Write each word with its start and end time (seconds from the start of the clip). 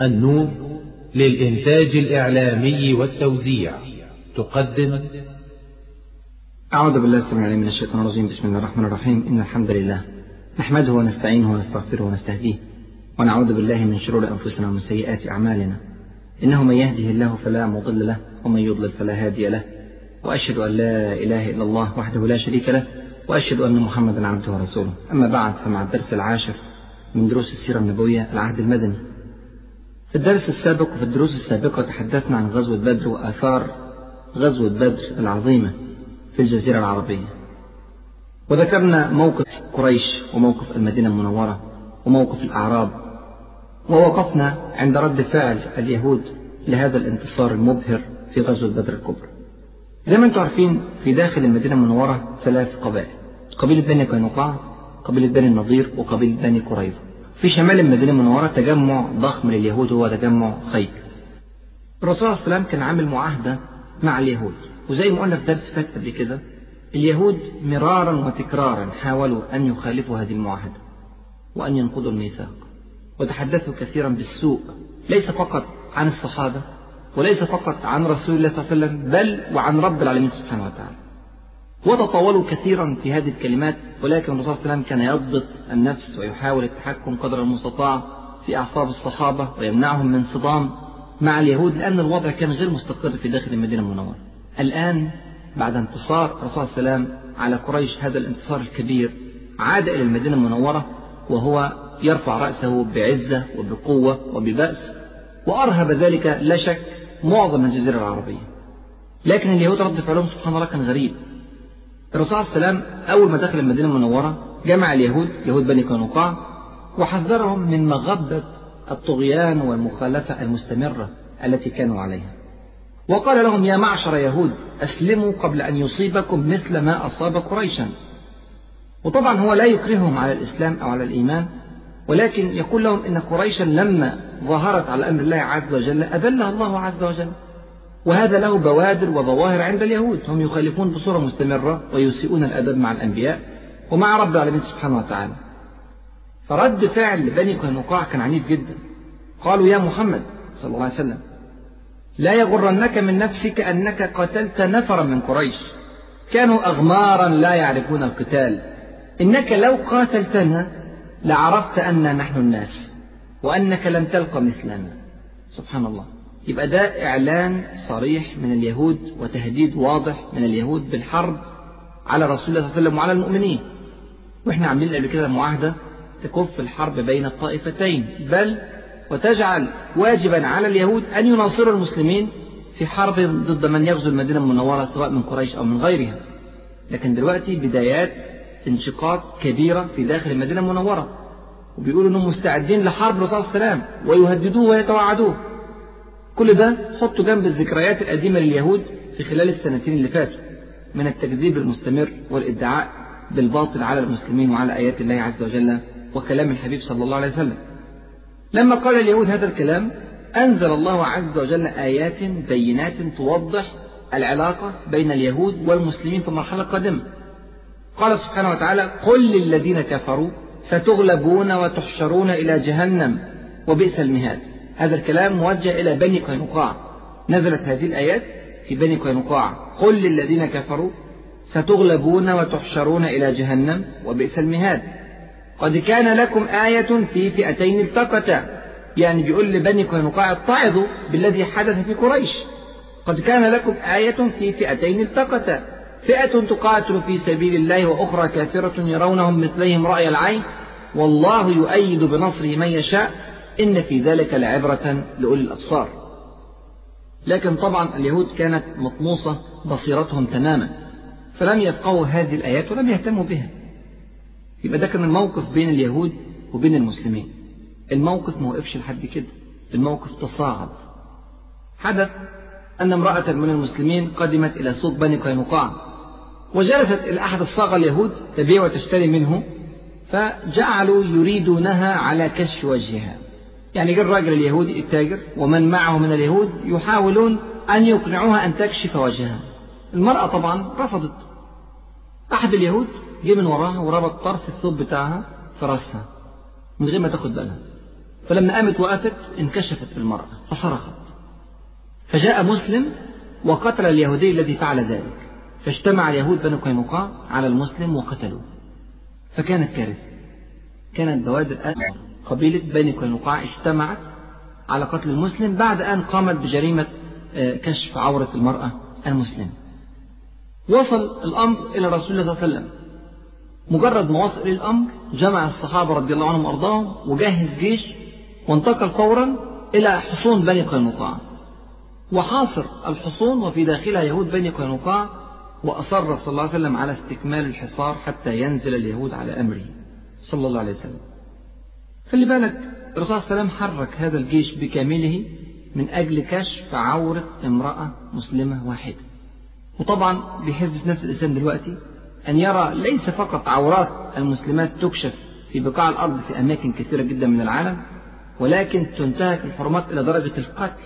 النور 0.00 0.48
للإنتاج 1.14 1.96
الإعلامي 1.96 2.92
والتوزيع. 2.94 3.72
تقدم. 4.36 5.00
أعوذ 6.74 7.00
بالله 7.00 7.18
السميع 7.18 7.44
العليم 7.44 7.60
من 7.60 7.66
الشيطان 7.66 8.00
الرجيم. 8.00 8.26
بسم 8.26 8.48
الله 8.48 8.58
الرحمن 8.58 8.84
الرحيم. 8.84 9.24
إن 9.28 9.40
الحمد 9.40 9.70
لله 9.70 10.00
نحمده 10.58 10.92
ونستعينه 10.92 11.52
ونستغفره 11.52 12.02
ونستهديه 12.02 12.54
ونعوذ 13.18 13.52
بالله 13.52 13.84
من 13.84 13.98
شرور 13.98 14.28
أنفسنا 14.28 14.68
ومن 14.68 14.78
سيئات 14.78 15.28
أعمالنا. 15.28 15.76
إنه 16.42 16.64
من 16.64 16.74
يهده 16.74 17.10
الله 17.10 17.38
فلا 17.44 17.66
مضل 17.66 18.06
له 18.06 18.16
ومن 18.44 18.60
يضلل 18.60 18.90
فلا 18.90 19.26
هادي 19.26 19.48
له. 19.48 19.62
وأشهد 20.24 20.58
أن 20.58 20.70
لا 20.70 21.12
إله 21.12 21.50
إلا 21.50 21.62
الله 21.62 21.98
وحده 21.98 22.26
لا 22.26 22.36
شريك 22.36 22.68
له 22.68 22.86
وأشهد 23.28 23.60
أن 23.60 23.76
محمدا 23.76 24.26
عبده 24.26 24.52
ورسوله. 24.52 24.92
أما 25.12 25.28
بعد 25.28 25.54
فمع 25.54 25.82
الدرس 25.82 26.14
العاشر 26.14 26.54
من 27.14 27.28
دروس 27.28 27.52
السيرة 27.52 27.78
النبوية 27.78 28.28
العهد 28.32 28.58
المدني. 28.58 29.11
في 30.12 30.18
الدرس 30.18 30.48
السابق 30.48 30.92
وفي 30.94 31.02
الدروس 31.02 31.34
السابقة 31.34 31.82
تحدثنا 31.82 32.36
عن 32.36 32.48
غزوة 32.48 32.76
بدر 32.76 33.08
وآثار 33.08 33.70
غزوة 34.36 34.68
بدر 34.68 35.02
العظيمة 35.18 35.72
في 36.32 36.42
الجزيرة 36.42 36.78
العربية. 36.78 37.24
وذكرنا 38.50 39.10
موقف 39.10 39.44
قريش 39.72 40.22
وموقف 40.34 40.76
المدينة 40.76 41.08
المنورة 41.08 41.60
وموقف 42.06 42.42
الأعراب. 42.42 42.90
ووقفنا 43.88 44.58
عند 44.74 44.96
رد 44.96 45.22
فعل 45.22 45.58
اليهود 45.78 46.22
لهذا 46.68 46.96
الانتصار 46.96 47.52
المبهر 47.52 48.00
في 48.34 48.40
غزوة 48.40 48.70
بدر 48.70 48.92
الكبرى. 48.92 49.28
زي 50.04 50.16
ما 50.16 50.26
أنتم 50.26 50.40
عارفين 50.40 50.80
في 51.04 51.12
داخل 51.12 51.44
المدينة 51.44 51.74
المنورة 51.74 52.38
ثلاث 52.44 52.76
قبائل 52.76 53.10
قبيلة 53.58 53.80
بني 53.80 54.04
قينقاع 54.04 54.56
قبيلة 55.04 55.28
بني 55.28 55.46
النضير 55.46 55.90
وقبيلة 55.96 56.42
بني 56.42 56.60
قريظة. 56.60 57.11
في 57.42 57.48
شمال 57.48 57.80
المدينة 57.80 58.12
المنورة 58.12 58.46
تجمع 58.46 59.06
ضخم 59.18 59.50
لليهود 59.50 59.92
هو 59.92 60.08
تجمع 60.08 60.54
خير 60.72 60.88
الرسول 62.02 62.18
صلى 62.18 62.44
الله 62.44 62.44
عليه 62.44 62.56
وسلم 62.56 62.72
كان 62.72 62.82
عامل 62.82 63.06
معاهدة 63.06 63.58
مع 64.02 64.18
اليهود. 64.18 64.54
وزي 64.90 65.10
ما 65.10 65.20
قلنا 65.20 65.36
في 65.36 65.46
درس 65.46 65.70
فات 65.70 65.94
قبل 65.94 66.10
كده 66.10 66.40
اليهود 66.94 67.38
مرارا 67.62 68.26
وتكرارا 68.26 68.90
حاولوا 69.00 69.56
أن 69.56 69.66
يخالفوا 69.66 70.18
هذه 70.18 70.32
المعاهدة 70.32 70.80
وأن 71.56 71.76
ينقضوا 71.76 72.10
الميثاق. 72.10 72.54
وتحدثوا 73.20 73.74
كثيرا 73.80 74.08
بالسوء 74.08 74.60
ليس 75.08 75.30
فقط 75.30 75.64
عن 75.94 76.06
الصحابة 76.06 76.62
وليس 77.16 77.44
فقط 77.44 77.84
عن 77.84 78.06
رسول 78.06 78.36
الله 78.36 78.48
صلى 78.48 78.64
الله 78.72 78.86
عليه 78.86 78.96
وسلم 78.96 79.10
بل 79.10 79.56
وعن 79.56 79.80
رب 79.80 80.02
العالمين 80.02 80.28
سبحانه 80.28 80.64
وتعالى. 80.64 80.96
وتطاولوا 81.86 82.44
كثيرا 82.50 82.96
في 83.02 83.12
هذه 83.12 83.28
الكلمات 83.28 83.76
ولكن 84.02 84.32
الرسول 84.32 84.54
صلى 84.54 84.62
الله 84.62 84.72
عليه 84.72 84.82
وسلم 84.82 84.82
كان 84.82 85.00
يضبط 85.00 85.44
النفس 85.72 86.18
ويحاول 86.18 86.64
التحكم 86.64 87.16
قدر 87.16 87.42
المستطاع 87.42 88.02
في 88.46 88.56
أعصاب 88.56 88.88
الصحابة 88.88 89.48
ويمنعهم 89.58 90.06
من 90.06 90.24
صدام 90.24 90.70
مع 91.20 91.40
اليهود 91.40 91.76
لأن 91.76 92.00
الوضع 92.00 92.30
كان 92.30 92.52
غير 92.52 92.70
مستقر 92.70 93.10
في 93.10 93.28
داخل 93.28 93.52
المدينة 93.52 93.82
المنورة. 93.82 94.16
الآن 94.60 95.10
بعد 95.56 95.76
انتصار 95.76 96.24
الرسول 96.38 96.66
صلى 96.66 96.78
الله 96.78 96.90
عليه 96.90 97.04
وسلم 97.04 97.18
على 97.38 97.56
قريش 97.56 97.98
هذا 98.00 98.18
الانتصار 98.18 98.60
الكبير 98.60 99.10
عاد 99.58 99.88
إلى 99.88 100.02
المدينة 100.02 100.36
المنورة 100.36 100.86
وهو 101.30 101.72
يرفع 102.02 102.38
رأسه 102.38 102.84
بعزة 102.84 103.44
وبقوة 103.58 104.20
وببأس 104.36 104.92
وأرهب 105.46 105.90
ذلك 105.90 106.38
لا 106.42 106.56
شك 106.56 106.80
معظم 107.24 107.64
الجزيرة 107.64 107.98
العربية. 107.98 108.52
لكن 109.24 109.50
اليهود 109.50 109.80
رد 109.80 110.00
فعلهم 110.00 110.26
سبحان 110.26 110.54
الله 110.54 110.66
كان 110.66 110.82
غريب. 110.82 111.12
الرسول 112.14 112.38
عليه 112.38 112.48
وسلم 112.48 112.82
أول 113.10 113.30
ما 113.30 113.36
دخل 113.36 113.58
المدينة 113.58 113.88
المنورة 113.88 114.38
جمع 114.66 114.92
اليهود 114.92 115.28
يهود 115.46 115.66
بني 115.66 115.82
قينقاع 115.82 116.36
وحذرهم 116.98 117.70
من 117.70 117.88
مغبة 117.88 118.44
الطغيان 118.90 119.60
والمخالفة 119.60 120.42
المستمرة 120.42 121.10
التي 121.44 121.70
كانوا 121.70 122.00
عليها. 122.00 122.32
وقال 123.08 123.44
لهم 123.44 123.64
يا 123.64 123.76
معشر 123.76 124.16
يهود 124.16 124.50
أسلموا 124.82 125.32
قبل 125.32 125.62
أن 125.62 125.76
يصيبكم 125.76 126.48
مثل 126.48 126.78
ما 126.78 127.06
أصاب 127.06 127.36
قريشا. 127.36 127.88
وطبعا 129.04 129.36
هو 129.36 129.52
لا 129.52 129.64
يكرههم 129.64 130.18
على 130.18 130.32
الإسلام 130.32 130.76
أو 130.82 130.88
على 130.88 131.04
الإيمان 131.04 131.46
ولكن 132.08 132.46
يقول 132.46 132.84
لهم 132.84 133.04
إن 133.04 133.18
قريشا 133.18 133.64
لما 133.64 134.20
ظهرت 134.44 134.90
على 134.90 135.08
أمر 135.08 135.20
الله 135.20 135.36
عز 135.36 135.74
وجل 135.74 136.02
أذلها 136.02 136.50
الله 136.50 136.78
عز 136.78 137.02
وجل. 137.02 137.28
وهذا 138.06 138.38
له 138.38 138.58
بوادر 138.58 139.10
وظواهر 139.10 139.62
عند 139.62 139.82
اليهود. 139.82 140.20
هم 140.28 140.40
يخالفون 140.40 140.90
بصورة 140.90 141.18
مستمرة 141.18 141.82
ويسيئون 141.94 142.44
الأدب 142.44 142.76
مع 142.76 142.92
الأنبياء 142.92 143.40
ومع 143.90 144.16
رب 144.16 144.36
العالمين 144.36 144.60
سبحانه 144.60 144.98
وتعالى. 144.98 145.32
فرد 146.48 146.86
فعل 146.86 147.30
بني 147.30 147.54
قينقاع 147.54 148.04
كان 148.04 148.20
عنيف 148.20 148.48
جدا. 148.48 148.74
قالوا 149.40 149.68
يا 149.68 149.78
محمد 149.78 150.22
صلى 150.54 150.68
الله 150.68 150.84
عليه 150.84 150.94
وسلم 150.94 151.18
لا 152.18 152.32
يغرنك 152.32 152.98
من 152.98 153.18
نفسك 153.18 153.60
أنك 153.60 154.02
قتلت 154.02 154.60
نفرا 154.60 155.02
من 155.02 155.20
قريش. 155.20 155.60
كانوا 156.32 156.68
أغمارا 156.68 157.28
لا 157.28 157.54
يعرفون 157.54 158.02
القتال. 158.02 158.60
إنك 159.20 159.52
لو 159.52 159.76
قاتلتنا 159.86 160.66
لعرفت 161.24 161.78
أن 161.78 162.16
نحن 162.16 162.40
الناس 162.40 162.94
وأنك 163.42 163.86
لم 163.86 164.04
تلق 164.04 164.36
مثلنا. 164.36 164.90
سبحان 165.48 165.86
الله. 165.86 166.04
يبقى 166.48 166.68
ده 166.68 167.06
إعلان 167.06 167.64
صريح 167.88 168.38
من 168.42 168.52
اليهود 168.52 168.98
وتهديد 169.20 169.76
واضح 169.76 170.24
من 170.32 170.44
اليهود 170.44 170.90
بالحرب 170.90 171.38
على 172.06 172.26
رسول 172.26 172.56
الله 172.56 172.68
صلى 172.68 172.78
الله 172.78 172.78
عليه 172.78 172.88
وسلم 172.88 172.98
وعلى 172.98 173.12
المؤمنين. 173.12 173.58
وإحنا 174.46 174.66
عاملين 174.66 174.94
قبل 174.94 175.06
كده 175.06 175.28
معاهدة 175.28 175.74
تكف 176.22 176.60
الحرب 176.60 177.00
بين 177.00 177.24
الطائفتين. 177.26 178.06
بل 178.30 178.58
وتجعل 179.10 179.68
واجبا 179.96 180.46
على 180.46 180.66
اليهود 180.68 181.02
أن 181.18 181.26
يناصروا 181.26 181.74
المسلمين 181.74 182.28
في 182.74 182.86
حرب 182.86 183.20
ضد 183.20 183.66
من 183.66 183.86
يغزو 183.86 184.08
المدينة 184.10 184.38
المنورة 184.38 184.84
سواء 184.84 185.10
من 185.10 185.22
قريش 185.22 185.56
أو 185.56 185.64
من 185.64 185.80
غيرها. 185.82 186.14
لكن 186.90 187.14
دلوقتي 187.14 187.56
بدايات 187.56 188.12
انشقاق 188.68 189.38
كبيرة 189.42 189.88
في 189.96 190.04
داخل 190.04 190.30
المدينة 190.30 190.60
المنورة. 190.60 191.18
وبيقولوا 191.78 192.10
أنهم 192.10 192.26
مستعدين 192.26 192.84
لحرب 192.84 193.16
الرسول 193.16 193.42
صلى 193.42 193.54
الله 193.54 193.66
عليه 193.66 193.74
وسلم 193.74 194.10
ويهددوه 194.10 194.70
ويتوعدوه. 194.70 195.36
كل 196.36 196.54
ده 196.54 196.76
حطوا 197.00 197.24
جنب 197.24 197.46
الذكريات 197.46 198.02
القديمة 198.02 198.40
لليهود 198.40 198.82
في 199.16 199.24
خلال 199.24 199.48
السنتين 199.48 199.94
اللي 199.94 200.08
فاتوا 200.08 200.40
من 200.94 201.06
التكذيب 201.06 201.56
المستمر 201.56 202.12
والادعاء 202.30 202.88
بالباطل 203.30 203.82
على 203.82 204.00
المسلمين 204.00 204.50
وعلى 204.50 204.76
آيات 204.76 205.00
الله 205.00 205.14
عز 205.14 205.42
وجل 205.42 205.78
وكلام 206.14 206.50
الحبيب 206.50 206.80
صلى 206.80 207.04
الله 207.04 207.16
عليه 207.16 207.28
وسلم. 207.28 207.56
لما 208.52 208.74
قال 208.74 209.00
اليهود 209.00 209.30
هذا 209.30 209.46
الكلام 209.46 209.90
أنزل 210.36 210.72
الله 210.72 211.06
عز 211.06 211.38
وجل 211.38 211.66
آيات 211.66 212.24
بينات 212.48 212.92
توضح 213.16 213.72
العلاقة 214.14 214.74
بين 214.90 215.12
اليهود 215.12 215.68
والمسلمين 215.68 216.20
في 216.20 216.28
المرحلة 216.28 216.62
القادمة 216.62 217.00
قال 217.96 218.18
سبحانه 218.18 218.50
وتعالى 218.50 218.82
قل 218.82 219.30
للذين 219.32 219.80
كفروا 219.80 220.30
ستغلبون 220.62 221.52
وتحشرون 221.52 222.30
إلى 222.30 222.58
جهنم 222.58 223.18
وبئس 223.68 224.00
المهاد. 224.00 224.38
هذا 224.76 224.94
الكلام 224.94 225.32
موجه 225.36 225.80
إلى 225.80 225.94
بني 225.94 226.18
قينقاع. 226.18 226.76
نزلت 227.28 227.60
هذه 227.64 227.86
الآيات 227.86 228.22
في 228.68 228.74
بني 228.74 228.96
قينقاع. 228.96 229.50
قل 229.78 229.94
للذين 229.94 230.46
كفروا 230.46 230.90
ستغلبون 231.44 232.30
وتحشرون 232.30 233.04
إلى 233.04 233.32
جهنم 233.32 233.84
وبئس 234.04 234.38
المهاد. 234.38 234.82
قد 235.58 235.76
كان 235.76 236.16
لكم 236.16 236.46
آية 236.64 237.06
في 237.12 237.30
فئتين 237.30 237.80
التقتا. 237.80 238.62
يعني 238.96 239.22
بيقول 239.22 239.52
لبني 239.52 239.82
قينقاع 239.82 240.32
اتعظوا 240.32 240.86
بالذي 241.12 241.44
حدث 241.44 241.86
في 241.86 241.94
قريش. 241.94 242.38
قد 243.06 243.20
كان 243.20 243.52
لكم 243.52 243.74
آية 243.94 244.30
في 244.38 244.52
فئتين 244.52 245.00
التقتا. 245.00 245.64
فئة 246.02 246.40
تقاتل 246.40 247.00
في 247.06 247.18
سبيل 247.18 247.54
الله 247.54 247.86
وأخرى 247.86 248.28
كافرة 248.28 248.80
يرونهم 248.80 249.40
مثليهم 249.40 249.86
رأي 249.86 250.08
العين. 250.08 250.42
والله 250.94 251.50
يؤيد 251.50 252.04
بنصره 252.04 252.56
من 252.56 252.66
يشاء 252.66 253.10
إن 253.60 253.82
في 253.82 254.00
ذلك 254.00 254.34
لعبرة 254.34 255.04
لأولي 255.18 255.42
الأبصار. 255.42 255.88
لكن 257.26 257.54
طبعا 257.56 257.96
اليهود 257.96 258.26
كانت 258.38 258.64
مطموسة 258.76 259.40
بصيرتهم 259.64 260.26
تماما 260.26 260.70
فلم 261.34 261.60
يفقهوا 261.60 262.06
هذه 262.06 262.34
الآيات 262.34 262.72
ولم 262.72 262.88
يهتموا 262.90 263.24
بها. 263.24 263.50
يبقى 264.64 264.78
ده 264.78 264.86
كان 264.86 265.04
الموقف 265.04 265.50
بين 265.50 265.68
اليهود 265.68 266.12
وبين 266.52 266.74
المسلمين. 266.74 267.28
الموقف 267.92 268.36
ما 268.42 268.48
وقفش 268.48 268.76
لحد 268.76 269.06
كده 269.06 269.26
الموقف 269.74 270.20
تصاعد. 270.20 270.68
حدث 271.78 272.10
أن 272.80 272.92
امرأة 272.92 273.32
من 273.32 273.50
المسلمين 273.50 274.10
قدمت 274.10 274.56
إلى 274.56 274.72
سوق 274.72 274.92
بني 274.92 275.16
قينقاع 275.16 275.72
وجلست 276.54 277.00
إلى 277.04 277.20
أحد 277.20 277.40
الصاغة 277.40 277.76
اليهود 277.76 278.10
تبيع 278.36 278.64
وتشتري 278.64 279.06
منه 279.08 279.42
فجعلوا 280.08 281.04
يريدونها 281.04 281.92
على 281.92 282.28
كشف 282.28 282.64
وجهها. 282.64 283.16
يعني 283.74 283.94
جاء 283.94 284.04
الراجل 284.04 284.32
اليهودي 284.32 284.80
التاجر 284.80 285.20
ومن 285.36 285.70
معه 285.70 285.98
من 285.98 286.12
اليهود 286.12 286.50
يحاولون 286.64 287.38
أن 287.70 287.84
يقنعوها 287.84 288.46
أن 288.46 288.56
تكشف 288.56 288.96
وجهها. 288.96 289.40
المرأة 289.94 290.26
طبعا 290.26 290.74
رفضت. 290.78 291.14
أحد 292.32 292.54
اليهود 292.54 292.86
جه 293.24 293.34
من 293.34 293.46
وراها 293.46 293.78
وربط 293.78 294.24
طرف 294.24 294.48
الثوب 294.48 294.78
بتاعها 294.78 295.24
في 295.60 295.66
رأسها 295.66 296.04
من 296.78 296.88
غير 296.88 297.00
ما 297.00 297.08
تاخد 297.08 297.34
بالها. 297.34 297.56
فلما 298.28 298.54
قامت 298.54 298.80
وقفت 298.80 299.16
انكشفت 299.38 299.96
المرأة 299.96 300.26
فصرخت. 300.50 301.14
فجاء 302.06 302.44
مسلم 302.44 302.86
وقتل 303.44 303.86
اليهودي 303.86 304.30
الذي 304.30 304.56
فعل 304.56 304.80
ذلك. 304.80 305.16
فاجتمع 305.64 306.10
اليهود 306.10 306.42
بنو 306.42 306.56
قينقاع 306.56 307.10
على 307.30 307.46
المسلم 307.46 307.96
وقتلوه. 307.96 308.42
فكانت 309.30 309.76
كارثة. 309.76 310.12
كانت 310.94 311.26
بوادر 311.26 311.56
قبيلة 312.32 312.72
بني 312.74 312.92
قينقاع 312.92 313.42
اجتمعت 313.42 313.98
على 314.68 314.84
قتل 314.84 315.10
المسلم 315.10 315.56
بعد 315.56 315.82
أن 315.82 316.00
قامت 316.00 316.36
بجريمة 316.36 316.86
كشف 317.34 317.98
عورة 317.98 318.28
المرأة 318.34 318.72
المسلمة. 319.06 319.50
وصل 320.68 321.24
الأمر 321.24 321.58
إلى 321.74 321.86
رسول 321.86 322.20
الله 322.20 322.34
صلى 322.34 322.44
الله 322.44 322.56
عليه 322.56 322.66
وسلم. 322.66 322.68
مجرد 323.70 324.10
ما 324.10 324.24
وصل 324.24 324.40
الأمر 324.40 324.90
جمع 325.12 325.46
الصحابة 325.46 325.94
رضي 325.94 326.14
الله 326.14 326.28
عنهم 326.28 326.44
وأرضاهم 326.44 327.10
وجهز 327.10 327.58
جيش 327.58 327.94
وانتقل 328.48 328.90
فورا 328.90 329.36
إلى 329.74 330.00
حصون 330.00 330.42
بني 330.42 330.62
قينقاع 330.62 331.16
وحاصر 332.12 332.64
الحصون 332.86 333.42
وفي 333.42 333.64
داخلها 333.64 334.02
يهود 334.02 334.30
بني 334.30 334.50
قينقاع 334.50 335.08
وأصر 335.64 336.14
صلى 336.14 336.32
الله 336.32 336.42
عليه 336.42 336.52
وسلم 336.52 336.76
على 336.76 336.92
استكمال 336.92 337.46
الحصار 337.46 337.94
حتى 337.94 338.38
ينزل 338.38 338.74
اليهود 338.74 339.14
على 339.14 339.40
أمره. 339.40 339.64
صلى 340.20 340.46
الله 340.46 340.60
عليه 340.60 340.72
وسلم. 340.72 341.00
خلي 342.10 342.24
بالك 342.26 342.60
الرسول 342.96 343.20
صلى 343.20 343.26
الله 343.30 343.40
عليه 343.40 343.42
وسلم 343.42 343.50
حرك 343.50 343.96
هذا 343.96 344.18
الجيش 344.18 344.54
بكامله 344.54 345.24
من 345.76 345.88
أجل 345.88 346.20
كشف 346.20 346.74
عورة 346.74 347.28
امرأة 347.44 347.90
مسلمة 348.12 348.68
واحدة. 348.68 348.96
وطبعا 349.78 350.42
بيحز 350.44 350.78
في 350.78 350.88
نفس 350.88 351.04
الإنسان 351.04 351.34
دلوقتي 351.34 351.76
أن 352.28 352.38
يرى 352.38 352.74
ليس 352.74 353.10
فقط 353.10 353.48
عورات 353.48 354.18
المسلمات 354.18 354.72
تكشف 354.82 355.14
في 355.52 355.60
بقاع 355.60 355.88
الأرض 355.88 356.20
في 356.20 356.38
أماكن 356.38 356.72
كثيرة 356.72 357.02
جدا 357.02 357.26
من 357.26 357.40
العالم 357.40 357.76
ولكن 358.40 358.86
تنتهك 358.98 359.44
الحرمات 359.44 359.92
إلى 359.92 360.02
درجة 360.02 360.38
القتل 360.38 360.82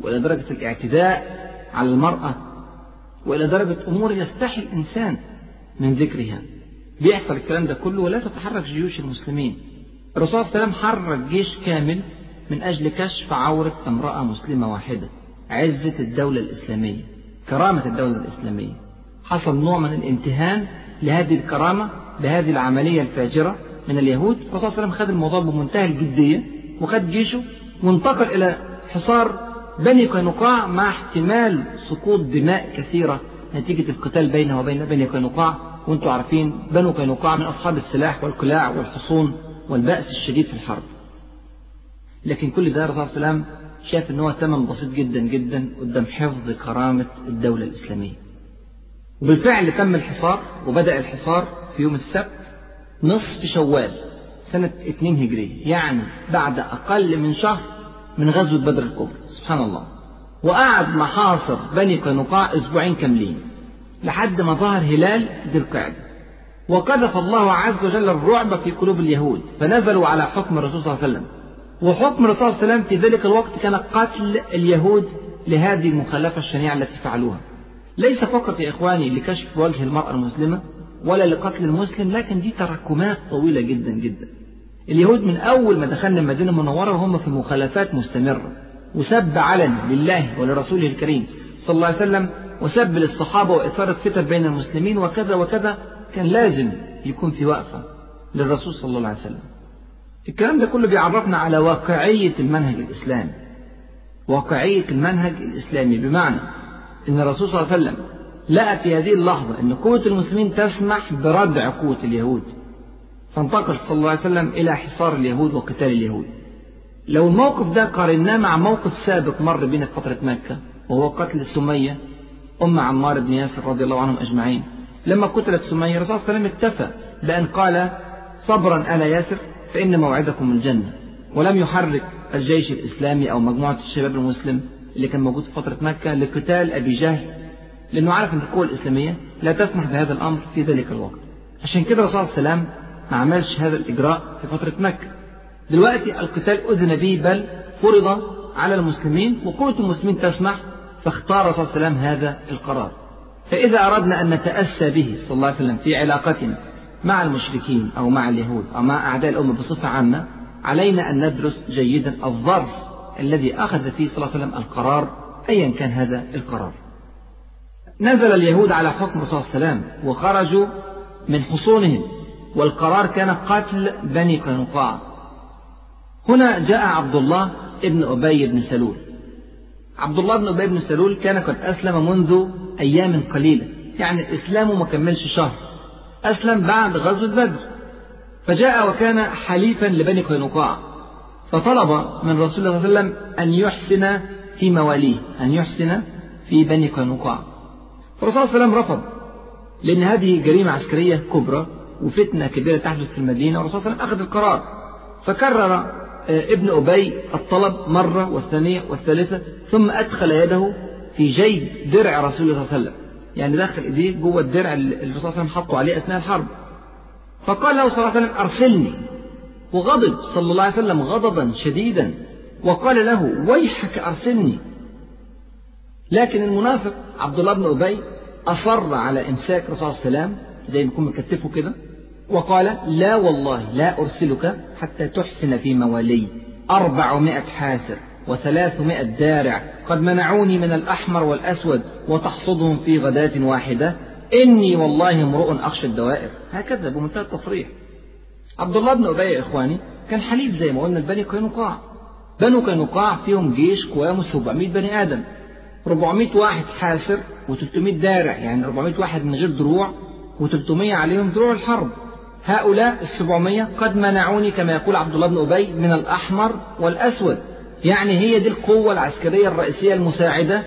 وإلى 0.00 0.18
درجة 0.18 0.50
الاعتداء 0.50 1.44
على 1.74 1.88
المرأة 1.90 2.34
وإلى 3.26 3.46
درجة 3.46 3.76
أمور 3.88 4.12
يستحي 4.12 4.62
الإنسان 4.62 5.16
من 5.80 5.94
ذكرها. 5.94 6.42
بيحصل 7.00 7.34
الكلام 7.36 7.66
ده 7.66 7.74
كله 7.74 8.02
ولا 8.02 8.18
تتحرك 8.18 8.64
جيوش 8.64 9.00
المسلمين. 9.00 9.58
الرسول 10.16 10.44
صلى 10.44 10.50
الله 10.50 10.62
عليه 10.62 10.72
وسلم 10.72 10.82
حرك 10.82 11.18
جيش 11.18 11.58
كامل 11.66 12.00
من 12.50 12.62
أجل 12.62 12.88
كشف 12.88 13.32
عورة 13.32 13.72
امرأة 13.86 14.24
مسلمة 14.24 14.72
واحدة 14.72 15.08
عزة 15.50 15.98
الدولة 15.98 16.40
الإسلامية 16.40 17.00
كرامة 17.48 17.86
الدولة 17.86 18.16
الإسلامية. 18.16 18.72
حصل 19.24 19.56
نوع 19.56 19.78
من 19.78 19.92
الامتهان 19.92 20.66
لهذه 21.02 21.34
الكرامة 21.34 21.88
بهذه 22.22 22.50
العملية 22.50 23.02
الفاجرة 23.02 23.56
من 23.88 23.98
اليهود. 23.98 24.36
الرسول 24.36 24.60
صلى 24.60 24.68
الله 24.68 24.80
عليه 24.80 24.88
وسلم 24.88 24.90
خد 24.90 25.10
الموضوع 25.10 25.40
بمنتهى 25.40 25.86
الجدية 25.86 26.42
وخد 26.80 27.10
جيشه 27.10 27.42
وانتقل 27.82 28.34
إلى 28.34 28.56
حصار 28.88 29.52
بني 29.78 30.06
قينقاع 30.06 30.66
مع 30.66 30.88
احتمال 30.88 31.64
سقوط 31.88 32.20
دماء 32.20 32.72
كثيرة 32.76 33.20
نتيجة 33.54 33.90
القتال 33.90 34.28
بينه 34.28 34.60
وبين 34.60 34.84
بني 34.84 35.04
قينقاع 35.04 35.56
وأنتم 35.88 36.08
عارفين 36.08 36.58
بنو 36.70 36.90
قينقاع 36.90 37.36
من 37.36 37.42
أصحاب 37.42 37.76
السلاح 37.76 38.24
والقلاع 38.24 38.68
والحصون. 38.68 39.32
والبأس 39.68 40.10
الشديد 40.10 40.46
في 40.46 40.52
الحرب. 40.52 40.82
لكن 42.24 42.50
كل 42.50 42.72
ده 42.72 42.84
الرسول 42.84 43.06
صلى 43.06 43.16
الله 43.16 43.26
عليه 43.26 43.38
وسلم 43.38 43.44
شاف 43.84 44.10
ان 44.10 44.20
هو 44.20 44.32
ثمن 44.32 44.66
بسيط 44.66 44.90
جدا 44.90 45.20
جدا 45.20 45.68
قدام 45.80 46.06
حفظ 46.06 46.50
كرامة 46.50 47.06
الدولة 47.28 47.64
الإسلامية. 47.64 48.14
وبالفعل 49.20 49.72
تم 49.72 49.94
الحصار 49.94 50.42
وبدأ 50.66 50.98
الحصار 50.98 51.48
في 51.76 51.82
يوم 51.82 51.94
السبت 51.94 52.40
نصف 53.02 53.46
شوال 53.46 53.90
سنة 54.44 54.70
2 54.88 55.16
هجرية 55.16 55.68
يعني 55.70 56.02
بعد 56.32 56.58
أقل 56.58 57.18
من 57.18 57.34
شهر 57.34 57.60
من 58.18 58.30
غزوة 58.30 58.58
بدر 58.58 58.82
الكبرى. 58.82 59.14
سبحان 59.26 59.58
الله. 59.58 59.86
وقعد 60.42 60.96
محاصر 60.96 61.54
بني 61.76 61.96
قينقاع 61.96 62.52
أسبوعين 62.52 62.94
كاملين 62.94 63.40
لحد 64.04 64.40
ما 64.40 64.54
ظهر 64.54 64.78
هلال 64.78 65.28
ذي 65.52 65.58
القعدة. 65.58 66.03
وقذف 66.68 67.16
الله 67.16 67.52
عز 67.52 67.84
وجل 67.84 68.08
الرعب 68.08 68.56
في 68.60 68.70
قلوب 68.70 69.00
اليهود 69.00 69.40
فنزلوا 69.60 70.06
على 70.06 70.22
حكم 70.22 70.58
الرسول 70.58 70.82
صلى 70.82 70.92
الله 70.92 71.04
عليه 71.04 71.12
وسلم. 71.12 71.26
وحكم 71.82 72.24
الرسول 72.24 72.52
صلى 72.52 72.62
الله 72.62 72.72
عليه 72.72 72.74
وسلم 72.74 72.82
في 72.88 73.06
ذلك 73.06 73.24
الوقت 73.26 73.58
كان 73.62 73.74
قتل 73.74 74.40
اليهود 74.54 75.08
لهذه 75.48 75.88
المخالفة 75.88 76.38
الشنيعة 76.38 76.74
التي 76.74 76.98
فعلوها. 77.04 77.40
ليس 77.98 78.24
فقط 78.24 78.60
يا 78.60 78.68
إخواني 78.68 79.10
لكشف 79.10 79.58
وجه 79.58 79.82
المرأة 79.82 80.10
المسلمة 80.10 80.60
ولا 81.04 81.26
لقتل 81.26 81.64
المسلم 81.64 82.10
لكن 82.10 82.40
دي 82.40 82.54
تراكمات 82.58 83.18
طويلة 83.30 83.60
جدا 83.60 83.90
جدا. 83.90 84.28
اليهود 84.88 85.24
من 85.24 85.36
أول 85.36 85.78
ما 85.78 85.86
دخلنا 85.86 86.20
المدينة 86.20 86.50
المنورة 86.50 86.92
وهم 86.92 87.18
في 87.18 87.30
مخالفات 87.30 87.94
مستمرة. 87.94 88.52
وسب 88.94 89.38
علن 89.38 89.78
لله 89.90 90.40
ولرسوله 90.40 90.86
الكريم 90.86 91.26
صلى 91.58 91.74
الله 91.74 91.86
عليه 91.86 91.96
وسلم 91.96 92.30
وسب 92.62 92.98
للصحابة 92.98 93.52
وإثارة 93.54 93.92
فتن 93.92 94.22
بين 94.22 94.46
المسلمين 94.46 94.98
وكذا 94.98 95.34
وكذا. 95.34 95.78
كان 96.14 96.26
لازم 96.26 96.70
يكون 97.06 97.30
في 97.30 97.46
وقفة 97.46 97.82
للرسول 98.34 98.74
صلى 98.74 98.98
الله 98.98 99.08
عليه 99.08 99.18
وسلم. 99.18 99.40
الكلام 100.28 100.58
ده 100.58 100.66
كله 100.66 100.88
بيعرفنا 100.88 101.36
على 101.38 101.58
واقعية 101.58 102.32
المنهج 102.38 102.74
الإسلامي. 102.74 103.30
واقعية 104.28 104.88
المنهج 104.88 105.34
الإسلامي 105.42 105.98
بمعنى 105.98 106.40
أن 107.08 107.20
الرسول 107.20 107.48
صلى 107.48 107.60
الله 107.60 107.72
عليه 107.72 107.82
وسلم 107.82 107.96
لقى 108.48 108.78
في 108.78 108.94
هذه 108.94 109.12
اللحظة 109.12 109.60
أن 109.60 109.74
قوة 109.74 110.02
المسلمين 110.06 110.54
تسمح 110.54 111.12
بردع 111.12 111.70
قوة 111.70 111.98
اليهود. 112.04 112.42
فانتقل 113.30 113.76
صلى 113.76 113.96
الله 113.98 114.10
عليه 114.10 114.20
وسلم 114.20 114.48
إلى 114.48 114.76
حصار 114.76 115.16
اليهود 115.16 115.54
وقتال 115.54 115.88
اليهود. 115.92 116.26
لو 117.08 117.28
الموقف 117.28 117.74
ده 117.74 117.84
قارناه 117.84 118.36
مع 118.36 118.56
موقف 118.56 118.94
سابق 118.94 119.40
مر 119.40 119.66
بينا 119.66 119.86
في 119.86 119.92
فترة 119.92 120.18
مكة 120.22 120.56
وهو 120.88 121.08
قتل 121.08 121.44
سمية 121.44 121.96
أم 122.62 122.80
عمار 122.80 123.20
بن 123.20 123.32
ياسر 123.32 123.66
رضي 123.66 123.84
الله 123.84 124.00
عنهم 124.00 124.16
أجمعين. 124.16 124.62
لما 125.06 125.26
قتلت 125.26 125.62
سمية 125.62 125.96
الرسول 125.96 126.20
صلى 126.20 126.28
الله 126.28 126.34
عليه 126.34 126.50
وسلم 126.50 126.68
اكتفى 126.68 126.88
بأن 127.22 127.46
قال 127.46 127.90
صبرا 128.40 128.94
آل 128.94 129.00
ياسر؟ 129.00 129.36
فإن 129.74 130.00
موعدكم 130.00 130.52
الجنة. 130.52 130.92
ولم 131.34 131.56
يحرك 131.56 132.02
الجيش 132.34 132.72
الإسلامي 132.72 133.30
أو 133.30 133.40
مجموعة 133.40 133.78
الشباب 133.78 134.14
المسلم 134.14 134.60
اللي 134.96 135.08
كان 135.08 135.20
موجود 135.20 135.44
في 135.44 135.52
فترة 135.52 135.76
مكة 135.80 136.14
لقتال 136.14 136.72
أبي 136.72 136.92
جهل 136.92 137.26
لأنه 137.92 138.12
عارف 138.12 138.32
أن 138.32 138.38
القوة 138.38 138.64
الإسلامية 138.64 139.14
لا 139.42 139.52
تسمح 139.52 139.86
بهذا 139.86 140.12
الأمر 140.12 140.38
في 140.54 140.62
ذلك 140.62 140.86
الوقت. 140.92 141.18
عشان 141.62 141.84
كده 141.84 142.02
الرسول 142.02 142.24
صلى 142.26 142.38
الله 142.38 142.50
عليه 142.50 142.60
وسلم 142.62 142.74
ما 143.10 143.16
عملش 143.16 143.60
هذا 143.60 143.76
الإجراء 143.76 144.22
في 144.42 144.46
فترة 144.46 144.72
مكة. 144.78 145.08
دلوقتي 145.70 146.20
القتال 146.20 146.70
أذن 146.70 146.96
به 146.96 147.20
بل 147.24 147.44
فرض 147.82 148.22
على 148.56 148.74
المسلمين 148.74 149.40
وقوة 149.44 149.80
المسلمين 149.80 150.18
تسمح 150.18 150.60
فاختار 151.04 151.40
الرسول 151.40 151.66
صلى 151.66 151.76
الله 151.76 151.86
عليه 151.86 151.96
وسلم 151.96 152.06
هذا 152.06 152.38
القرار. 152.50 152.90
فإذا 153.50 153.86
أردنا 153.86 154.20
أن 154.20 154.30
نتأسى 154.30 154.90
به 154.90 155.14
صلى 155.16 155.30
الله 155.30 155.46
عليه 155.46 155.56
وسلم 155.56 155.76
في 155.76 155.96
علاقتنا 155.96 156.58
مع 157.04 157.22
المشركين 157.22 157.90
أو 157.98 158.10
مع 158.10 158.28
اليهود 158.28 158.64
أو 158.76 158.82
مع 158.82 159.08
أعداء 159.08 159.30
الأمة 159.30 159.52
بصفة 159.52 159.88
عامة 159.88 160.26
علينا 160.64 161.10
أن 161.10 161.26
ندرس 161.26 161.64
جيدا 161.70 162.26
الظرف 162.26 162.70
الذي 163.20 163.54
أخذ 163.54 163.90
فيه 163.90 164.08
صلى 164.08 164.16
الله 164.16 164.28
عليه 164.34 164.44
وسلم 164.44 164.54
القرار 164.58 165.24
أيا 165.48 165.70
كان 165.70 165.90
هذا 165.90 166.24
القرار. 166.34 166.74
نزل 168.00 168.32
اليهود 168.32 168.72
على 168.72 168.90
حكم 168.90 169.24
صلى 169.24 169.40
الله 169.40 169.50
عليه 169.54 169.66
وسلم 169.66 170.08
وخرجوا 170.08 170.66
من 171.28 171.42
حصونهم 171.42 172.02
والقرار 172.56 173.06
كان 173.06 173.30
قتل 173.30 173.90
بني 174.02 174.40
قينقاع 174.40 174.98
هنا 176.28 176.58
جاء 176.58 176.86
عبد 176.86 177.14
الله 177.14 177.50
ابن 177.84 178.04
أبي 178.04 178.46
بن 178.46 178.60
سلول. 178.60 178.96
عبد 179.98 180.18
الله 180.18 180.36
بن 180.36 180.48
أبي 180.48 180.66
بن 180.66 180.80
سلول 180.80 181.14
كان 181.14 181.38
قد 181.38 181.56
أسلم 181.60 182.10
منذ 182.10 182.48
أيام 182.80 183.22
قليلة. 183.34 183.66
يعني 183.98 184.34
إسلامه 184.34 184.74
ما 184.74 184.84
كملش 184.84 185.26
شهر. 185.26 185.52
أسلم 186.24 186.60
بعد 186.60 186.96
غزوة 186.96 187.28
بدر. 187.28 187.60
فجاء 188.46 188.88
وكان 188.90 189.22
حليفا 189.22 189.86
لبني 189.86 190.20
قينقاع. 190.20 190.78
فطلب 191.52 192.04
من 192.22 192.40
رسول 192.40 192.40
الله 192.40 192.48
صلى 192.48 192.60
الله 192.60 192.70
عليه 192.70 192.88
وسلم 192.88 193.14
أن 193.38 193.54
يحسن 193.54 194.20
في 194.56 194.70
مواليه 194.70 195.16
أن 195.40 195.52
يحسن 195.52 196.02
في 196.48 196.64
بني 196.64 196.88
قينقاع. 196.88 197.38
فالرسول 198.20 198.42
صلى 198.42 198.54
الله 198.54 198.64
عليه 198.64 198.64
وسلم 198.64 198.74
رفض 198.74 199.00
لأن 199.82 200.02
هذه 200.02 200.42
جريمة 200.42 200.70
عسكرية 200.70 201.16
كبرى 201.16 201.66
وفتنة 202.02 202.46
كبيرة 202.46 202.76
تحدث 202.76 203.12
في 203.12 203.18
المدينة 203.18 203.58
والرسول 203.58 203.80
صلى 203.80 203.92
الله 203.92 204.02
عليه 204.02 204.12
وسلم 204.14 204.20
أخذ 204.20 204.36
القرار. 204.36 204.62
فكرر 205.24 205.92
ابن 206.28 206.70
أبي 206.70 207.14
الطلب 207.34 207.74
مرة 207.88 208.30
والثانية 208.30 208.82
والثالثة 208.90 209.40
ثم 209.70 209.90
أدخل 209.90 210.30
يده 210.30 210.74
في 211.16 211.28
جيب 211.28 211.68
درع 211.92 212.20
رسول 212.20 212.50
الله 212.50 212.64
صلى 212.64 212.64
الله 212.64 212.72
عليه 212.72 212.82
وسلم. 212.82 212.94
يعني 213.36 213.56
دخل 213.56 213.82
إيديه 213.82 214.16
جوه 214.16 214.40
الدرع 214.40 214.72
اللي 214.72 214.94
الرسول 214.94 215.20
صلى 215.20 215.30
الله 215.30 215.40
عليه 215.40 215.50
وسلم 215.50 215.62
حطه 215.62 215.78
عليه 215.78 215.96
أثناء 215.96 216.18
الحرب. 216.18 216.46
فقال 217.46 217.76
له 217.76 217.88
صلى 217.88 217.98
الله 217.98 218.10
عليه 218.10 218.20
وسلم 218.20 218.36
أرسلني. 218.38 218.92
وغضب 219.72 220.22
صلى 220.22 220.52
الله 220.52 220.62
عليه 220.62 220.72
وسلم 220.72 221.02
غضبا 221.02 221.52
شديدا. 221.54 222.14
وقال 222.64 223.06
له 223.06 223.50
ويحك 223.50 223.98
أرسلني. 223.98 224.58
لكن 226.10 226.42
المنافق 226.42 226.94
عبد 227.18 227.38
الله 227.38 227.52
بن 227.52 227.64
أبي 227.64 227.98
أصر 228.46 228.94
على 228.94 229.28
إمساك 229.28 229.64
الرسول 229.68 229.94
صلى 229.94 230.08
الله 230.08 230.18
عليه 230.20 230.28
وسلم 230.28 230.38
زي 230.68 230.84
ما 230.84 230.92
يكون 230.92 231.04
مكتفه 231.04 231.48
كده 231.48 231.74
وقال 232.30 232.78
لا 232.86 233.16
والله 233.16 233.70
لا 233.74 233.98
أرسلك 233.98 234.56
حتى 234.80 235.08
تحسن 235.08 235.56
في 235.56 235.74
موالي 235.74 236.26
أربعمائة 236.70 237.40
حاسر. 237.40 237.96
وثلاثمائة 238.28 239.02
دارع. 239.02 239.62
قد 239.88 240.00
منعوني 240.00 240.58
من 240.58 240.72
الأحمر 240.72 241.22
والأسود 241.22 241.82
وتحصدهم 242.08 242.78
في 242.78 242.98
غداة 242.98 243.46
واحدة. 243.46 243.96
إني 244.42 244.76
والله 244.76 245.22
امرؤ 245.22 245.52
أخشى 245.52 245.86
الدوائر. 245.86 246.28
هكذا 246.52 246.88
بمنتهى 246.88 247.22
التصريح. 247.22 247.68
عبد 248.58 248.76
الله 248.76 248.94
بن 248.94 249.06
أبي 249.06 249.22
يا 249.22 249.40
إخواني 249.40 249.78
كان 250.10 250.20
حليف 250.20 250.54
زي 250.54 250.72
ما 250.72 250.82
قلنا 250.82 250.98
البني 250.98 251.22
قينقاع. 251.22 251.78
بنو 252.40 252.60
قينقاع 252.60 253.16
فيهم 253.16 253.54
جيش 253.54 253.86
قوامه 253.86 254.22
700 254.22 254.68
بني 254.68 255.02
آدم. 255.02 255.20
400 255.86 256.36
واحد 256.36 256.64
حاسر 256.64 257.18
و300 257.48 257.94
دارع 258.02 258.36
يعني 258.36 258.64
400 258.64 258.94
واحد 259.00 259.24
من 259.24 259.34
غير 259.34 259.50
دروع 259.50 259.90
و300 260.40 260.70
عليهم 260.70 261.30
دروع 261.30 261.52
الحرب. 261.52 261.90
هؤلاء 262.44 263.02
السبعمية 263.02 263.68
قد 263.78 263.96
منعوني 263.96 264.50
كما 264.50 264.72
يقول 264.72 264.96
عبد 264.96 265.14
الله 265.14 265.26
بن 265.26 265.38
أبي 265.38 265.72
من 265.72 265.92
الأحمر 265.92 266.52
والأسود. 266.80 267.38
يعني 267.84 268.18
هي 268.18 268.38
دي 268.38 268.48
القوة 268.48 268.92
العسكرية 268.92 269.48
الرئيسية 269.48 269.94
المساعدة 269.94 270.62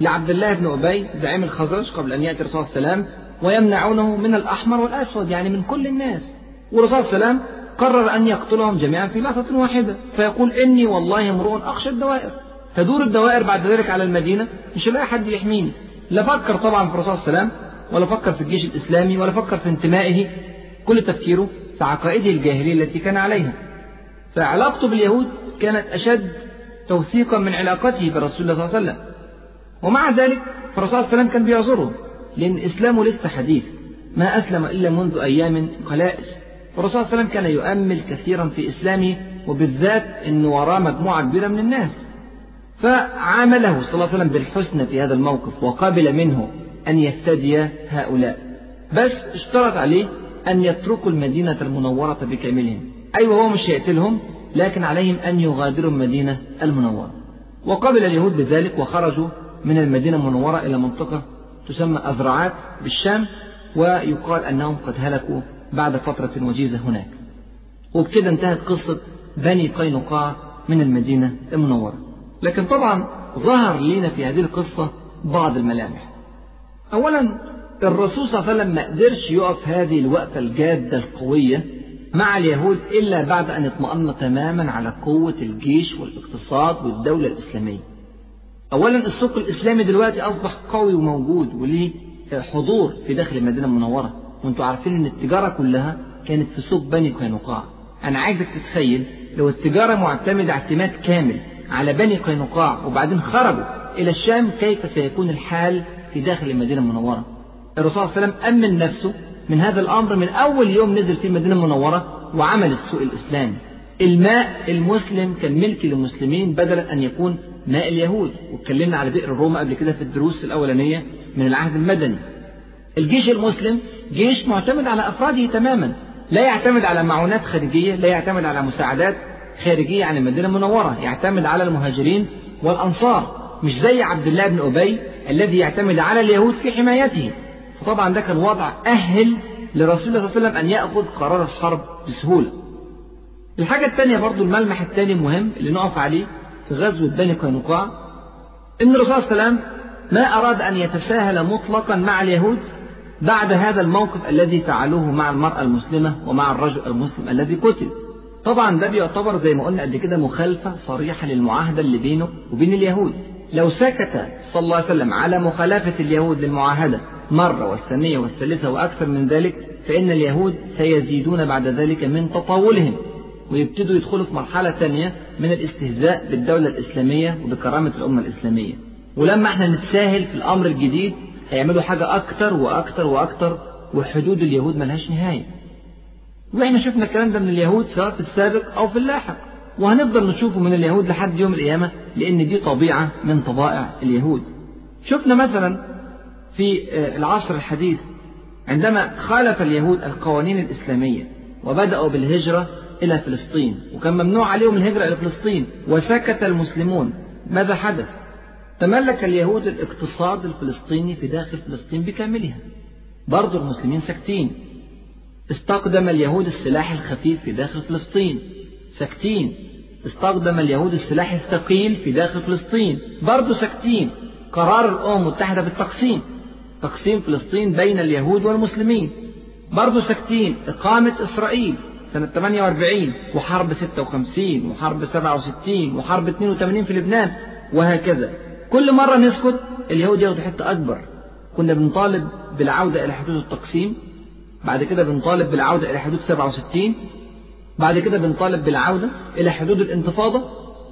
لعبد 0.00 0.30
الله 0.30 0.54
بن 0.54 0.66
أبي 0.66 1.06
زعيم 1.14 1.42
الخزرج 1.44 1.90
قبل 1.90 2.12
أن 2.12 2.22
يأتي 2.22 2.40
الرسول 2.40 2.64
صلى 2.64 2.76
الله 2.76 2.88
عليه 2.90 3.02
وسلم 3.02 3.14
ويمنعونه 3.42 4.16
من 4.16 4.34
الأحمر 4.34 4.80
والأسود 4.80 5.30
يعني 5.30 5.48
من 5.48 5.62
كل 5.62 5.86
الناس. 5.86 6.32
والرسول 6.72 7.04
صلى 7.04 7.14
الله 7.14 7.26
عليه 7.26 7.36
وسلم 7.36 7.46
قرر 7.78 8.16
أن 8.16 8.26
يقتلهم 8.26 8.78
جميعا 8.78 9.06
في 9.06 9.20
لحظة 9.20 9.56
واحدة 9.58 9.96
فيقول 10.16 10.52
إني 10.52 10.86
والله 10.86 11.30
امرؤ 11.30 11.56
أخشى 11.64 11.88
الدوائر. 11.88 12.30
تدور 12.76 13.02
الدوائر 13.02 13.42
بعد 13.42 13.66
ذلك 13.66 13.90
على 13.90 14.04
المدينة 14.04 14.46
مش 14.76 14.88
لاقي 14.88 15.06
حد 15.06 15.28
يحميني. 15.28 15.70
لا 16.10 16.22
فكر 16.22 16.56
طبعا 16.56 16.88
في 16.88 16.94
الرسول 16.94 17.16
صلى 17.16 17.28
الله 17.28 17.38
عليه 17.38 17.48
وسلم 17.48 17.60
ولا 17.92 18.06
فكر 18.06 18.32
في 18.32 18.40
الجيش 18.40 18.64
الإسلامي 18.64 19.18
ولا 19.18 19.30
فكر 19.32 19.58
في 19.58 19.68
انتمائه. 19.68 20.26
كل 20.86 21.02
تفكيره 21.02 21.48
في 21.78 21.84
عقائده 21.84 22.30
الجاهلية 22.30 22.72
التي 22.72 22.98
كان 22.98 23.16
عليها. 23.16 23.52
فعلاقته 24.34 24.88
باليهود 24.88 25.26
كانت 25.60 25.86
أشد 25.92 26.32
توثيقا 26.92 27.38
من 27.38 27.54
علاقته 27.54 28.10
برسول 28.14 28.42
الله 28.42 28.54
صلى 28.54 28.64
الله 28.64 28.76
عليه 28.76 28.78
وسلم. 28.78 28.98
ومع 29.82 30.10
ذلك 30.10 30.42
فالرسول 30.74 30.90
صلى 30.90 30.98
الله 30.98 31.08
عليه 31.08 31.18
وسلم 31.18 31.28
كان 31.28 31.44
بيعذره. 31.44 31.90
لأن 32.36 32.56
إسلامه 32.56 33.04
لسه 33.04 33.28
حديث. 33.28 33.64
ما 34.16 34.38
أسلم 34.38 34.64
إلا 34.64 34.90
منذ 34.90 35.18
أيام 35.18 35.68
قلائل. 35.90 36.24
والرسول 36.76 36.90
صلى 36.90 37.00
الله 37.00 37.12
عليه 37.12 37.22
وسلم 37.22 37.28
كان 37.34 37.46
يؤمل 37.46 38.00
كثيرا 38.00 38.48
في 38.56 38.68
إسلامه 38.68 39.16
وبالذات 39.46 40.04
أن 40.28 40.44
وراه 40.44 40.78
مجموعة 40.78 41.22
كبيرة 41.22 41.48
من 41.48 41.58
الناس. 41.58 42.06
فعامله 42.78 43.82
صلى 43.82 43.94
الله 43.94 44.08
عليه 44.08 44.16
وسلم 44.16 44.28
بالحسنى 44.28 44.86
في 44.86 45.00
هذا 45.02 45.14
الموقف 45.14 45.62
وقبل 45.62 46.12
منه 46.12 46.48
أن 46.88 46.98
يفتدي 46.98 47.68
هؤلاء. 47.88 48.38
بس 48.92 49.14
اشترط 49.34 49.76
عليه 49.76 50.06
أن 50.48 50.64
يتركوا 50.64 51.10
المدينة 51.10 51.60
المنورة 51.60 52.18
بكاملهم. 52.22 52.92
أيوة 53.14 53.36
هو 53.36 53.48
مش 53.48 53.70
هيقتلهم 53.70 54.20
لكن 54.56 54.84
عليهم 54.84 55.16
أن 55.16 55.40
يغادروا 55.40 55.90
المدينة 55.90 56.38
المنورة. 56.62 57.10
وقبل 57.66 58.04
اليهود 58.04 58.36
بذلك 58.36 58.78
وخرجوا 58.78 59.28
من 59.64 59.78
المدينة 59.78 60.16
المنورة 60.16 60.58
إلى 60.58 60.78
منطقة 60.78 61.22
تسمى 61.68 61.98
أذرعات 61.98 62.52
بالشام 62.82 63.26
ويقال 63.76 64.44
أنهم 64.44 64.76
قد 64.76 64.94
هلكوا 64.98 65.40
بعد 65.72 65.96
فترة 65.96 66.30
وجيزة 66.42 66.78
هناك. 66.78 67.08
وبكده 67.94 68.30
انتهت 68.30 68.62
قصة 68.62 69.00
بني 69.36 69.68
قينقاع 69.68 70.36
من 70.68 70.80
المدينة 70.80 71.36
المنورة. 71.52 71.94
لكن 72.42 72.64
طبعا 72.64 73.06
ظهر 73.38 73.80
لنا 73.80 74.08
في 74.08 74.24
هذه 74.24 74.40
القصة 74.40 74.90
بعض 75.24 75.56
الملامح. 75.56 76.08
أولا 76.92 77.38
الرسول 77.82 78.28
صلى 78.28 78.40
الله 78.40 78.50
عليه 78.50 78.62
وسلم 78.62 78.74
ما 78.74 78.84
قدرش 78.84 79.30
يقف 79.30 79.68
هذه 79.68 80.00
الوقفة 80.00 80.38
الجادة 80.40 80.96
القوية 80.96 81.64
مع 82.14 82.36
اليهود 82.36 82.78
إلا 82.90 83.22
بعد 83.22 83.50
أن 83.50 83.64
اطمأن 83.64 84.14
تماما 84.20 84.70
على 84.70 84.94
قوة 85.02 85.34
الجيش 85.42 85.94
والاقتصاد 85.94 86.86
والدولة 86.86 87.26
الإسلامية. 87.26 87.78
أولا 88.72 89.06
السوق 89.06 89.36
الإسلامي 89.36 89.84
دلوقتي 89.84 90.20
أصبح 90.20 90.54
قوي 90.72 90.94
وموجود 90.94 91.54
وليه 91.54 91.90
حضور 92.52 92.96
في 93.06 93.14
داخل 93.14 93.36
المدينة 93.36 93.66
المنورة. 93.66 94.14
وأنتوا 94.44 94.64
عارفين 94.64 94.94
إن 94.94 95.06
التجارة 95.06 95.48
كلها 95.48 95.98
كانت 96.26 96.50
في 96.50 96.60
سوق 96.60 96.82
بني 96.82 97.10
قينقاع. 97.10 97.64
أنا 98.04 98.18
عايزك 98.18 98.46
تتخيل 98.54 99.04
لو 99.36 99.48
التجارة 99.48 99.94
معتمدة 99.94 100.52
اعتماد 100.52 100.90
كامل 100.90 101.40
على 101.70 101.92
بني 101.92 102.16
قينقاع 102.16 102.86
وبعدين 102.86 103.20
خرجوا 103.20 103.64
إلى 103.98 104.10
الشام 104.10 104.50
كيف 104.60 104.90
سيكون 104.90 105.30
الحال 105.30 105.82
في 106.12 106.20
داخل 106.20 106.50
المدينة 106.50 106.80
المنورة؟ 106.80 107.26
الرسول 107.78 108.08
صلى 108.08 108.16
الله 108.16 108.16
عليه 108.16 108.34
وسلم 108.34 108.54
أمن 108.54 108.78
نفسه 108.78 109.14
من 109.48 109.60
هذا 109.60 109.80
الأمر 109.80 110.16
من 110.16 110.28
أول 110.28 110.70
يوم 110.70 110.98
نزل 110.98 111.16
في 111.16 111.26
المدينة 111.26 111.54
المنورة 111.54 112.30
وعمل 112.34 112.72
السوق 112.72 113.00
الإسلامي. 113.00 113.54
الماء 114.00 114.60
المسلم 114.68 115.34
كان 115.42 115.52
ملك 115.60 115.84
للمسلمين 115.84 116.52
بدلا 116.52 116.92
أن 116.92 117.02
يكون 117.02 117.36
ماء 117.66 117.88
اليهود. 117.88 118.30
واتكلمنا 118.52 118.98
على 118.98 119.10
بئر 119.10 119.28
روما 119.28 119.60
قبل 119.60 119.74
كده 119.74 119.92
في 119.92 120.02
الدروس 120.02 120.44
الأولانية 120.44 121.02
من 121.36 121.46
العهد 121.46 121.76
المدني. 121.76 122.16
الجيش 122.98 123.30
المسلم 123.30 123.78
جيش 124.12 124.48
معتمد 124.48 124.86
على 124.86 125.08
أفراده 125.08 125.46
تماما. 125.46 125.92
لا 126.30 126.40
يعتمد 126.40 126.84
على 126.84 127.02
معونات 127.02 127.44
خارجية 127.44 127.94
لا 127.94 128.08
يعتمد 128.08 128.44
على 128.44 128.62
مساعدات 128.62 129.16
خارجية 129.64 130.04
عن 130.04 130.16
المدينة 130.16 130.48
المنورة. 130.48 130.98
يعتمد 131.02 131.44
على 131.44 131.64
المهاجرين 131.64 132.26
والأنصار 132.62 133.42
مش 133.62 133.78
زي 133.80 134.02
عبد 134.02 134.26
الله 134.26 134.48
بن 134.48 134.58
أبي 134.58 134.98
الذي 135.30 135.58
يعتمد 135.58 135.98
على 135.98 136.20
اليهود 136.20 136.54
في 136.54 136.72
حمايته. 136.72 137.30
فطبعا 137.82 138.14
ده 138.14 138.20
كان 138.20 138.36
وضع 138.36 138.72
أهل 138.86 139.36
لرسول 139.74 140.08
الله 140.08 140.18
صلى 140.28 140.36
الله 140.36 140.48
عليه 140.48 140.48
وسلم 140.48 140.56
أن 140.56 140.70
يأخذ 140.70 141.04
قرار 141.08 141.42
الحرب 141.42 141.80
بسهولة. 142.08 142.52
الحاجة 143.58 143.86
الثانية 143.86 144.18
برضو 144.18 144.42
الملمح 144.42 144.80
الثاني 144.80 145.12
المهم 145.12 145.50
اللي 145.56 145.70
نقف 145.72 145.98
عليه 145.98 146.24
في 146.68 146.74
غزوة 146.74 147.08
بني 147.08 147.32
قينقاع. 147.32 147.90
إن 148.82 148.94
الرسول 148.94 149.14
صلى 149.22 149.30
الله 149.32 149.42
عليه 149.42 149.52
وسلم 149.52 149.60
ما 150.12 150.20
أراد 150.20 150.62
أن 150.62 150.76
يتساهل 150.76 151.46
مطلقا 151.46 151.96
مع 151.96 152.22
اليهود 152.22 152.58
بعد 153.22 153.52
هذا 153.52 153.80
الموقف 153.80 154.28
الذي 154.28 154.60
فعلوه 154.60 155.10
مع 155.10 155.30
المرأة 155.30 155.62
المسلمة 155.62 156.16
ومع 156.26 156.52
الرجل 156.52 156.80
المسلم 156.86 157.28
الذي 157.28 157.54
قتل. 157.54 157.88
طبعا 158.44 158.80
ده 158.80 158.86
بيعتبر 158.88 159.36
زي 159.36 159.54
ما 159.54 159.64
قلنا 159.64 159.82
قبل 159.82 159.96
كده 159.96 160.16
مخالفة 160.16 160.76
صريحة 160.76 161.26
للمعاهدة 161.26 161.80
اللي 161.80 161.98
بينه 161.98 162.28
وبين 162.52 162.72
اليهود. 162.72 163.12
لو 163.52 163.68
سكت 163.70 164.28
صلى 164.52 164.62
الله 164.64 164.76
عليه 164.76 164.84
وسلم 164.86 165.14
على 165.14 165.38
مخالفة 165.38 165.94
اليهود 166.00 166.40
للمعاهدة 166.40 167.00
مرة 167.32 167.70
والثانية 167.70 168.18
والثالثة 168.18 168.70
وأكثر 168.70 169.06
من 169.06 169.26
ذلك 169.28 169.54
فإن 169.88 170.10
اليهود 170.10 170.54
سيزيدون 170.76 171.44
بعد 171.44 171.66
ذلك 171.66 172.04
من 172.04 172.30
تطاولهم 172.30 172.94
ويبتدوا 173.50 173.96
يدخلوا 173.96 174.24
في 174.24 174.34
مرحلة 174.34 174.70
ثانية 174.70 175.12
من 175.40 175.52
الاستهزاء 175.52 176.26
بالدولة 176.30 176.68
الإسلامية 176.68 177.38
وبكرامة 177.44 177.92
الأمة 177.98 178.20
الإسلامية. 178.22 178.74
ولما 179.16 179.48
إحنا 179.48 179.68
نتساهل 179.68 180.24
في 180.24 180.34
الأمر 180.34 180.66
الجديد 180.66 181.12
هيعملوا 181.50 181.82
حاجة 181.82 182.16
أكتر 182.16 182.54
وأكتر 182.54 183.06
وأكتر 183.06 183.58
وحدود 183.94 184.42
اليهود 184.42 184.76
ملهاش 184.76 185.10
نهاية. 185.10 185.42
وإحنا 186.54 186.78
شفنا 186.78 187.04
الكلام 187.04 187.32
ده 187.32 187.38
من 187.38 187.48
اليهود 187.48 187.86
سواء 187.86 188.10
في 188.10 188.20
السابق 188.20 188.78
أو 188.78 188.88
في 188.88 188.98
اللاحق. 188.98 189.36
وهنفضل 189.78 190.28
نشوفه 190.28 190.60
من 190.60 190.74
اليهود 190.74 191.08
لحد 191.08 191.40
يوم 191.40 191.54
القيامة 191.54 191.90
لأن 192.16 192.48
دي 192.48 192.56
طبيعة 192.56 193.12
من 193.24 193.40
طبائع 193.40 193.90
اليهود. 194.02 194.42
شفنا 195.04 195.34
مثلا 195.34 195.91
في 196.56 196.88
العصر 197.16 197.54
الحديث 197.54 197.98
عندما 198.68 199.16
خالف 199.16 199.62
اليهود 199.62 200.02
القوانين 200.02 200.58
الإسلامية 200.58 201.28
وبدأوا 201.64 202.08
بالهجرة 202.08 202.68
إلى 203.02 203.18
فلسطين 203.18 203.80
وكان 203.94 204.14
ممنوع 204.14 204.46
عليهم 204.46 204.76
الهجرة 204.76 205.04
إلى 205.04 205.16
فلسطين 205.16 205.66
وسكت 205.88 206.42
المسلمون. 206.42 207.12
ماذا 207.50 207.74
حدث؟ 207.74 208.06
تملك 208.80 209.24
اليهود 209.24 209.66
الاقتصاد 209.66 210.44
الفلسطيني 210.44 211.16
في 211.16 211.26
داخل 211.26 211.58
فلسطين 211.58 212.02
بكاملها. 212.02 212.56
برضو 213.28 213.58
المسلمين 213.58 214.00
ساكتين. 214.00 214.50
استخدم 215.50 216.08
اليهود 216.08 216.46
السلاح 216.46 216.92
الخفيف 216.92 217.40
في 217.40 217.52
داخل 217.52 217.82
فلسطين. 217.82 218.40
ساكتين. 218.92 219.54
استخدم 220.06 220.58
اليهود 220.58 220.92
السلاح 220.92 221.32
الثقيل 221.32 221.96
في 221.96 222.12
داخل 222.12 222.40
فلسطين. 222.40 222.98
برضو 223.22 223.54
ساكتين. 223.54 224.10
قرار 224.52 224.88
الأمم 224.88 225.22
المتحدة 225.22 225.62
بالتقسيم. 225.62 226.20
تقسيم 226.82 227.20
فلسطين 227.20 227.72
بين 227.72 227.98
اليهود 227.98 228.44
والمسلمين. 228.44 229.10
برضو 229.72 230.00
ساكتين 230.00 230.56
إقامة 230.68 231.12
إسرائيل 231.22 231.74
سنة 232.12 232.26
48 232.26 233.12
وحرب 233.34 233.72
56 233.72 234.70
وحرب 234.70 235.04
67 235.04 235.96
وحرب 235.96 236.28
82 236.28 236.84
في 236.84 236.92
لبنان 236.92 237.32
وهكذا. 237.72 238.32
كل 238.70 238.92
مرة 238.92 239.16
نسكت 239.16 239.60
اليهود 239.90 240.20
ياخدوا 240.22 240.44
حتة 240.44 240.70
أكبر. 240.70 241.00
كنا 241.56 241.72
بنطالب 241.74 242.28
بالعودة 242.58 243.04
إلى 243.04 243.12
حدود 243.12 243.36
التقسيم 243.36 243.94
بعد 244.64 244.84
كده 244.84 245.02
بنطالب 245.02 245.50
بالعودة 245.50 245.90
إلى 245.90 245.98
حدود 245.98 246.20
67 246.20 246.94
بعد 247.78 247.98
كده 247.98 248.18
بنطالب 248.18 248.64
بالعودة 248.64 249.08
إلى 249.36 249.50
حدود 249.50 249.80
الانتفاضة. 249.80 250.44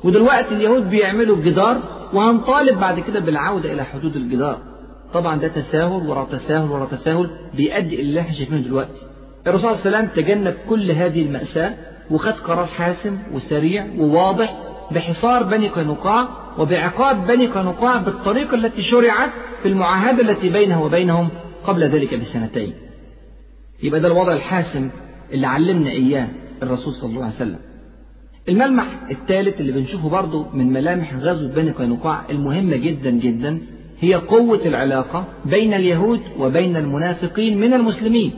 ودلوقتي 0.04 0.54
اليهود 0.54 0.90
بيعملوا 0.90 1.37
جدار 1.37 1.82
وهنطالب 2.12 2.80
بعد 2.80 3.00
كده 3.00 3.20
بالعودة 3.20 3.73
إلى 3.73 3.85
حدود 3.85 4.16
الجدار. 4.16 4.62
طبعا 5.14 5.36
ده 5.40 5.48
تساهل 5.48 6.06
ورا 6.08 6.24
تساهل 6.24 6.70
ورا 6.70 6.86
تساهل 6.86 7.30
بيؤدي 7.54 7.94
إلى 7.94 8.02
اللي 8.02 8.20
إحنا 8.20 8.32
شايفينه 8.32 8.60
دلوقتي 8.60 9.02
الرسول 9.46 9.76
صلى 9.76 9.86
الله 9.86 9.98
عليه 9.98 10.08
وسلم 10.08 10.24
تجنب 10.24 10.54
كل 10.68 10.90
هذه 10.90 11.22
المأساة 11.26 11.74
وخد 12.10 12.32
قرار 12.32 12.66
حاسم 12.66 13.18
وسريع 13.34 13.86
وواضح 13.98 14.58
بحصار 14.90 15.42
بني 15.42 15.68
قينقاع 15.68 16.28
وبعقاب 16.58 17.26
بني 17.26 17.46
قينقاع 17.46 17.96
بالطريقة 17.96 18.54
التي 18.54 18.82
شرعت 18.82 19.30
في 19.62 19.68
المعاهدة 19.68 20.22
التي 20.22 20.48
بينه 20.48 20.82
وبينهم 20.82 21.28
قبل 21.64 21.82
ذلك 21.84 22.14
بسنتين. 22.14 22.72
يبقى 23.82 24.00
ده 24.00 24.08
الوضع 24.08 24.32
الحاسم 24.32 24.88
اللي 25.32 25.46
علمنا 25.46 25.90
إياه 25.90 26.28
الرسول 26.62 26.94
صلى 26.94 27.10
الله 27.10 27.24
عليه 27.24 27.34
وسلم. 27.34 27.58
الملمح 28.48 28.86
الثالث 29.10 29.60
اللي 29.60 29.72
بنشوفه 29.72 30.08
برضه 30.08 30.46
من 30.54 30.72
ملامح 30.72 31.14
غزوة 31.14 31.48
بني 31.54 31.70
قينقاع 31.70 32.22
المهمة 32.30 32.76
جدا 32.76 33.10
جدا 33.10 33.58
هي 34.00 34.14
قوة 34.14 34.61
العلاقة 34.66 35.25
بين 35.45 35.75
اليهود 35.75 36.21
وبين 36.38 36.76
المنافقين 36.76 37.61
من 37.61 37.75
المسلمين. 37.75 38.33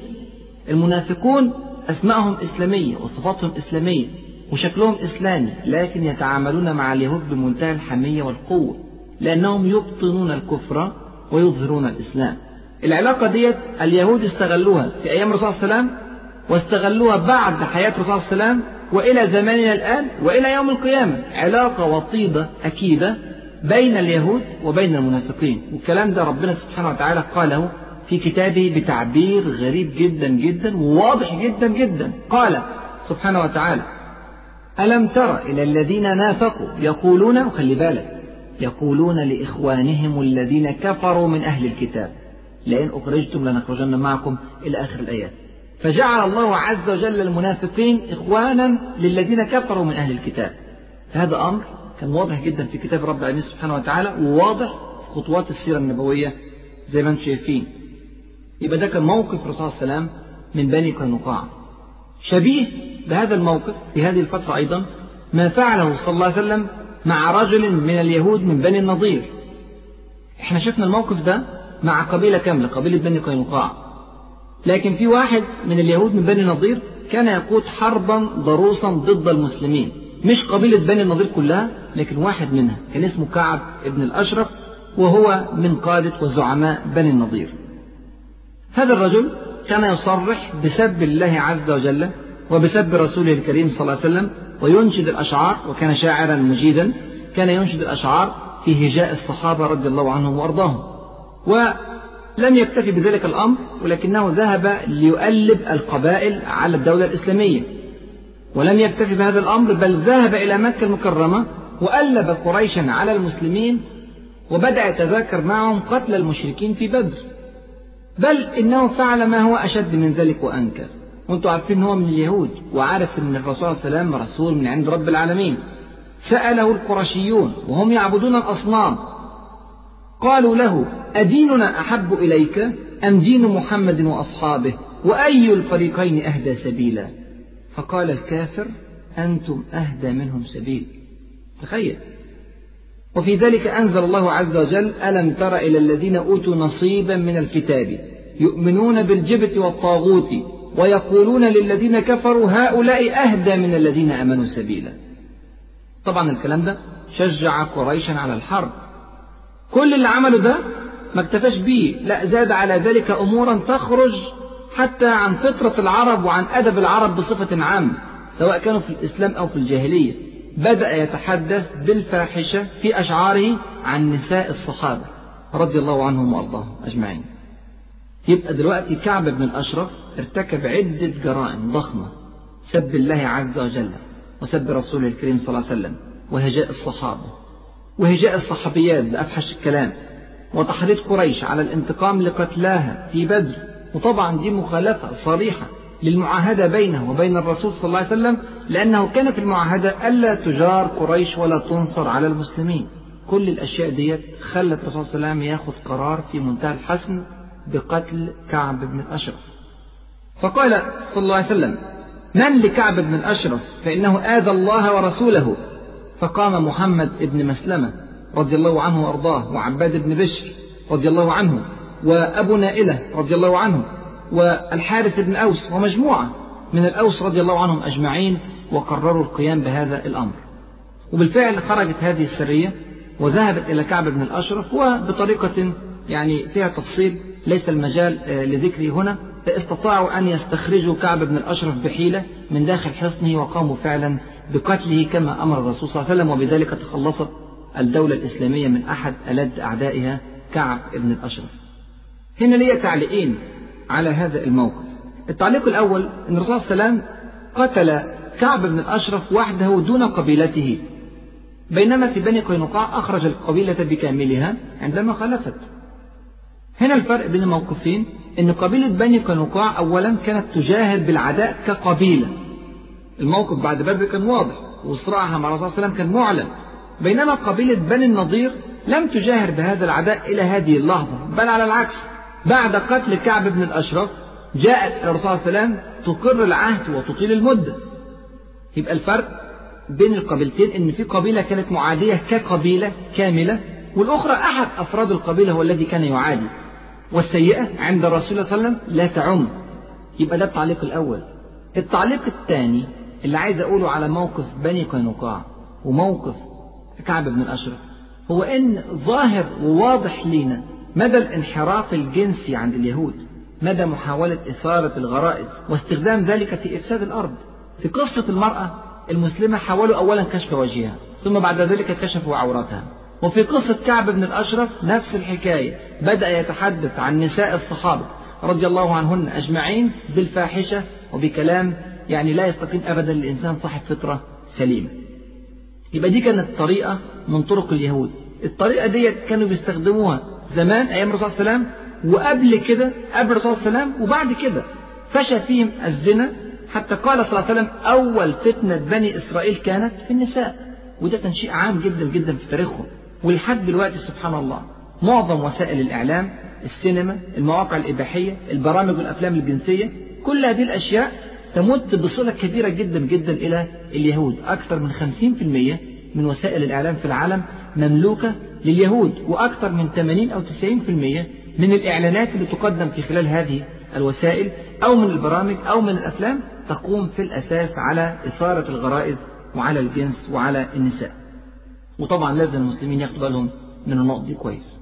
المنافقون 0.68 1.52
أسمائهم 1.90 2.36
إسلامية 2.42 2.96
وصفاتهم 2.96 3.50
إسلامية 3.56 4.06
وشكلهم 4.52 4.94
إسلامي 5.04 5.52
لكن 5.66 6.04
يتعاملون 6.04 6.72
مع 6.72 6.92
اليهود 6.92 7.30
بمنتهى 7.30 7.72
الحمية 7.72 8.22
والقوة 8.22 8.76
لأنهم 9.20 9.70
يبطنون 9.70 10.30
الكفر 10.30 10.92
ويظهرون 11.32 11.86
الإسلام. 11.86 12.36
العلاقة 12.84 13.26
ديت 13.26 13.56
اليهود 13.82 14.22
استغلوها 14.22 14.90
في 15.02 15.10
أيام 15.10 15.28
الرسول 15.28 15.52
صلى 15.52 15.64
الله 15.64 15.74
عليه 15.74 15.84
وسلم 15.84 15.98
واستغلوها 16.48 17.16
بعد 17.16 17.64
حياة 17.64 17.92
الرسول 17.92 18.20
صلى 18.20 18.32
الله 18.32 18.44
عليه 18.44 18.54
وسلم 18.54 18.62
وإلى 18.92 19.26
زماننا 19.26 19.72
الآن 19.72 20.06
وإلى 20.22 20.52
يوم 20.52 20.70
القيامة. 20.70 21.22
علاقة 21.34 21.84
وطيدة 21.84 22.48
أكيدة 22.64 23.16
بين 23.64 23.96
اليهود 23.96 24.42
وبين 24.64 24.96
المنافقين. 24.96 25.62
والكلام 25.72 26.10
ده 26.10 26.24
ربنا 26.24 26.52
سبحانه 26.52 26.88
وتعالى 26.88 27.24
قاله 27.34 27.70
في 28.08 28.18
كتابه 28.18 28.72
بتعبير 28.76 29.48
غريب 29.48 29.90
جدا 29.96 30.28
جدا 30.28 30.76
وواضح 30.76 31.34
جدا 31.34 31.66
جدا. 31.66 32.12
قال 32.30 32.62
سبحانه 33.08 33.40
وتعالى 33.42 33.82
ألم 34.80 35.08
تر 35.08 35.38
إلى 35.38 35.62
الذين 35.62 36.16
نافقوا 36.16 36.68
يقولون 36.80 37.46
وخلي 37.46 37.74
بالك 37.74 38.18
يقولون 38.60 39.18
لإخوانهم 39.18 40.20
الذين 40.20 40.70
كفروا 40.70 41.28
من 41.28 41.42
أهل 41.42 41.66
الكتاب 41.66 42.10
لئن 42.66 42.90
أخرجتم 42.92 43.48
لنخرجن 43.48 43.94
معكم 43.94 44.36
إلى 44.66 44.78
آخر 44.78 45.00
الآيات. 45.00 45.30
فجعل 45.80 46.30
الله 46.30 46.56
عز 46.56 46.90
وجل 46.90 47.20
المنافقين 47.20 48.00
إخوانا 48.10 48.78
للذين 48.98 49.42
كفروا 49.42 49.84
من 49.84 49.92
أهل 49.92 50.12
الكتاب. 50.12 50.50
هذا 51.12 51.36
أمر 51.36 51.64
كان 52.02 52.12
واضح 52.14 52.40
جدا 52.42 52.66
في 52.66 52.78
كتاب 52.78 53.04
رب 53.04 53.18
العالمين 53.18 53.42
سبحانه 53.42 53.74
وتعالى 53.74 54.16
وواضح 54.20 54.68
في 55.06 55.14
خطوات 55.14 55.50
السيرة 55.50 55.78
النبوية 55.78 56.34
زي 56.88 57.02
ما 57.02 57.10
أنتم 57.10 57.22
شايفين. 57.22 57.66
يبقى 58.60 58.78
ده 58.78 58.86
كان 58.86 59.02
موقف 59.02 59.44
الرسول 59.44 59.70
صلى 59.70 59.82
الله 59.82 59.94
عليه 59.94 60.04
وسلم 60.06 60.08
من 60.54 60.68
بني 60.70 60.90
قينقاع 60.90 61.44
شبيه 62.20 62.66
بهذا 63.08 63.34
الموقف 63.34 63.74
في 63.94 64.02
هذه 64.02 64.20
الفترة 64.20 64.56
أيضا 64.56 64.84
ما 65.32 65.48
فعله 65.48 65.94
صلى 65.96 66.14
الله 66.14 66.24
عليه 66.26 66.34
وسلم 66.36 66.66
مع 67.06 67.42
رجل 67.42 67.72
من 67.72 67.94
اليهود 68.00 68.40
من 68.42 68.58
بني 68.60 68.78
النضير. 68.78 69.22
إحنا 70.40 70.58
شفنا 70.58 70.84
الموقف 70.84 71.22
ده 71.22 71.42
مع 71.82 72.02
قبيلة 72.02 72.38
كاملة 72.38 72.68
قبيلة 72.68 72.98
بني 72.98 73.18
قينقاع 73.18 73.72
لكن 74.66 74.94
في 74.94 75.06
واحد 75.06 75.42
من 75.66 75.80
اليهود 75.80 76.14
من 76.14 76.22
بني 76.22 76.40
النضير 76.42 76.82
كان 77.10 77.28
يقود 77.28 77.64
حربا 77.64 78.18
ضروسا 78.38 78.90
ضد 78.90 79.28
المسلمين. 79.28 79.92
مش 80.24 80.44
قبيلة 80.44 80.78
بني 80.78 81.02
النضير 81.02 81.26
كلها 81.26 81.70
لكن 81.96 82.16
واحد 82.16 82.52
منها 82.52 82.76
كان 82.94 83.04
اسمه 83.04 83.26
كعب 83.34 83.60
ابن 83.84 84.02
الأشرف 84.02 84.48
وهو 84.98 85.44
من 85.56 85.76
قادة 85.76 86.12
وزعماء 86.22 86.82
بني 86.96 87.10
النضير. 87.10 87.48
هذا 88.72 88.92
الرجل 88.92 89.28
كان 89.68 89.92
يصرح 89.92 90.52
بسب 90.64 91.02
الله 91.02 91.40
عز 91.40 91.70
وجل 91.70 92.10
وبسب 92.50 92.94
رسوله 92.94 93.32
الكريم 93.32 93.68
صلى 93.68 93.80
الله 93.80 93.92
عليه 93.92 94.00
وسلم 94.00 94.30
وينشد 94.62 95.08
الأشعار 95.08 95.56
وكان 95.68 95.94
شاعرا 95.94 96.36
مجيدا 96.36 96.92
كان 97.36 97.48
ينشد 97.48 97.80
الأشعار 97.80 98.34
في 98.64 98.88
هجاء 98.88 99.12
الصحابة 99.12 99.66
رضي 99.66 99.88
الله 99.88 100.12
عنهم 100.12 100.38
وأرضاهم. 100.38 100.82
ولم 101.46 102.56
يكتفي 102.56 102.90
بذلك 102.90 103.24
الأمر 103.24 103.56
ولكنه 103.84 104.32
ذهب 104.36 104.80
ليؤلب 104.86 105.60
القبائل 105.70 106.42
على 106.46 106.76
الدولة 106.76 107.04
الإسلامية. 107.04 107.62
ولم 108.54 108.80
يكتفي 108.80 109.14
بهذا 109.14 109.38
الأمر 109.38 109.72
بل 109.72 109.96
ذهب 109.96 110.34
إلى 110.34 110.58
مكة 110.58 110.84
المكرمة 110.84 111.44
وألب 111.80 112.36
قريشا 112.44 112.90
على 112.90 113.12
المسلمين 113.12 113.80
وبدأ 114.50 114.88
يتذاكر 114.88 115.44
معهم 115.44 115.80
قتل 115.80 116.14
المشركين 116.14 116.74
في 116.74 116.88
بدر. 116.88 117.18
بل 118.18 118.36
إنه 118.36 118.88
فعل 118.88 119.26
ما 119.26 119.38
هو 119.38 119.56
أشد 119.56 119.94
من 119.94 120.12
ذلك 120.12 120.44
وأنكر. 120.44 120.86
وأنتم 121.28 121.48
عارفين 121.48 121.82
هو 121.82 121.94
من 121.94 122.08
اليهود 122.08 122.50
وعارف 122.74 123.18
إن 123.18 123.36
الرسول 123.36 123.68
عليه 123.68 123.78
وسلم 123.78 124.14
رسول 124.14 124.54
من 124.54 124.66
عند 124.66 124.88
رب 124.88 125.08
العالمين. 125.08 125.58
سأله 126.18 126.70
القرشيون 126.70 127.52
وهم 127.68 127.92
يعبدون 127.92 128.36
الأصنام. 128.36 128.96
قالوا 130.20 130.56
له 130.56 130.84
أديننا 131.16 131.80
أحب 131.80 132.12
إليك 132.12 132.58
أم 133.04 133.20
دين 133.20 133.48
محمد 133.48 134.00
وأصحابه؟ 134.00 134.74
وأي 135.04 135.52
الفريقين 135.52 136.26
أهدى 136.26 136.54
سبيلا؟ 136.54 137.21
فقال 137.74 138.10
الكافر 138.10 138.66
أنتم 139.18 139.64
أهدى 139.72 140.12
منهم 140.12 140.44
سبيل. 140.44 140.86
تخيل. 141.62 141.96
وفي 143.16 143.36
ذلك 143.36 143.66
أنزل 143.66 144.04
الله 144.04 144.32
عز 144.32 144.56
وجل 144.56 144.94
ألم 144.94 145.32
تر 145.32 145.56
إلى 145.56 145.78
الذين 145.78 146.16
أوتوا 146.16 146.56
نصيبا 146.56 147.16
من 147.16 147.36
الكتاب 147.36 148.00
يؤمنون 148.40 149.02
بالجبت 149.02 149.56
والطاغوت 149.56 150.30
ويقولون 150.76 151.44
للذين 151.44 151.98
كفروا 151.98 152.50
هؤلاء 152.50 153.10
أهدى 153.10 153.56
من 153.56 153.74
الذين 153.74 154.10
آمنوا 154.10 154.44
سبيلا. 154.44 154.92
طبعا 156.04 156.30
الكلام 156.30 156.64
ده 156.64 156.78
شجع 157.12 157.62
قريشا 157.62 158.12
على 158.12 158.34
الحرب. 158.34 158.70
كل 159.70 159.94
اللي 159.94 160.08
عمله 160.08 160.38
ده 160.38 160.56
ما 161.14 161.20
اكتفاش 161.20 161.56
بيه. 161.56 161.96
لا 161.96 162.24
زاد 162.24 162.50
على 162.50 162.74
ذلك 162.74 163.10
أمورا 163.10 163.58
تخرج 163.68 164.22
حتى 164.76 165.08
عن 165.08 165.34
فطرة 165.34 165.74
العرب 165.78 166.24
وعن 166.24 166.44
أدب 166.44 166.78
العرب 166.78 167.16
بصفة 167.16 167.62
عامة 167.62 167.92
سواء 168.32 168.58
كانوا 168.58 168.80
في 168.80 168.90
الإسلام 168.90 169.32
أو 169.32 169.46
في 169.48 169.56
الجاهلية. 169.56 170.14
بدأ 170.56 170.90
يتحدث 170.90 171.66
بالفاحشة 171.86 172.66
في 172.82 173.00
أشعاره 173.00 173.56
عن 173.84 174.12
نساء 174.12 174.50
الصحابة 174.50 175.04
رضي 175.54 175.78
الله 175.78 176.06
عنهم 176.06 176.32
وأرضاهم 176.32 176.74
أجمعين. 176.84 177.24
يبقى 178.28 178.54
دلوقتي 178.54 178.96
كعب 178.96 179.24
بن 179.28 179.42
الأشرف 179.42 179.90
ارتكب 180.18 180.66
عدة 180.66 181.06
جرائم 181.24 181.72
ضخمة 181.72 182.08
سب 182.62 182.94
الله 182.94 183.26
عز 183.26 183.58
وجل 183.58 183.90
وسب 184.42 184.70
رسوله 184.70 185.08
الكريم 185.08 185.38
صلى 185.38 185.48
الله 185.48 185.68
عليه 185.70 185.80
وسلم 185.80 185.96
وهجاء 186.30 186.68
الصحابة 186.68 187.32
وهجاء 187.98 188.34
الصحابيات 188.34 189.04
بأفحش 189.04 189.52
الكلام 189.52 189.92
وتحريض 190.54 190.98
قريش 190.98 191.44
على 191.44 191.62
الانتقام 191.62 192.22
لقتلاها 192.22 193.08
في 193.12 193.26
بدر. 193.26 193.71
وطبعا 193.94 194.38
دي 194.38 194.50
مخالفة 194.50 195.12
صريحة 195.12 195.66
للمعاهدة 196.02 196.66
بينه 196.66 197.10
وبين 197.10 197.36
الرسول 197.36 197.72
صلى 197.72 197.84
الله 197.84 197.98
عليه 197.98 198.06
وسلم 198.06 198.38
لأنه 198.68 199.08
كان 199.08 199.32
في 199.32 199.38
المعاهدة 199.38 200.08
ألا 200.08 200.34
تجار 200.34 200.86
قريش 200.86 201.38
ولا 201.38 201.58
تنصر 201.58 202.08
على 202.08 202.26
المسلمين. 202.26 202.86
كل 203.26 203.48
الأشياء 203.48 203.90
ديت 203.90 204.20
خلت 204.40 204.80
الرسول 204.82 205.04
صلى 205.04 205.14
الله 205.14 205.28
عليه 205.28 205.40
وسلم 205.40 205.52
ياخذ 205.52 205.72
قرار 205.84 206.24
في 206.32 206.40
منتهى 206.40 206.74
الحسم 206.74 207.22
بقتل 207.66 208.32
كعب 208.50 208.80
بن 208.80 209.00
الأشرف. 209.00 209.40
فقال 210.40 210.82
صلى 211.14 211.22
الله 211.22 211.34
عليه 211.34 211.44
وسلم 211.46 211.78
من 212.34 212.58
لكعب 212.58 212.94
بن 212.94 213.14
الأشرف؟ 213.14 213.60
فإنه 213.84 214.18
آذى 214.18 214.50
الله 214.50 214.96
ورسوله. 214.96 215.56
فقام 216.18 216.66
محمد 216.66 217.10
بن 217.20 217.46
مسلمة 217.46 217.92
رضي 218.36 218.56
الله 218.56 218.82
عنه 218.82 219.06
وأرضاه 219.06 219.52
وعباد 219.52 219.96
بن 219.96 220.14
بشر 220.14 220.52
رضي 220.90 221.08
الله 221.08 221.32
عنه 221.32 221.64
وأبو 222.04 222.56
نائلة 222.56 222.98
رضي 223.14 223.34
الله 223.34 223.58
عنه 223.58 223.84
والحارث 224.32 225.20
بن 225.20 225.36
أوس 225.36 225.72
ومجموعة 225.72 226.34
من 226.72 226.86
الأوس 226.86 227.22
رضي 227.22 227.40
الله 227.40 227.62
عنهم 227.62 227.82
أجمعين 227.82 228.38
وقرروا 228.72 229.24
القيام 229.24 229.60
بهذا 229.60 230.06
الأمر. 230.06 230.32
وبالفعل 231.12 231.58
خرجت 231.58 231.96
هذه 232.00 232.22
السرية 232.22 232.72
وذهبت 233.20 233.70
إلى 233.70 233.84
كعب 233.84 234.08
بن 234.08 234.22
الأشرف 234.22 234.74
وبطريقة 234.74 235.72
يعني 236.08 236.48
فيها 236.48 236.68
تفصيل 236.68 237.18
ليس 237.46 237.68
المجال 237.68 238.18
لذكره 238.26 238.90
هنا. 238.90 239.16
استطاعوا 239.48 240.18
أن 240.18 240.26
يستخرجوا 240.26 240.94
كعب 240.94 241.24
بن 241.24 241.36
الأشرف 241.36 241.78
بحيلة 241.78 242.24
من 242.50 242.66
داخل 242.66 242.90
حصنه 242.90 243.38
وقاموا 243.40 243.76
فعلا 243.76 244.18
بقتله 244.54 245.04
كما 245.12 245.42
أمر 245.42 245.58
الرسول 245.58 245.88
صلى 245.88 246.00
الله 246.00 246.10
عليه 246.10 246.22
وسلم. 246.22 246.30
وبذلك 246.30 246.70
تخلصت 246.70 247.28
الدولة 247.78 248.14
الإسلامية 248.14 248.68
من 248.68 248.84
أحد 248.84 249.14
ألد 249.30 249.60
أعدائها 249.60 250.20
كعب 250.54 250.80
بن 250.96 251.12
الأشرف. 251.12 251.61
هنا 252.40 252.56
لي 252.56 252.76
تعليقين 252.76 253.38
على 253.90 254.10
هذا 254.10 254.44
الموقف. 254.44 254.84
التعليق 255.30 255.68
الأول 255.68 256.08
أن 256.28 256.36
الرسول 256.36 256.60
صلى 256.60 256.72
الله 256.72 256.84
عليه 256.84 256.94
وسلم 256.94 257.02
قتل 257.54 258.02
كعب 258.40 258.66
بن 258.66 258.78
الأشرف 258.78 259.32
وحده 259.32 259.80
دون 259.80 260.02
قبيلته. 260.02 260.78
بينما 261.70 262.12
في 262.12 262.20
بني 262.20 262.40
قينقاع 262.40 262.98
أخرج 262.98 263.24
القبيلة 263.26 263.76
بكاملها 263.80 264.56
عندما 264.80 265.12
خلفت. 265.12 265.54
هنا 266.80 266.94
الفرق 266.94 267.26
بين 267.26 267.42
الموقفين 267.42 268.06
أن 268.38 268.52
قبيلة 268.52 268.88
بني 268.88 269.18
قينقاع 269.18 269.78
أولا 269.78 270.16
كانت 270.26 270.44
تجاهر 270.54 270.98
بالعداء 270.98 271.56
كقبيلة. 271.66 272.28
الموقف 273.20 273.58
بعد 273.58 273.82
بدر 273.82 274.04
كان 274.04 274.22
واضح 274.22 274.54
وصراعها 274.84 275.38
مع 275.38 275.48
الرسول 275.48 275.70
صلى 275.70 275.76
الله 275.76 275.88
عليه 275.88 275.94
وسلم 275.94 276.12
كان 276.12 276.22
معلن. 276.22 276.48
بينما 277.00 277.34
قبيلة 277.34 277.74
بني 277.74 278.04
النضير 278.04 278.52
لم 278.88 279.06
تجاهر 279.06 279.50
بهذا 279.50 279.84
العداء 279.84 280.32
إلى 280.32 280.42
هذه 280.42 280.76
اللحظة 280.76 281.26
بل 281.36 281.48
على 281.48 281.64
العكس. 281.64 281.96
بعد 282.46 282.76
قتل 282.76 283.14
كعب 283.14 283.48
بن 283.48 283.62
الأشرف 283.62 284.10
جاءت 284.54 285.04
الرسول 285.04 285.38
صلى 285.38 285.48
الله 285.48 285.60
عليه 285.60 285.68
وسلم 285.74 285.80
تقر 286.06 286.44
العهد 286.44 286.94
وتطيل 286.94 287.32
المدة. 287.32 287.76
يبقى 288.76 288.92
الفرق 288.92 289.40
بين 289.88 290.14
القبيلتين 290.14 290.70
إن 290.70 290.92
في 290.92 291.02
قبيلة 291.02 291.42
كانت 291.42 291.72
معادية 291.72 292.14
كقبيلة 292.30 292.92
كاملة 293.16 293.60
والأخرى 293.96 294.32
أحد 294.32 294.68
أفراد 294.78 295.10
القبيلة 295.10 295.52
هو 295.52 295.62
الذي 295.62 295.84
كان 295.84 296.04
يعادي. 296.04 296.46
والسيئة 297.12 297.68
عند 297.78 298.04
الرسول 298.04 298.44
صلى 298.44 298.54
الله 298.56 298.66
عليه 298.66 298.76
وسلم 298.78 298.96
لا 298.96 299.06
تعم. 299.06 299.48
يبقى 300.20 300.38
ده 300.38 300.44
التعليق 300.44 300.84
الأول. 300.84 301.22
التعليق 301.76 302.20
الثاني 302.26 302.84
اللي 303.24 303.38
عايز 303.38 303.60
أقوله 303.60 303.90
على 303.90 304.08
موقف 304.08 304.44
بني 304.64 304.82
قينقاع 304.82 305.44
وموقف 305.84 306.34
كعب 307.06 307.24
بن 307.24 307.42
الأشرف 307.42 307.78
هو 308.30 308.42
إن 308.42 308.82
ظاهر 308.94 309.46
وواضح 309.62 310.26
لينا 310.26 310.64
مدى 310.96 311.18
الانحراف 311.18 311.94
الجنسي 311.94 312.56
عند 312.56 312.74
اليهود؟ 312.74 313.14
مدى 313.62 313.84
محاولة 313.86 314.38
إثارة 314.50 314.92
الغرائز 314.96 315.60
واستخدام 315.68 316.24
ذلك 316.24 316.54
في 316.54 316.76
إفساد 316.76 317.02
الأرض؟ 317.02 317.34
في 317.82 317.88
قصة 317.88 318.24
المرأة 318.28 318.70
المسلمة 319.10 319.58
حاولوا 319.58 319.96
أولا 319.96 320.22
كشف 320.22 320.52
وجهها 320.52 320.94
ثم 321.18 321.38
بعد 321.38 321.60
ذلك 321.60 321.98
كشفوا 321.98 322.36
عورتها. 322.36 322.84
وفي 323.22 323.42
قصة 323.42 323.76
كعب 323.86 324.10
بن 324.10 324.24
الأشرف 324.24 324.84
نفس 324.84 325.16
الحكاية 325.16 325.78
بدأ 326.02 326.40
يتحدث 326.40 326.98
عن 326.98 327.20
نساء 327.20 327.54
الصحابة 327.54 328.04
رضي 328.42 328.66
الله 328.66 328.96
عنهن 328.96 329.28
أجمعين 329.28 329.92
بالفاحشة 330.16 330.82
وبكلام 331.12 331.74
يعني 332.08 332.32
لا 332.32 332.46
يستقيم 332.46 332.80
أبدا 332.86 333.12
للإنسان 333.12 333.56
صاحب 333.56 333.80
فطرة 333.80 334.20
سليمة. 334.46 334.88
يبقى 335.92 336.10
دي 336.10 336.20
كانت 336.20 336.58
طريقة 336.58 336.98
من 337.28 337.42
طرق 337.42 337.72
اليهود. 337.72 338.10
الطريقة 338.44 338.86
ديت 338.86 339.14
كانوا 339.28 339.48
بيستخدموها 339.48 340.20
زمان 340.54 340.86
أيام 340.86 341.08
الرسول 341.08 341.30
صلى 341.30 341.40
الله 341.40 341.52
عليه 341.52 341.60
وسلم 341.60 342.12
وقبل 342.14 342.60
كده 342.60 342.92
قبل 343.14 343.30
الرسول 343.30 343.56
صلى 343.56 343.68
الله 343.68 343.78
عليه 343.80 343.90
وسلم 343.90 344.02
وبعد 344.02 344.32
كده. 344.32 344.62
فشى 345.10 345.40
فيهم 345.40 345.70
الزنا. 345.86 346.32
حتى 346.72 346.94
قال 346.94 347.24
صلى 347.26 347.38
الله 347.38 347.50
عليه 347.50 347.60
وسلم 347.60 347.68
أول 347.84 348.32
فتنة 348.32 348.76
بني 348.76 349.16
إسرائيل 349.16 349.54
كانت 349.54 349.92
في 350.06 350.10
النساء. 350.10 350.74
وده 351.00 351.18
تنشيء 351.18 351.50
عام 351.50 351.80
جدا 351.80 352.04
جدا 352.04 352.36
في 352.36 352.46
تاريخهم. 352.50 352.86
ولحد 353.22 353.66
دلوقتي 353.66 353.98
سبحان 353.98 354.34
الله 354.34 354.62
معظم 355.02 355.44
وسائل 355.44 355.80
الإعلام 355.80 356.30
السينما 356.62 357.18
المواقع 357.38 357.76
الإباحية 357.76 358.36
البرامج 358.50 358.98
والأفلام 358.98 359.34
الجنسية 359.34 359.92
كل 360.24 360.44
هذه 360.44 360.62
الأشياء 360.62 361.12
تمت 361.54 361.94
بصلة 361.94 362.32
كبيرة 362.32 362.68
جدا 362.68 362.98
جدا 362.98 363.32
إلى 363.32 363.66
اليهود. 363.94 364.36
أكثر 364.46 364.78
من 364.78 364.92
50% 364.92 365.78
من 366.14 366.24
وسائل 366.24 366.62
الإعلام 366.62 366.94
في 366.94 367.04
العالم 367.04 367.42
مملوكة 367.76 368.34
لليهود 368.64 369.12
وأكثر 369.28 369.72
من 369.72 369.88
80 369.88 370.30
أو 370.30 370.40
90% 370.40 370.44
من 371.58 371.72
الإعلانات 371.72 372.34
اللي 372.34 372.46
تقدم 372.46 372.88
في 372.90 373.02
خلال 373.02 373.26
هذه 373.26 373.64
الوسائل 373.96 374.50
أو 374.84 374.94
من 374.96 375.10
البرامج 375.10 375.56
أو 375.70 375.80
من 375.80 375.88
الأفلام 375.88 376.40
تقوم 376.68 377.06
في 377.08 377.22
الأساس 377.22 377.70
على 377.76 378.18
إثارة 378.26 378.68
الغرائز 378.68 379.26
وعلى 379.56 379.80
الجنس 379.80 380.30
وعلى 380.32 380.66
النساء. 380.76 381.12
وطبعا 381.98 382.34
لازم 382.34 382.62
المسلمين 382.62 383.00
ياخدوا 383.00 383.20
بالهم 383.28 383.48
من 383.86 383.92
النقط 383.92 384.24
دي 384.24 384.34
كويس. 384.34 384.78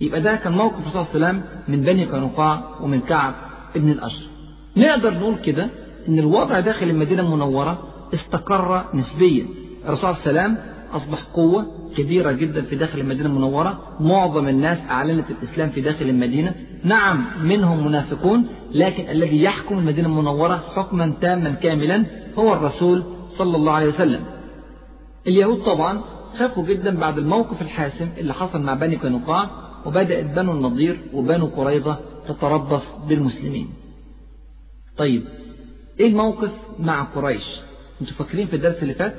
يبقى 0.00 0.20
ده 0.20 0.36
كان 0.36 0.52
موقف 0.52 0.78
الرسول 0.80 1.04
صلى 1.04 1.14
الله 1.16 1.26
عليه 1.28 1.38
وسلم 1.38 1.60
من 1.68 1.80
بني 1.80 2.04
قينقاع 2.04 2.70
ومن 2.80 3.00
كعب 3.00 3.34
ابن 3.76 3.88
الأشرف 3.90 4.28
نقدر 4.76 5.14
نقول 5.14 5.38
كده 5.38 5.70
إن 6.08 6.18
الوضع 6.18 6.60
داخل 6.60 6.90
المدينة 6.90 7.22
المنورة 7.22 7.88
استقر 8.14 8.84
نسبيا. 8.94 9.46
الرسول 9.84 10.14
صلى 10.14 10.30
الله 10.30 10.40
عليه 10.42 10.52
وسلم 10.52 10.75
أصبح 10.96 11.22
قوة 11.22 11.90
كبيرة 11.96 12.32
جدا 12.32 12.62
في 12.62 12.76
داخل 12.76 12.98
المدينة 13.00 13.26
المنورة. 13.26 13.96
معظم 14.00 14.48
الناس 14.48 14.80
أعلنت 14.90 15.30
الإسلام 15.30 15.70
في 15.70 15.80
داخل 15.80 16.08
المدينة. 16.08 16.54
نعم 16.84 17.46
منهم 17.48 17.86
منافقون 17.86 18.46
لكن 18.72 19.08
الذي 19.08 19.42
يحكم 19.42 19.78
المدينة 19.78 20.08
المنورة 20.08 20.64
حكما 20.74 21.14
تاما 21.20 21.50
كاملا 21.50 22.04
هو 22.38 22.52
الرسول 22.52 23.04
صلى 23.28 23.56
الله 23.56 23.72
عليه 23.72 23.86
وسلم. 23.88 24.24
اليهود 25.26 25.62
طبعا 25.62 26.00
خافوا 26.38 26.64
جدا 26.64 26.96
بعد 26.96 27.18
الموقف 27.18 27.62
الحاسم 27.62 28.08
اللي 28.18 28.34
حصل 28.34 28.62
مع 28.62 28.74
بني 28.74 28.96
قينقاع 28.96 29.50
وبدأت 29.86 30.24
بنو 30.24 30.52
النضير 30.52 31.00
وبنو 31.12 31.46
قريظة 31.46 31.98
تتربص 32.28 32.94
بالمسلمين. 33.08 33.68
طيب 34.96 35.22
إيه 36.00 36.06
الموقف 36.06 36.50
مع 36.78 37.02
قريش؟ 37.02 37.60
أنتوا 38.00 38.14
فاكرين 38.14 38.46
في 38.46 38.56
الدرس 38.56 38.82
اللي 38.82 38.94
فات؟ 38.94 39.14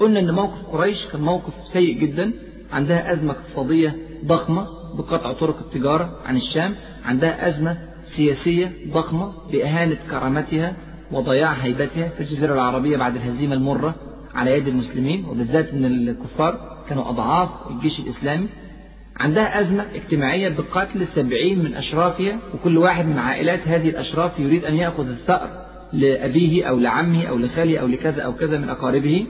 قلنا 0.00 0.20
إن 0.20 0.30
موقف 0.30 0.66
قريش 0.66 1.06
كان 1.06 1.20
موقف 1.20 1.52
سيء 1.64 1.98
جدا 1.98 2.32
عندها 2.72 3.12
أزمة 3.12 3.32
اقتصادية 3.32 3.96
ضخمة 4.24 4.66
بقطع 4.94 5.32
طرق 5.32 5.58
التجارة 5.58 6.18
عن 6.26 6.36
الشام 6.36 6.74
عندها 7.04 7.48
أزمة 7.48 7.78
سياسية 8.04 8.72
ضخمة 8.92 9.32
بإهانة 9.52 9.96
كرامتها 10.10 10.76
وضياع 11.12 11.52
هيبتها 11.52 12.08
في 12.08 12.20
الجزيرة 12.20 12.54
العربية 12.54 12.96
بعد 12.96 13.16
الهزيمة 13.16 13.54
المرة 13.54 13.94
على 14.34 14.50
يد 14.50 14.68
المسلمين 14.68 15.24
وبالذات 15.24 15.68
إن 15.68 15.84
الكفار 15.84 16.78
كانوا 16.88 17.08
أضعاف 17.08 17.48
الجيش 17.70 18.00
الإسلامي. 18.00 18.48
عندها 19.16 19.60
أزمة 19.60 19.86
اجتماعية 19.94 20.48
بقتل 20.48 21.06
سبعين 21.06 21.58
من 21.58 21.74
أشرافها 21.74 22.38
وكل 22.54 22.78
واحد 22.78 23.06
من 23.06 23.18
عائلات 23.18 23.68
هذه 23.68 23.88
الأشراف 23.88 24.38
يريد 24.38 24.64
أن 24.64 24.74
يأخذ 24.74 25.08
الثأر 25.08 25.66
لأبيه 25.92 26.64
أو 26.64 26.78
لعمه 26.78 27.24
أو 27.26 27.38
لخاله 27.38 27.78
أو 27.78 27.86
لكذا 27.86 28.22
أو 28.22 28.34
كذا 28.34 28.58
من 28.58 28.68
أقاربه. 28.68 29.26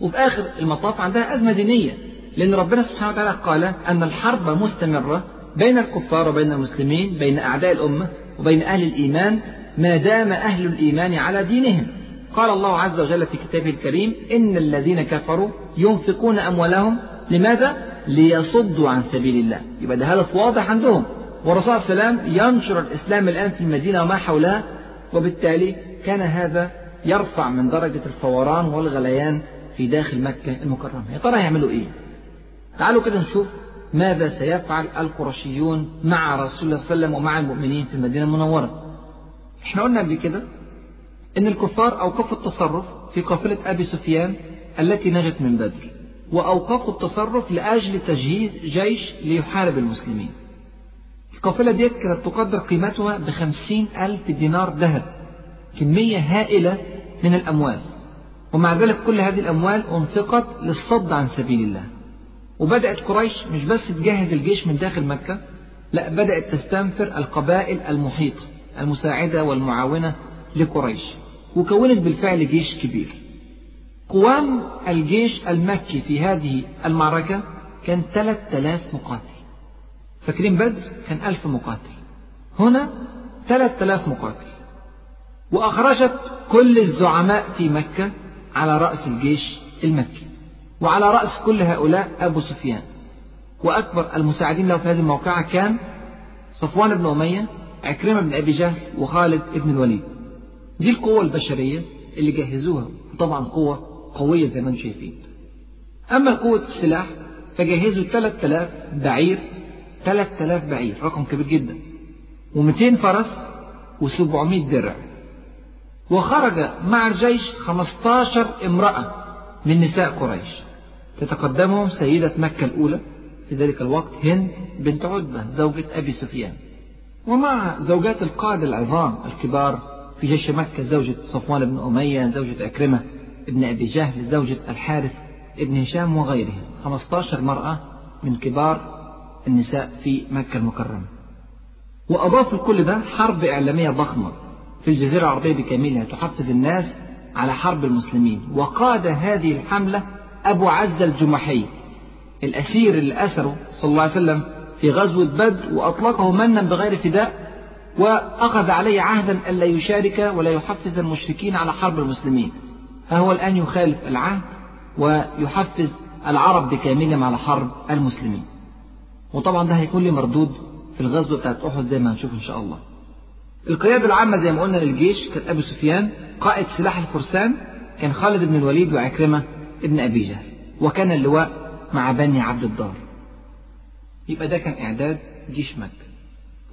وفي 0.00 0.16
آخر 0.16 0.44
المطاف 0.60 1.00
عندها 1.00 1.34
أزمة 1.34 1.52
دينية 1.52 1.92
لأن 2.36 2.54
ربنا 2.54 2.82
سبحانه 2.82 3.12
وتعالى 3.12 3.38
قال 3.44 3.64
أن 3.88 4.02
الحرب 4.02 4.62
مستمرة 4.62 5.24
بين 5.56 5.78
الكفار 5.78 6.28
وبين 6.28 6.52
المسلمين 6.52 7.18
بين 7.18 7.38
أعداء 7.38 7.72
الأمة 7.72 8.06
وبين 8.38 8.62
أهل 8.62 8.82
الإيمان 8.82 9.40
ما 9.78 9.96
دام 9.96 10.32
أهل 10.32 10.66
الإيمان 10.66 11.14
على 11.14 11.44
دينهم. 11.44 11.86
قال 12.36 12.50
الله 12.50 12.78
عز 12.78 13.00
وجل 13.00 13.26
في 13.26 13.36
كتابه 13.36 13.70
الكريم 13.70 14.14
إن 14.32 14.56
الذين 14.56 15.02
كفروا 15.02 15.48
ينفقون 15.76 16.38
أموالهم 16.38 16.96
لماذا؟ 17.30 17.76
ليصدوا 18.08 18.88
عن 18.90 19.02
سبيل 19.02 19.44
الله. 19.44 19.60
يبقى 19.80 19.96
ده 19.96 20.06
هدف 20.06 20.36
واضح 20.36 20.70
عندهم. 20.70 21.04
والرسول 21.44 21.74
الله 21.74 21.84
وسلم 21.84 22.20
ينشر 22.26 22.80
الإسلام 22.80 23.28
الآن 23.28 23.50
في 23.50 23.60
المدينة 23.60 24.02
وما 24.02 24.16
حولها 24.16 24.62
وبالتالي 25.12 25.76
كان 26.04 26.20
هذا 26.20 26.70
يرفع 27.04 27.48
من 27.48 27.68
درجة 27.70 28.00
الفوران 28.06 28.64
والغليان 28.66 29.40
في 29.76 29.86
داخل 29.86 30.22
مكة 30.22 30.62
المكرمة. 30.62 31.12
يا 31.12 31.18
ترى 31.18 31.36
هيعملوا 31.36 31.70
إيه؟ 31.70 31.86
تعالوا 32.78 33.02
كده 33.02 33.20
نشوف 33.20 33.46
ماذا 33.94 34.28
سيفعل 34.28 34.86
القرشيون 34.96 35.90
مع 36.04 36.36
رسول 36.36 36.68
الله 36.68 36.78
صلى 36.78 36.94
الله 36.94 37.06
عليه 37.06 37.06
وسلم 37.06 37.14
ومع 37.14 37.38
المؤمنين 37.38 37.84
في 37.84 37.94
المدينة 37.94 38.24
المنورة. 38.24 38.96
إحنا 39.62 39.82
قلنا 39.82 40.00
قبل 40.00 40.14
كده 40.14 40.42
إن 41.38 41.46
الكفار 41.46 42.00
أوقفوا 42.00 42.36
التصرف 42.38 42.84
في 43.14 43.20
قافلة 43.20 43.58
أبي 43.66 43.84
سفيان 43.84 44.34
التي 44.78 45.10
نجت 45.10 45.40
من 45.40 45.56
بدر 45.56 45.90
وأوقفوا 46.32 46.92
التصرف 46.94 47.50
لأجل 47.50 48.00
تجهيز 48.00 48.52
جيش 48.56 49.14
ليحارب 49.22 49.78
المسلمين. 49.78 50.30
القافلة 51.34 51.72
ديت 51.72 51.92
كانت 51.92 52.24
تقدر 52.24 52.58
قيمتها 52.58 53.18
بخمسين 53.18 53.88
ألف 53.96 54.30
دينار 54.30 54.74
ذهب 54.76 55.02
كمية 55.80 56.18
هائلة 56.18 56.78
من 57.24 57.34
الأموال. 57.34 57.80
ومع 58.54 58.74
ذلك 58.74 59.02
كل 59.06 59.20
هذه 59.20 59.40
الأموال 59.40 59.84
أنفقت 59.86 60.46
للصد 60.62 61.12
عن 61.12 61.28
سبيل 61.28 61.60
الله. 61.60 61.84
وبدأت 62.58 63.00
قريش 63.00 63.46
مش 63.46 63.64
بس 63.64 63.88
تجهز 63.88 64.32
الجيش 64.32 64.66
من 64.66 64.76
داخل 64.76 65.04
مكة 65.04 65.40
لا 65.92 66.08
بدأت 66.08 66.52
تستنفر 66.52 67.04
القبائل 67.18 67.80
المحيطة 67.80 68.42
المساعدة 68.80 69.44
والمعاونة 69.44 70.14
لقريش 70.56 71.04
وكونت 71.56 71.98
بالفعل 71.98 72.48
جيش 72.48 72.74
كبير. 72.78 73.14
قوام 74.08 74.62
الجيش 74.88 75.48
المكي 75.48 76.00
في 76.00 76.20
هذه 76.20 76.62
المعركة 76.84 77.42
كان 77.86 78.02
3000 78.14 78.94
مقاتل. 78.94 79.34
فاكرين 80.20 80.56
بدر؟ 80.56 80.92
كان 81.08 81.18
ألف 81.26 81.46
مقاتل. 81.46 81.94
هنا 82.58 82.88
3000 83.48 84.08
مقاتل. 84.08 84.46
وأخرجت 85.52 86.14
كل 86.48 86.78
الزعماء 86.78 87.44
في 87.58 87.68
مكة 87.68 88.10
على 88.54 88.78
رأس 88.78 89.06
الجيش 89.06 89.58
المكي 89.84 90.26
وعلى 90.80 91.10
رأس 91.10 91.38
كل 91.38 91.62
هؤلاء 91.62 92.10
أبو 92.20 92.40
سفيان. 92.40 92.82
وأكبر 93.64 94.16
المساعدين 94.16 94.68
له 94.68 94.76
في 94.76 94.88
هذه 94.88 94.98
الموقعة 94.98 95.42
كان 95.42 95.76
صفوان 96.52 96.94
بن 96.94 97.06
أمية 97.06 97.46
عكرمة 97.84 98.20
بن 98.20 98.32
أبي 98.32 98.52
جهل 98.52 98.78
وخالد 98.98 99.42
بن 99.54 99.70
الوليد. 99.70 100.02
دي 100.80 100.90
القوة 100.90 101.20
البشرية 101.22 101.82
اللي 102.16 102.32
جهزوها. 102.32 102.88
طبعا 103.18 103.44
قوة 103.44 103.86
قوية 104.14 104.46
زي 104.46 104.60
ما 104.60 104.70
أنتم 104.70 104.80
شايفين. 104.82 105.14
أما 106.12 106.34
قوة 106.34 106.62
السلاح 106.62 107.06
فجهزوا 107.56 108.04
3000 108.04 108.68
بعير 108.94 109.38
3000 110.04 110.64
بعير 110.64 110.94
رقم 111.02 111.24
كبير 111.24 111.46
جدا. 111.46 111.76
و200 112.54 112.94
فرس 112.94 113.38
و700 114.02 114.70
درع. 114.70 114.96
وخرج 116.10 116.70
مع 116.88 117.06
الجيش 117.06 117.50
15 117.50 118.46
امرأة 118.66 119.14
من 119.66 119.80
نساء 119.80 120.10
قريش. 120.10 120.48
تتقدمهم 121.20 121.88
سيدة 121.90 122.32
مكة 122.38 122.64
الأولى 122.64 123.00
في 123.48 123.54
ذلك 123.54 123.80
الوقت 123.80 124.10
هند 124.24 124.50
بنت 124.78 125.04
عتبة 125.04 125.44
زوجة 125.50 125.84
أبي 125.94 126.12
سفيان. 126.12 126.52
ومع 127.26 127.76
زوجات 127.80 128.22
القادة 128.22 128.66
العظام 128.66 129.18
الكبار 129.26 129.78
في 130.20 130.26
جيش 130.26 130.50
مكة 130.50 130.82
زوجة 130.82 131.14
صفوان 131.26 131.64
بن 131.64 131.78
أمية 131.78 132.26
زوجة 132.30 132.66
أكرمة 132.66 133.00
ابن 133.48 133.64
أبي 133.64 133.86
جهل 133.86 134.24
زوجة 134.24 134.56
الحارث 134.68 135.12
ابن 135.58 135.80
هشام 135.82 136.16
وغيرهم. 136.16 136.62
15 136.84 137.40
مرأة 137.40 137.78
من 138.22 138.36
كبار 138.36 138.80
النساء 139.46 139.90
في 140.04 140.22
مكة 140.30 140.56
المكرمة. 140.56 141.04
وأضاف 142.08 142.54
لكل 142.54 142.84
ده 142.84 143.00
حرب 143.00 143.44
إعلامية 143.44 143.90
ضخمة. 143.90 144.32
في 144.84 144.90
الجزيرة 144.90 145.20
العربية 145.22 145.52
بكاملها 145.54 146.04
تحفز 146.04 146.50
الناس 146.50 147.00
على 147.36 147.54
حرب 147.54 147.84
المسلمين. 147.84 148.40
وقاد 148.54 149.06
هذه 149.06 149.52
الحملة 149.52 150.02
أبو 150.44 150.68
عزة 150.68 151.04
الجمحي 151.04 151.64
الأسير 152.44 152.94
اللي 152.94 153.14
أسره 153.24 153.56
صلى 153.70 153.90
الله 153.90 154.02
عليه 154.02 154.12
وسلم 154.12 154.44
في 154.80 154.90
غزوة 154.90 155.24
بدر 155.24 155.74
وأطلقه 155.74 156.32
منا 156.32 156.62
بغير 156.62 156.96
فداء 156.96 157.44
وأخذ 157.98 158.70
عليه 158.70 159.00
عهدا 159.00 159.38
ألا 159.50 159.64
يشارك 159.64 160.32
ولا 160.36 160.50
يحفز 160.50 160.98
المشركين 160.98 161.56
على 161.56 161.72
حرب 161.72 161.98
المسلمين. 161.98 162.52
فهو 163.08 163.32
الآن 163.32 163.56
يخالف 163.56 163.98
العهد 164.06 164.40
ويحفز 164.98 165.92
العرب 166.26 166.70
بكاملهم 166.70 167.24
على 167.24 167.38
حرب 167.38 167.70
المسلمين. 167.90 168.42
وطبعا 169.34 169.66
ده 169.68 169.74
هيكون 169.74 170.02
له 170.04 170.10
مردود 170.10 170.50
في 170.94 171.00
الغزوة 171.00 171.38
بتاعت 171.38 171.64
أحد 171.64 171.84
زي 171.84 171.98
ما 171.98 172.12
هنشوف 172.12 172.32
إن 172.32 172.40
شاء 172.40 172.58
الله. 172.60 172.78
القيادة 173.70 174.06
العامة 174.06 174.36
زي 174.36 174.52
ما 174.52 174.62
قلنا 174.62 174.76
للجيش 174.76 175.28
كان 175.28 175.48
أبو 175.48 175.60
سفيان 175.60 176.10
قائد 176.40 176.66
سلاح 176.66 176.98
الفرسان 176.98 177.54
كان 178.00 178.12
خالد 178.12 178.44
بن 178.44 178.56
الوليد 178.56 178.92
وعكرمة 178.94 179.42
ابن 179.84 180.00
أبي 180.00 180.24
جهل 180.24 180.46
وكان 180.80 181.10
اللواء 181.12 181.50
مع 181.92 182.12
بني 182.12 182.40
عبد 182.40 182.64
الدار. 182.64 182.94
يبقى 184.28 184.48
ده 184.48 184.58
كان 184.58 184.84
إعداد 184.84 185.18
جيش 185.50 185.78
مكة. 185.78 186.04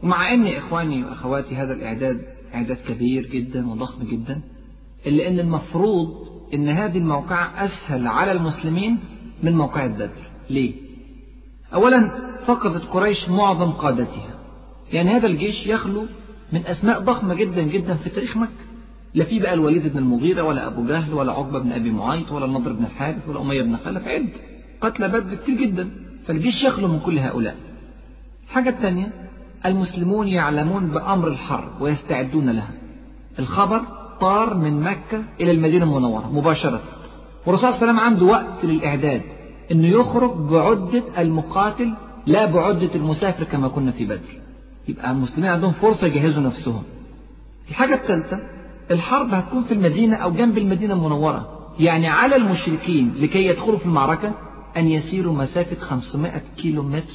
ومع 0.03 0.33
أن 0.33 0.47
إخواني 0.47 1.03
وأخواتي 1.03 1.55
هذا 1.55 1.73
الإعداد 1.73 2.21
إعداد 2.55 2.77
كبير 2.87 3.25
جدا 3.27 3.67
وضخم 3.69 4.03
جدا 4.03 4.41
إلا 5.07 5.27
أن 5.27 5.39
المفروض 5.39 6.27
أن 6.53 6.69
هذه 6.69 6.97
الموقعة 6.97 7.65
أسهل 7.65 8.07
على 8.07 8.31
المسلمين 8.31 8.97
من 9.43 9.55
موقعة 9.55 9.87
بدر. 9.87 10.09
ليه؟ 10.49 10.73
أولا 11.73 12.11
فقدت 12.45 12.83
قريش 12.83 13.29
معظم 13.29 13.71
قادتها. 13.71 14.39
يعني 14.91 15.09
هذا 15.09 15.27
الجيش 15.27 15.67
يخلو 15.67 16.05
من 16.51 16.65
أسماء 16.65 16.99
ضخمة 16.99 17.33
جدا 17.33 17.61
جدا 17.61 17.93
في 17.93 18.09
تاريخ 18.09 18.37
مكة. 18.37 18.51
لا 19.13 19.23
في 19.23 19.39
بقى 19.39 19.53
الوليد 19.53 19.87
بن 19.87 19.97
المغيرة 19.97 20.41
ولا 20.41 20.67
أبو 20.67 20.85
جهل 20.85 21.13
ولا 21.13 21.31
عقبة 21.31 21.59
بن 21.59 21.71
أبي 21.71 21.91
معيط 21.91 22.31
ولا 22.31 22.45
النضر 22.45 22.73
بن 22.73 22.85
الحارث 22.85 23.27
ولا 23.27 23.41
أمية 23.41 23.61
بن 23.61 23.77
خلف. 23.77 24.07
عد. 24.07 24.29
قتل 24.81 25.07
بدر 25.09 25.35
كتير 25.35 25.57
جدا. 25.61 25.89
فالجيش 26.27 26.63
يخلو 26.63 26.87
من 26.87 26.99
كل 26.99 27.19
هؤلاء. 27.19 27.55
الحاجة 28.47 28.69
الثانية 28.69 29.11
المسلمون 29.65 30.27
يعلمون 30.27 30.87
بأمر 30.87 31.27
الحرب 31.27 31.81
ويستعدون 31.81 32.49
لها. 32.49 32.71
الخبر 33.39 33.81
طار 34.21 34.53
من 34.53 34.81
مكة 34.81 35.23
إلى 35.41 35.51
المدينة 35.51 35.85
المنورة 35.85 36.31
مباشرة. 36.33 36.81
والرسول 37.45 37.73
صلى 37.73 37.81
الله 37.81 37.81
عليه 37.81 37.91
وسلم 37.91 37.99
عنده 37.99 38.25
وقت 38.25 38.65
للإعداد 38.65 39.21
أنه 39.71 39.87
يخرج 39.87 40.31
بعدة 40.31 41.03
المقاتل 41.17 41.93
لا 42.25 42.45
بعدة 42.45 42.89
المسافر 42.95 43.43
كما 43.43 43.67
كنا 43.67 43.91
في 43.91 44.05
بدر. 44.05 44.40
يبقى 44.91 45.11
المسلمين 45.11 45.49
عندهم 45.51 45.71
فرصة 45.71 46.07
يجهزوا 46.07 46.43
نفسهم. 46.43 46.83
الحاجة 47.69 47.93
الثالثة 47.93 48.39
الحرب 48.91 49.33
هتكون 49.33 49.63
في 49.63 49.73
المدينة 49.73 50.15
أو 50.15 50.31
جنب 50.31 50.57
المدينة 50.57 50.93
المنورة. 50.93 51.57
يعني 51.79 52.07
على 52.07 52.35
المشركين 52.35 53.13
لكي 53.19 53.45
يدخلوا 53.45 53.77
في 53.77 53.85
المعركة 53.85 54.33
أن 54.77 54.87
يسيروا 54.87 55.33
مسافة 55.33 55.79
500 55.81 56.41
كيلو 56.57 56.83
متر 56.83 57.13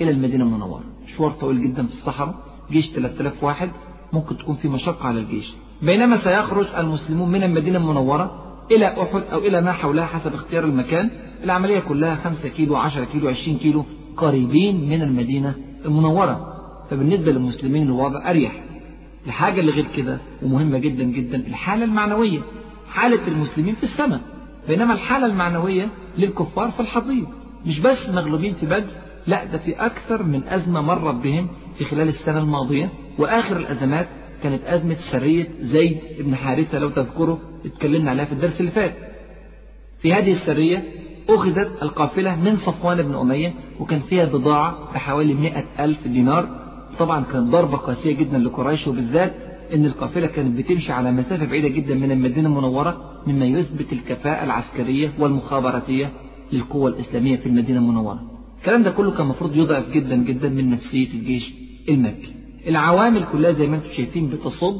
إلى 0.00 0.10
المدينة 0.10 0.44
المنورة. 0.44 0.82
مشوار 1.04 1.30
طويل 1.30 1.62
جدا 1.62 1.86
في 1.86 1.92
الصحراء 1.92 2.34
جيش 2.70 2.90
3000 2.90 3.44
واحد 3.44 3.70
ممكن 4.12 4.36
تكون 4.38 4.56
في 4.56 4.68
مشقة 4.68 5.08
على 5.08 5.20
الجيش. 5.20 5.52
بينما 5.82 6.16
سيخرج 6.16 6.66
المسلمون 6.78 7.28
من 7.28 7.42
المدينة 7.42 7.78
المنورة 7.78 8.44
إلى 8.70 8.86
أحد 9.02 9.22
أو 9.32 9.38
إلى 9.38 9.60
ما 9.60 9.72
حولها 9.72 10.06
حسب 10.06 10.34
اختيار 10.34 10.64
المكان. 10.64 11.10
العملية 11.44 11.80
كلها 11.80 12.14
5 12.14 12.48
كيلو 12.48 12.76
10 12.76 13.04
كيلو 13.04 13.28
20 13.28 13.58
كيلو 13.58 13.84
قريبين 14.16 14.88
من 14.88 15.02
المدينة 15.02 15.54
المنورة. 15.84 16.57
فبالنسبة 16.90 17.32
للمسلمين 17.32 17.82
الوضع 17.86 18.30
أريح. 18.30 18.62
الحاجة 19.26 19.60
اللي 19.60 19.72
غير 19.72 19.86
كده 19.96 20.18
ومهمة 20.42 20.78
جدا 20.78 21.04
جدا 21.04 21.36
الحالة 21.46 21.84
المعنوية. 21.84 22.40
حالة 22.88 23.28
المسلمين 23.28 23.74
في 23.74 23.82
السماء. 23.82 24.20
بينما 24.68 24.94
الحالة 24.94 25.26
المعنوية 25.26 25.88
للكفار 26.18 26.70
في 26.70 26.80
الحضيض. 26.80 27.26
مش 27.66 27.80
بس 27.80 28.08
مغلوبين 28.08 28.54
في 28.54 28.66
بدر 28.66 28.86
لا 29.26 29.44
ده 29.44 29.58
في 29.58 29.72
أكثر 29.72 30.22
من 30.22 30.42
أزمة 30.48 30.80
مرت 30.80 31.14
بهم 31.14 31.48
في 31.78 31.84
خلال 31.84 32.08
السنة 32.08 32.38
الماضية. 32.38 32.90
وآخر 33.18 33.56
الأزمات 33.56 34.08
كانت 34.42 34.64
أزمة 34.64 34.96
سرية 34.98 35.48
زيد 35.60 35.98
بن 36.20 36.36
حارثة 36.36 36.78
لو 36.78 36.88
تذكروا 36.90 37.36
اتكلمنا 37.66 38.10
عليها 38.10 38.24
في 38.24 38.32
الدرس 38.32 38.60
اللي 38.60 38.70
فات. 38.70 38.94
في 40.02 40.12
هذه 40.12 40.32
السرية 40.32 40.84
أخذت 41.28 41.82
القافلة 41.82 42.36
من 42.36 42.56
صفوان 42.56 43.02
بن 43.02 43.14
أمية 43.14 43.54
وكان 43.80 44.00
فيها 44.00 44.24
بضاعة 44.24 44.92
بحوالي 44.94 45.34
مئة 45.34 45.64
ألف 45.84 46.06
دينار. 46.08 46.67
طبعا 46.98 47.24
كانت 47.24 47.50
ضربة 47.52 47.76
قاسية 47.76 48.12
جدا 48.16 48.38
لقريش 48.38 48.88
وبالذات 48.88 49.34
أن 49.74 49.86
القافلة 49.86 50.26
كانت 50.26 50.58
بتمشي 50.58 50.92
على 50.92 51.12
مسافة 51.12 51.46
بعيدة 51.46 51.68
جدا 51.68 51.94
من 51.94 52.10
المدينة 52.12 52.48
المنورة 52.48 53.22
مما 53.26 53.44
يثبت 53.46 53.92
الكفاءة 53.92 54.44
العسكرية 54.44 55.12
والمخابراتية 55.18 56.12
للقوة 56.52 56.90
الإسلامية 56.90 57.36
في 57.36 57.46
المدينة 57.46 57.78
المنورة. 57.78 58.22
الكلام 58.58 58.82
ده 58.82 58.90
كله 58.90 59.10
كان 59.10 59.20
المفروض 59.20 59.56
يضعف 59.56 59.90
جدا 59.90 60.16
جدا 60.16 60.48
من 60.48 60.70
نفسية 60.70 61.10
الجيش 61.14 61.54
المكي. 61.88 62.34
العوامل 62.68 63.24
كلها 63.32 63.52
زي 63.52 63.66
ما 63.66 63.76
أنتم 63.76 63.90
شايفين 63.90 64.28
بتصب 64.28 64.76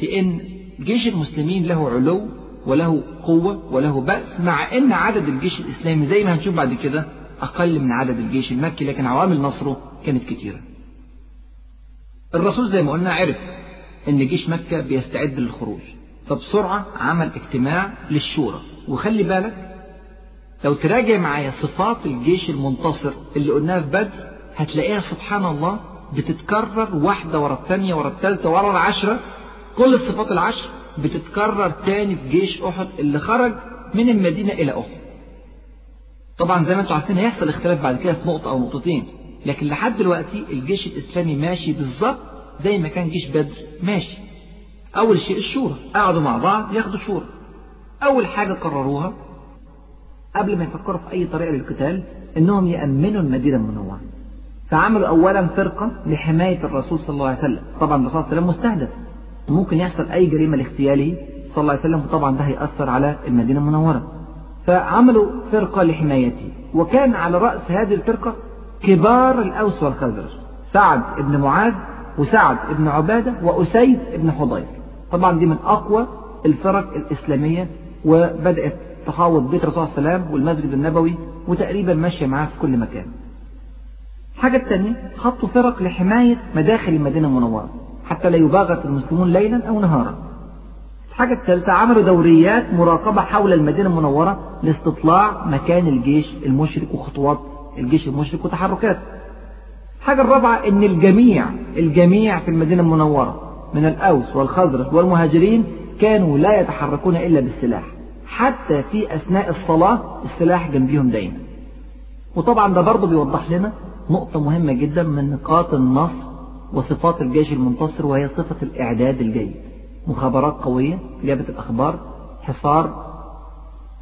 في 0.00 0.20
إن 0.20 0.40
جيش 0.80 1.08
المسلمين 1.08 1.66
له 1.66 1.88
علو 1.90 2.20
وله 2.66 3.02
قوة 3.22 3.74
وله 3.74 4.00
بأس 4.00 4.40
مع 4.40 4.76
إن 4.76 4.92
عدد 4.92 5.28
الجيش 5.28 5.60
الإسلامي 5.60 6.06
زي 6.06 6.24
ما 6.24 6.34
هنشوف 6.34 6.54
بعد 6.54 6.74
كده 6.74 7.06
أقل 7.40 7.80
من 7.80 7.92
عدد 7.92 8.18
الجيش 8.18 8.52
المكي 8.52 8.84
لكن 8.84 9.06
عوامل 9.06 9.40
نصره 9.40 9.76
كانت 10.06 10.24
كتيرة. 10.24 10.60
الرسول 12.34 12.68
زي 12.68 12.82
ما 12.82 12.92
قلنا 12.92 13.12
عرف 13.12 13.36
إن 14.08 14.26
جيش 14.28 14.48
مكة 14.48 14.80
بيستعد 14.80 15.38
للخروج 15.38 15.80
فبسرعة 16.26 16.86
عمل 16.96 17.30
اجتماع 17.34 17.92
للشورى. 18.10 18.60
وخلي 18.88 19.22
بالك 19.22 19.54
لو 20.64 20.74
تراجع 20.74 21.18
معايا 21.18 21.50
صفات 21.50 21.96
الجيش 22.06 22.50
المنتصر 22.50 23.12
اللي 23.36 23.52
قلناها 23.52 23.80
في 23.80 23.86
بدر 23.86 24.30
هتلاقيها 24.56 25.00
سبحان 25.00 25.44
الله 25.44 25.80
بتتكرر 26.16 26.96
واحدة 26.96 27.40
ورا 27.40 27.54
الثانية 27.54 27.94
ورا 27.94 28.08
الثالثة 28.08 28.50
ورا 28.50 28.70
العشرة. 28.70 29.20
كل 29.76 29.94
الصفات 29.94 30.30
العشر 30.30 30.68
بتتكرر 30.98 31.70
تاني 31.70 32.16
في 32.16 32.28
جيش 32.28 32.62
أحد 32.62 32.88
اللي 32.98 33.18
خرج 33.18 33.52
من 33.94 34.08
المدينة 34.08 34.52
إلى 34.52 34.72
أحد. 34.72 35.00
طبعا 36.38 36.64
زي 36.64 36.74
ما 36.74 36.80
أنتم 36.80 36.94
عارفين 36.94 37.18
هيحصل 37.18 37.48
اختلاف 37.48 37.82
بعد 37.82 37.98
كده 37.98 38.12
في 38.12 38.28
نقطة 38.28 38.50
أو 38.50 38.58
نقطتين. 38.58 39.04
لكن 39.46 39.66
لحد 39.66 39.96
دلوقتي 39.96 40.44
الجيش 40.50 40.86
الإسلامي 40.86 41.36
ماشي 41.36 41.72
بالظبط 41.72 42.18
زي 42.60 42.78
ما 42.78 42.88
كان 42.88 43.08
جيش 43.08 43.28
بدر 43.28 43.56
ماشي. 43.82 44.18
أول 44.96 45.18
شيء 45.18 45.36
الشورى 45.36 45.74
قعدوا 45.94 46.20
مع 46.20 46.38
بعض 46.38 46.72
ياخدوا 46.72 46.98
شورى. 46.98 47.24
أول 48.02 48.26
حاجة 48.26 48.52
قرروها 48.52 49.12
قبل 50.36 50.56
ما 50.58 50.64
يفكروا 50.64 50.98
في 50.98 51.12
أي 51.12 51.26
طريقة 51.26 51.50
للقتال 51.50 52.02
إنهم 52.36 52.66
يأمنوا 52.66 53.22
المدينة 53.22 53.56
المنورة. 53.56 54.00
فعملوا 54.70 55.08
أولا 55.08 55.46
فرقة 55.46 55.92
لحماية 56.06 56.64
الرسول 56.64 56.98
صلى 56.98 57.14
الله 57.14 57.26
عليه 57.28 57.38
وسلم. 57.38 57.60
طبعا 57.80 58.02
الرسول 58.02 58.22
صلى 58.22 58.32
الله 58.32 58.42
عليه 58.42 58.42
وسلم 58.42 58.48
مستهدف. 58.48 58.88
ممكن 59.48 59.76
يحصل 59.76 60.08
أي 60.08 60.26
جريمة 60.26 60.56
لاغتياله 60.56 61.16
صلى 61.54 61.62
الله 61.62 61.70
عليه 61.72 61.80
وسلم 61.80 62.00
وطبعا 62.00 62.36
ده 62.36 62.44
هيأثر 62.44 62.88
على 62.88 63.16
المدينة 63.26 63.60
المنورة. 63.60 64.12
فعملوا 64.66 65.26
فرقة 65.52 65.82
لحمايته. 65.82 66.52
وكان 66.74 67.14
على 67.14 67.38
رأس 67.38 67.70
هذه 67.70 67.94
الفرقة 67.94 68.36
كبار 68.82 69.42
الأوس 69.42 69.82
والخزرج 69.82 70.30
سعد 70.72 71.02
بن 71.18 71.40
معاذ 71.40 71.74
وسعد 72.18 72.58
بن 72.78 72.88
عبادة 72.88 73.34
وأسيد 73.42 73.98
بن 74.14 74.32
حضير. 74.32 74.66
طبعا 75.12 75.38
دي 75.38 75.46
من 75.46 75.56
أقوى 75.64 76.06
الفرق 76.46 76.94
الإسلامية 76.94 77.68
وبدأت 78.04 78.76
تحاوط 79.06 79.42
بيت 79.42 79.64
الرسول 79.64 79.88
صلى 79.88 79.98
الله 79.98 80.10
عليه 80.10 80.20
وسلم 80.20 80.34
والمسجد 80.34 80.72
النبوي 80.72 81.14
وتقريبا 81.48 81.94
ماشية 81.94 82.26
معاه 82.26 82.46
في 82.46 82.52
كل 82.62 82.78
مكان. 82.78 83.06
الحاجة 84.36 84.56
الثانية 84.56 85.10
حطوا 85.18 85.48
فرق 85.48 85.82
لحماية 85.82 86.36
مداخل 86.56 86.92
المدينة 86.92 87.28
المنورة 87.28 87.68
حتى 88.04 88.30
لا 88.30 88.36
يباغت 88.36 88.84
المسلمون 88.84 89.28
ليلا 89.32 89.68
أو 89.68 89.80
نهارا. 89.80 90.14
الحاجة 91.10 91.34
الثالثة 91.34 91.72
عملوا 91.72 92.02
دوريات 92.02 92.74
مراقبة 92.74 93.20
حول 93.20 93.52
المدينة 93.52 93.88
المنورة 93.88 94.58
لاستطلاع 94.62 95.46
مكان 95.46 95.86
الجيش 95.86 96.36
المشرك 96.46 96.94
وخطوات 96.94 97.38
الجيش 97.78 98.08
المشرك 98.08 98.44
وتحركاته 98.44 99.00
الحاجة 99.98 100.20
الرابعة 100.20 100.56
إن 100.68 100.82
الجميع 100.82 101.46
الجميع 101.76 102.38
في 102.40 102.48
المدينة 102.48 102.82
المنورة 102.82 103.42
من 103.74 103.86
الأوس 103.86 104.36
والخزرج 104.36 104.94
والمهاجرين 104.94 105.64
كانوا 106.00 106.38
لا 106.38 106.60
يتحركون 106.60 107.16
إلا 107.16 107.40
بالسلاح. 107.40 107.82
حتى 108.26 108.82
في 108.82 109.14
أثناء 109.14 109.48
الصلاة 109.50 110.22
السلاح 110.24 110.70
جنبيهم 110.70 111.10
دايما. 111.10 111.36
وطبعا 112.36 112.74
ده 112.74 112.80
برضه 112.80 113.06
بيوضح 113.06 113.50
لنا 113.50 113.72
نقطة 114.10 114.40
مهمة 114.40 114.72
جدا 114.72 115.02
من 115.02 115.30
نقاط 115.30 115.74
النصر 115.74 116.24
وصفات 116.72 117.22
الجيش 117.22 117.52
المنتصر 117.52 118.06
وهي 118.06 118.28
صفة 118.28 118.56
الإعداد 118.62 119.20
الجيد. 119.20 119.52
مخابرات 120.06 120.54
قوية 120.54 120.98
جابت 121.24 121.48
الأخبار 121.48 121.98
حصار 122.42 123.04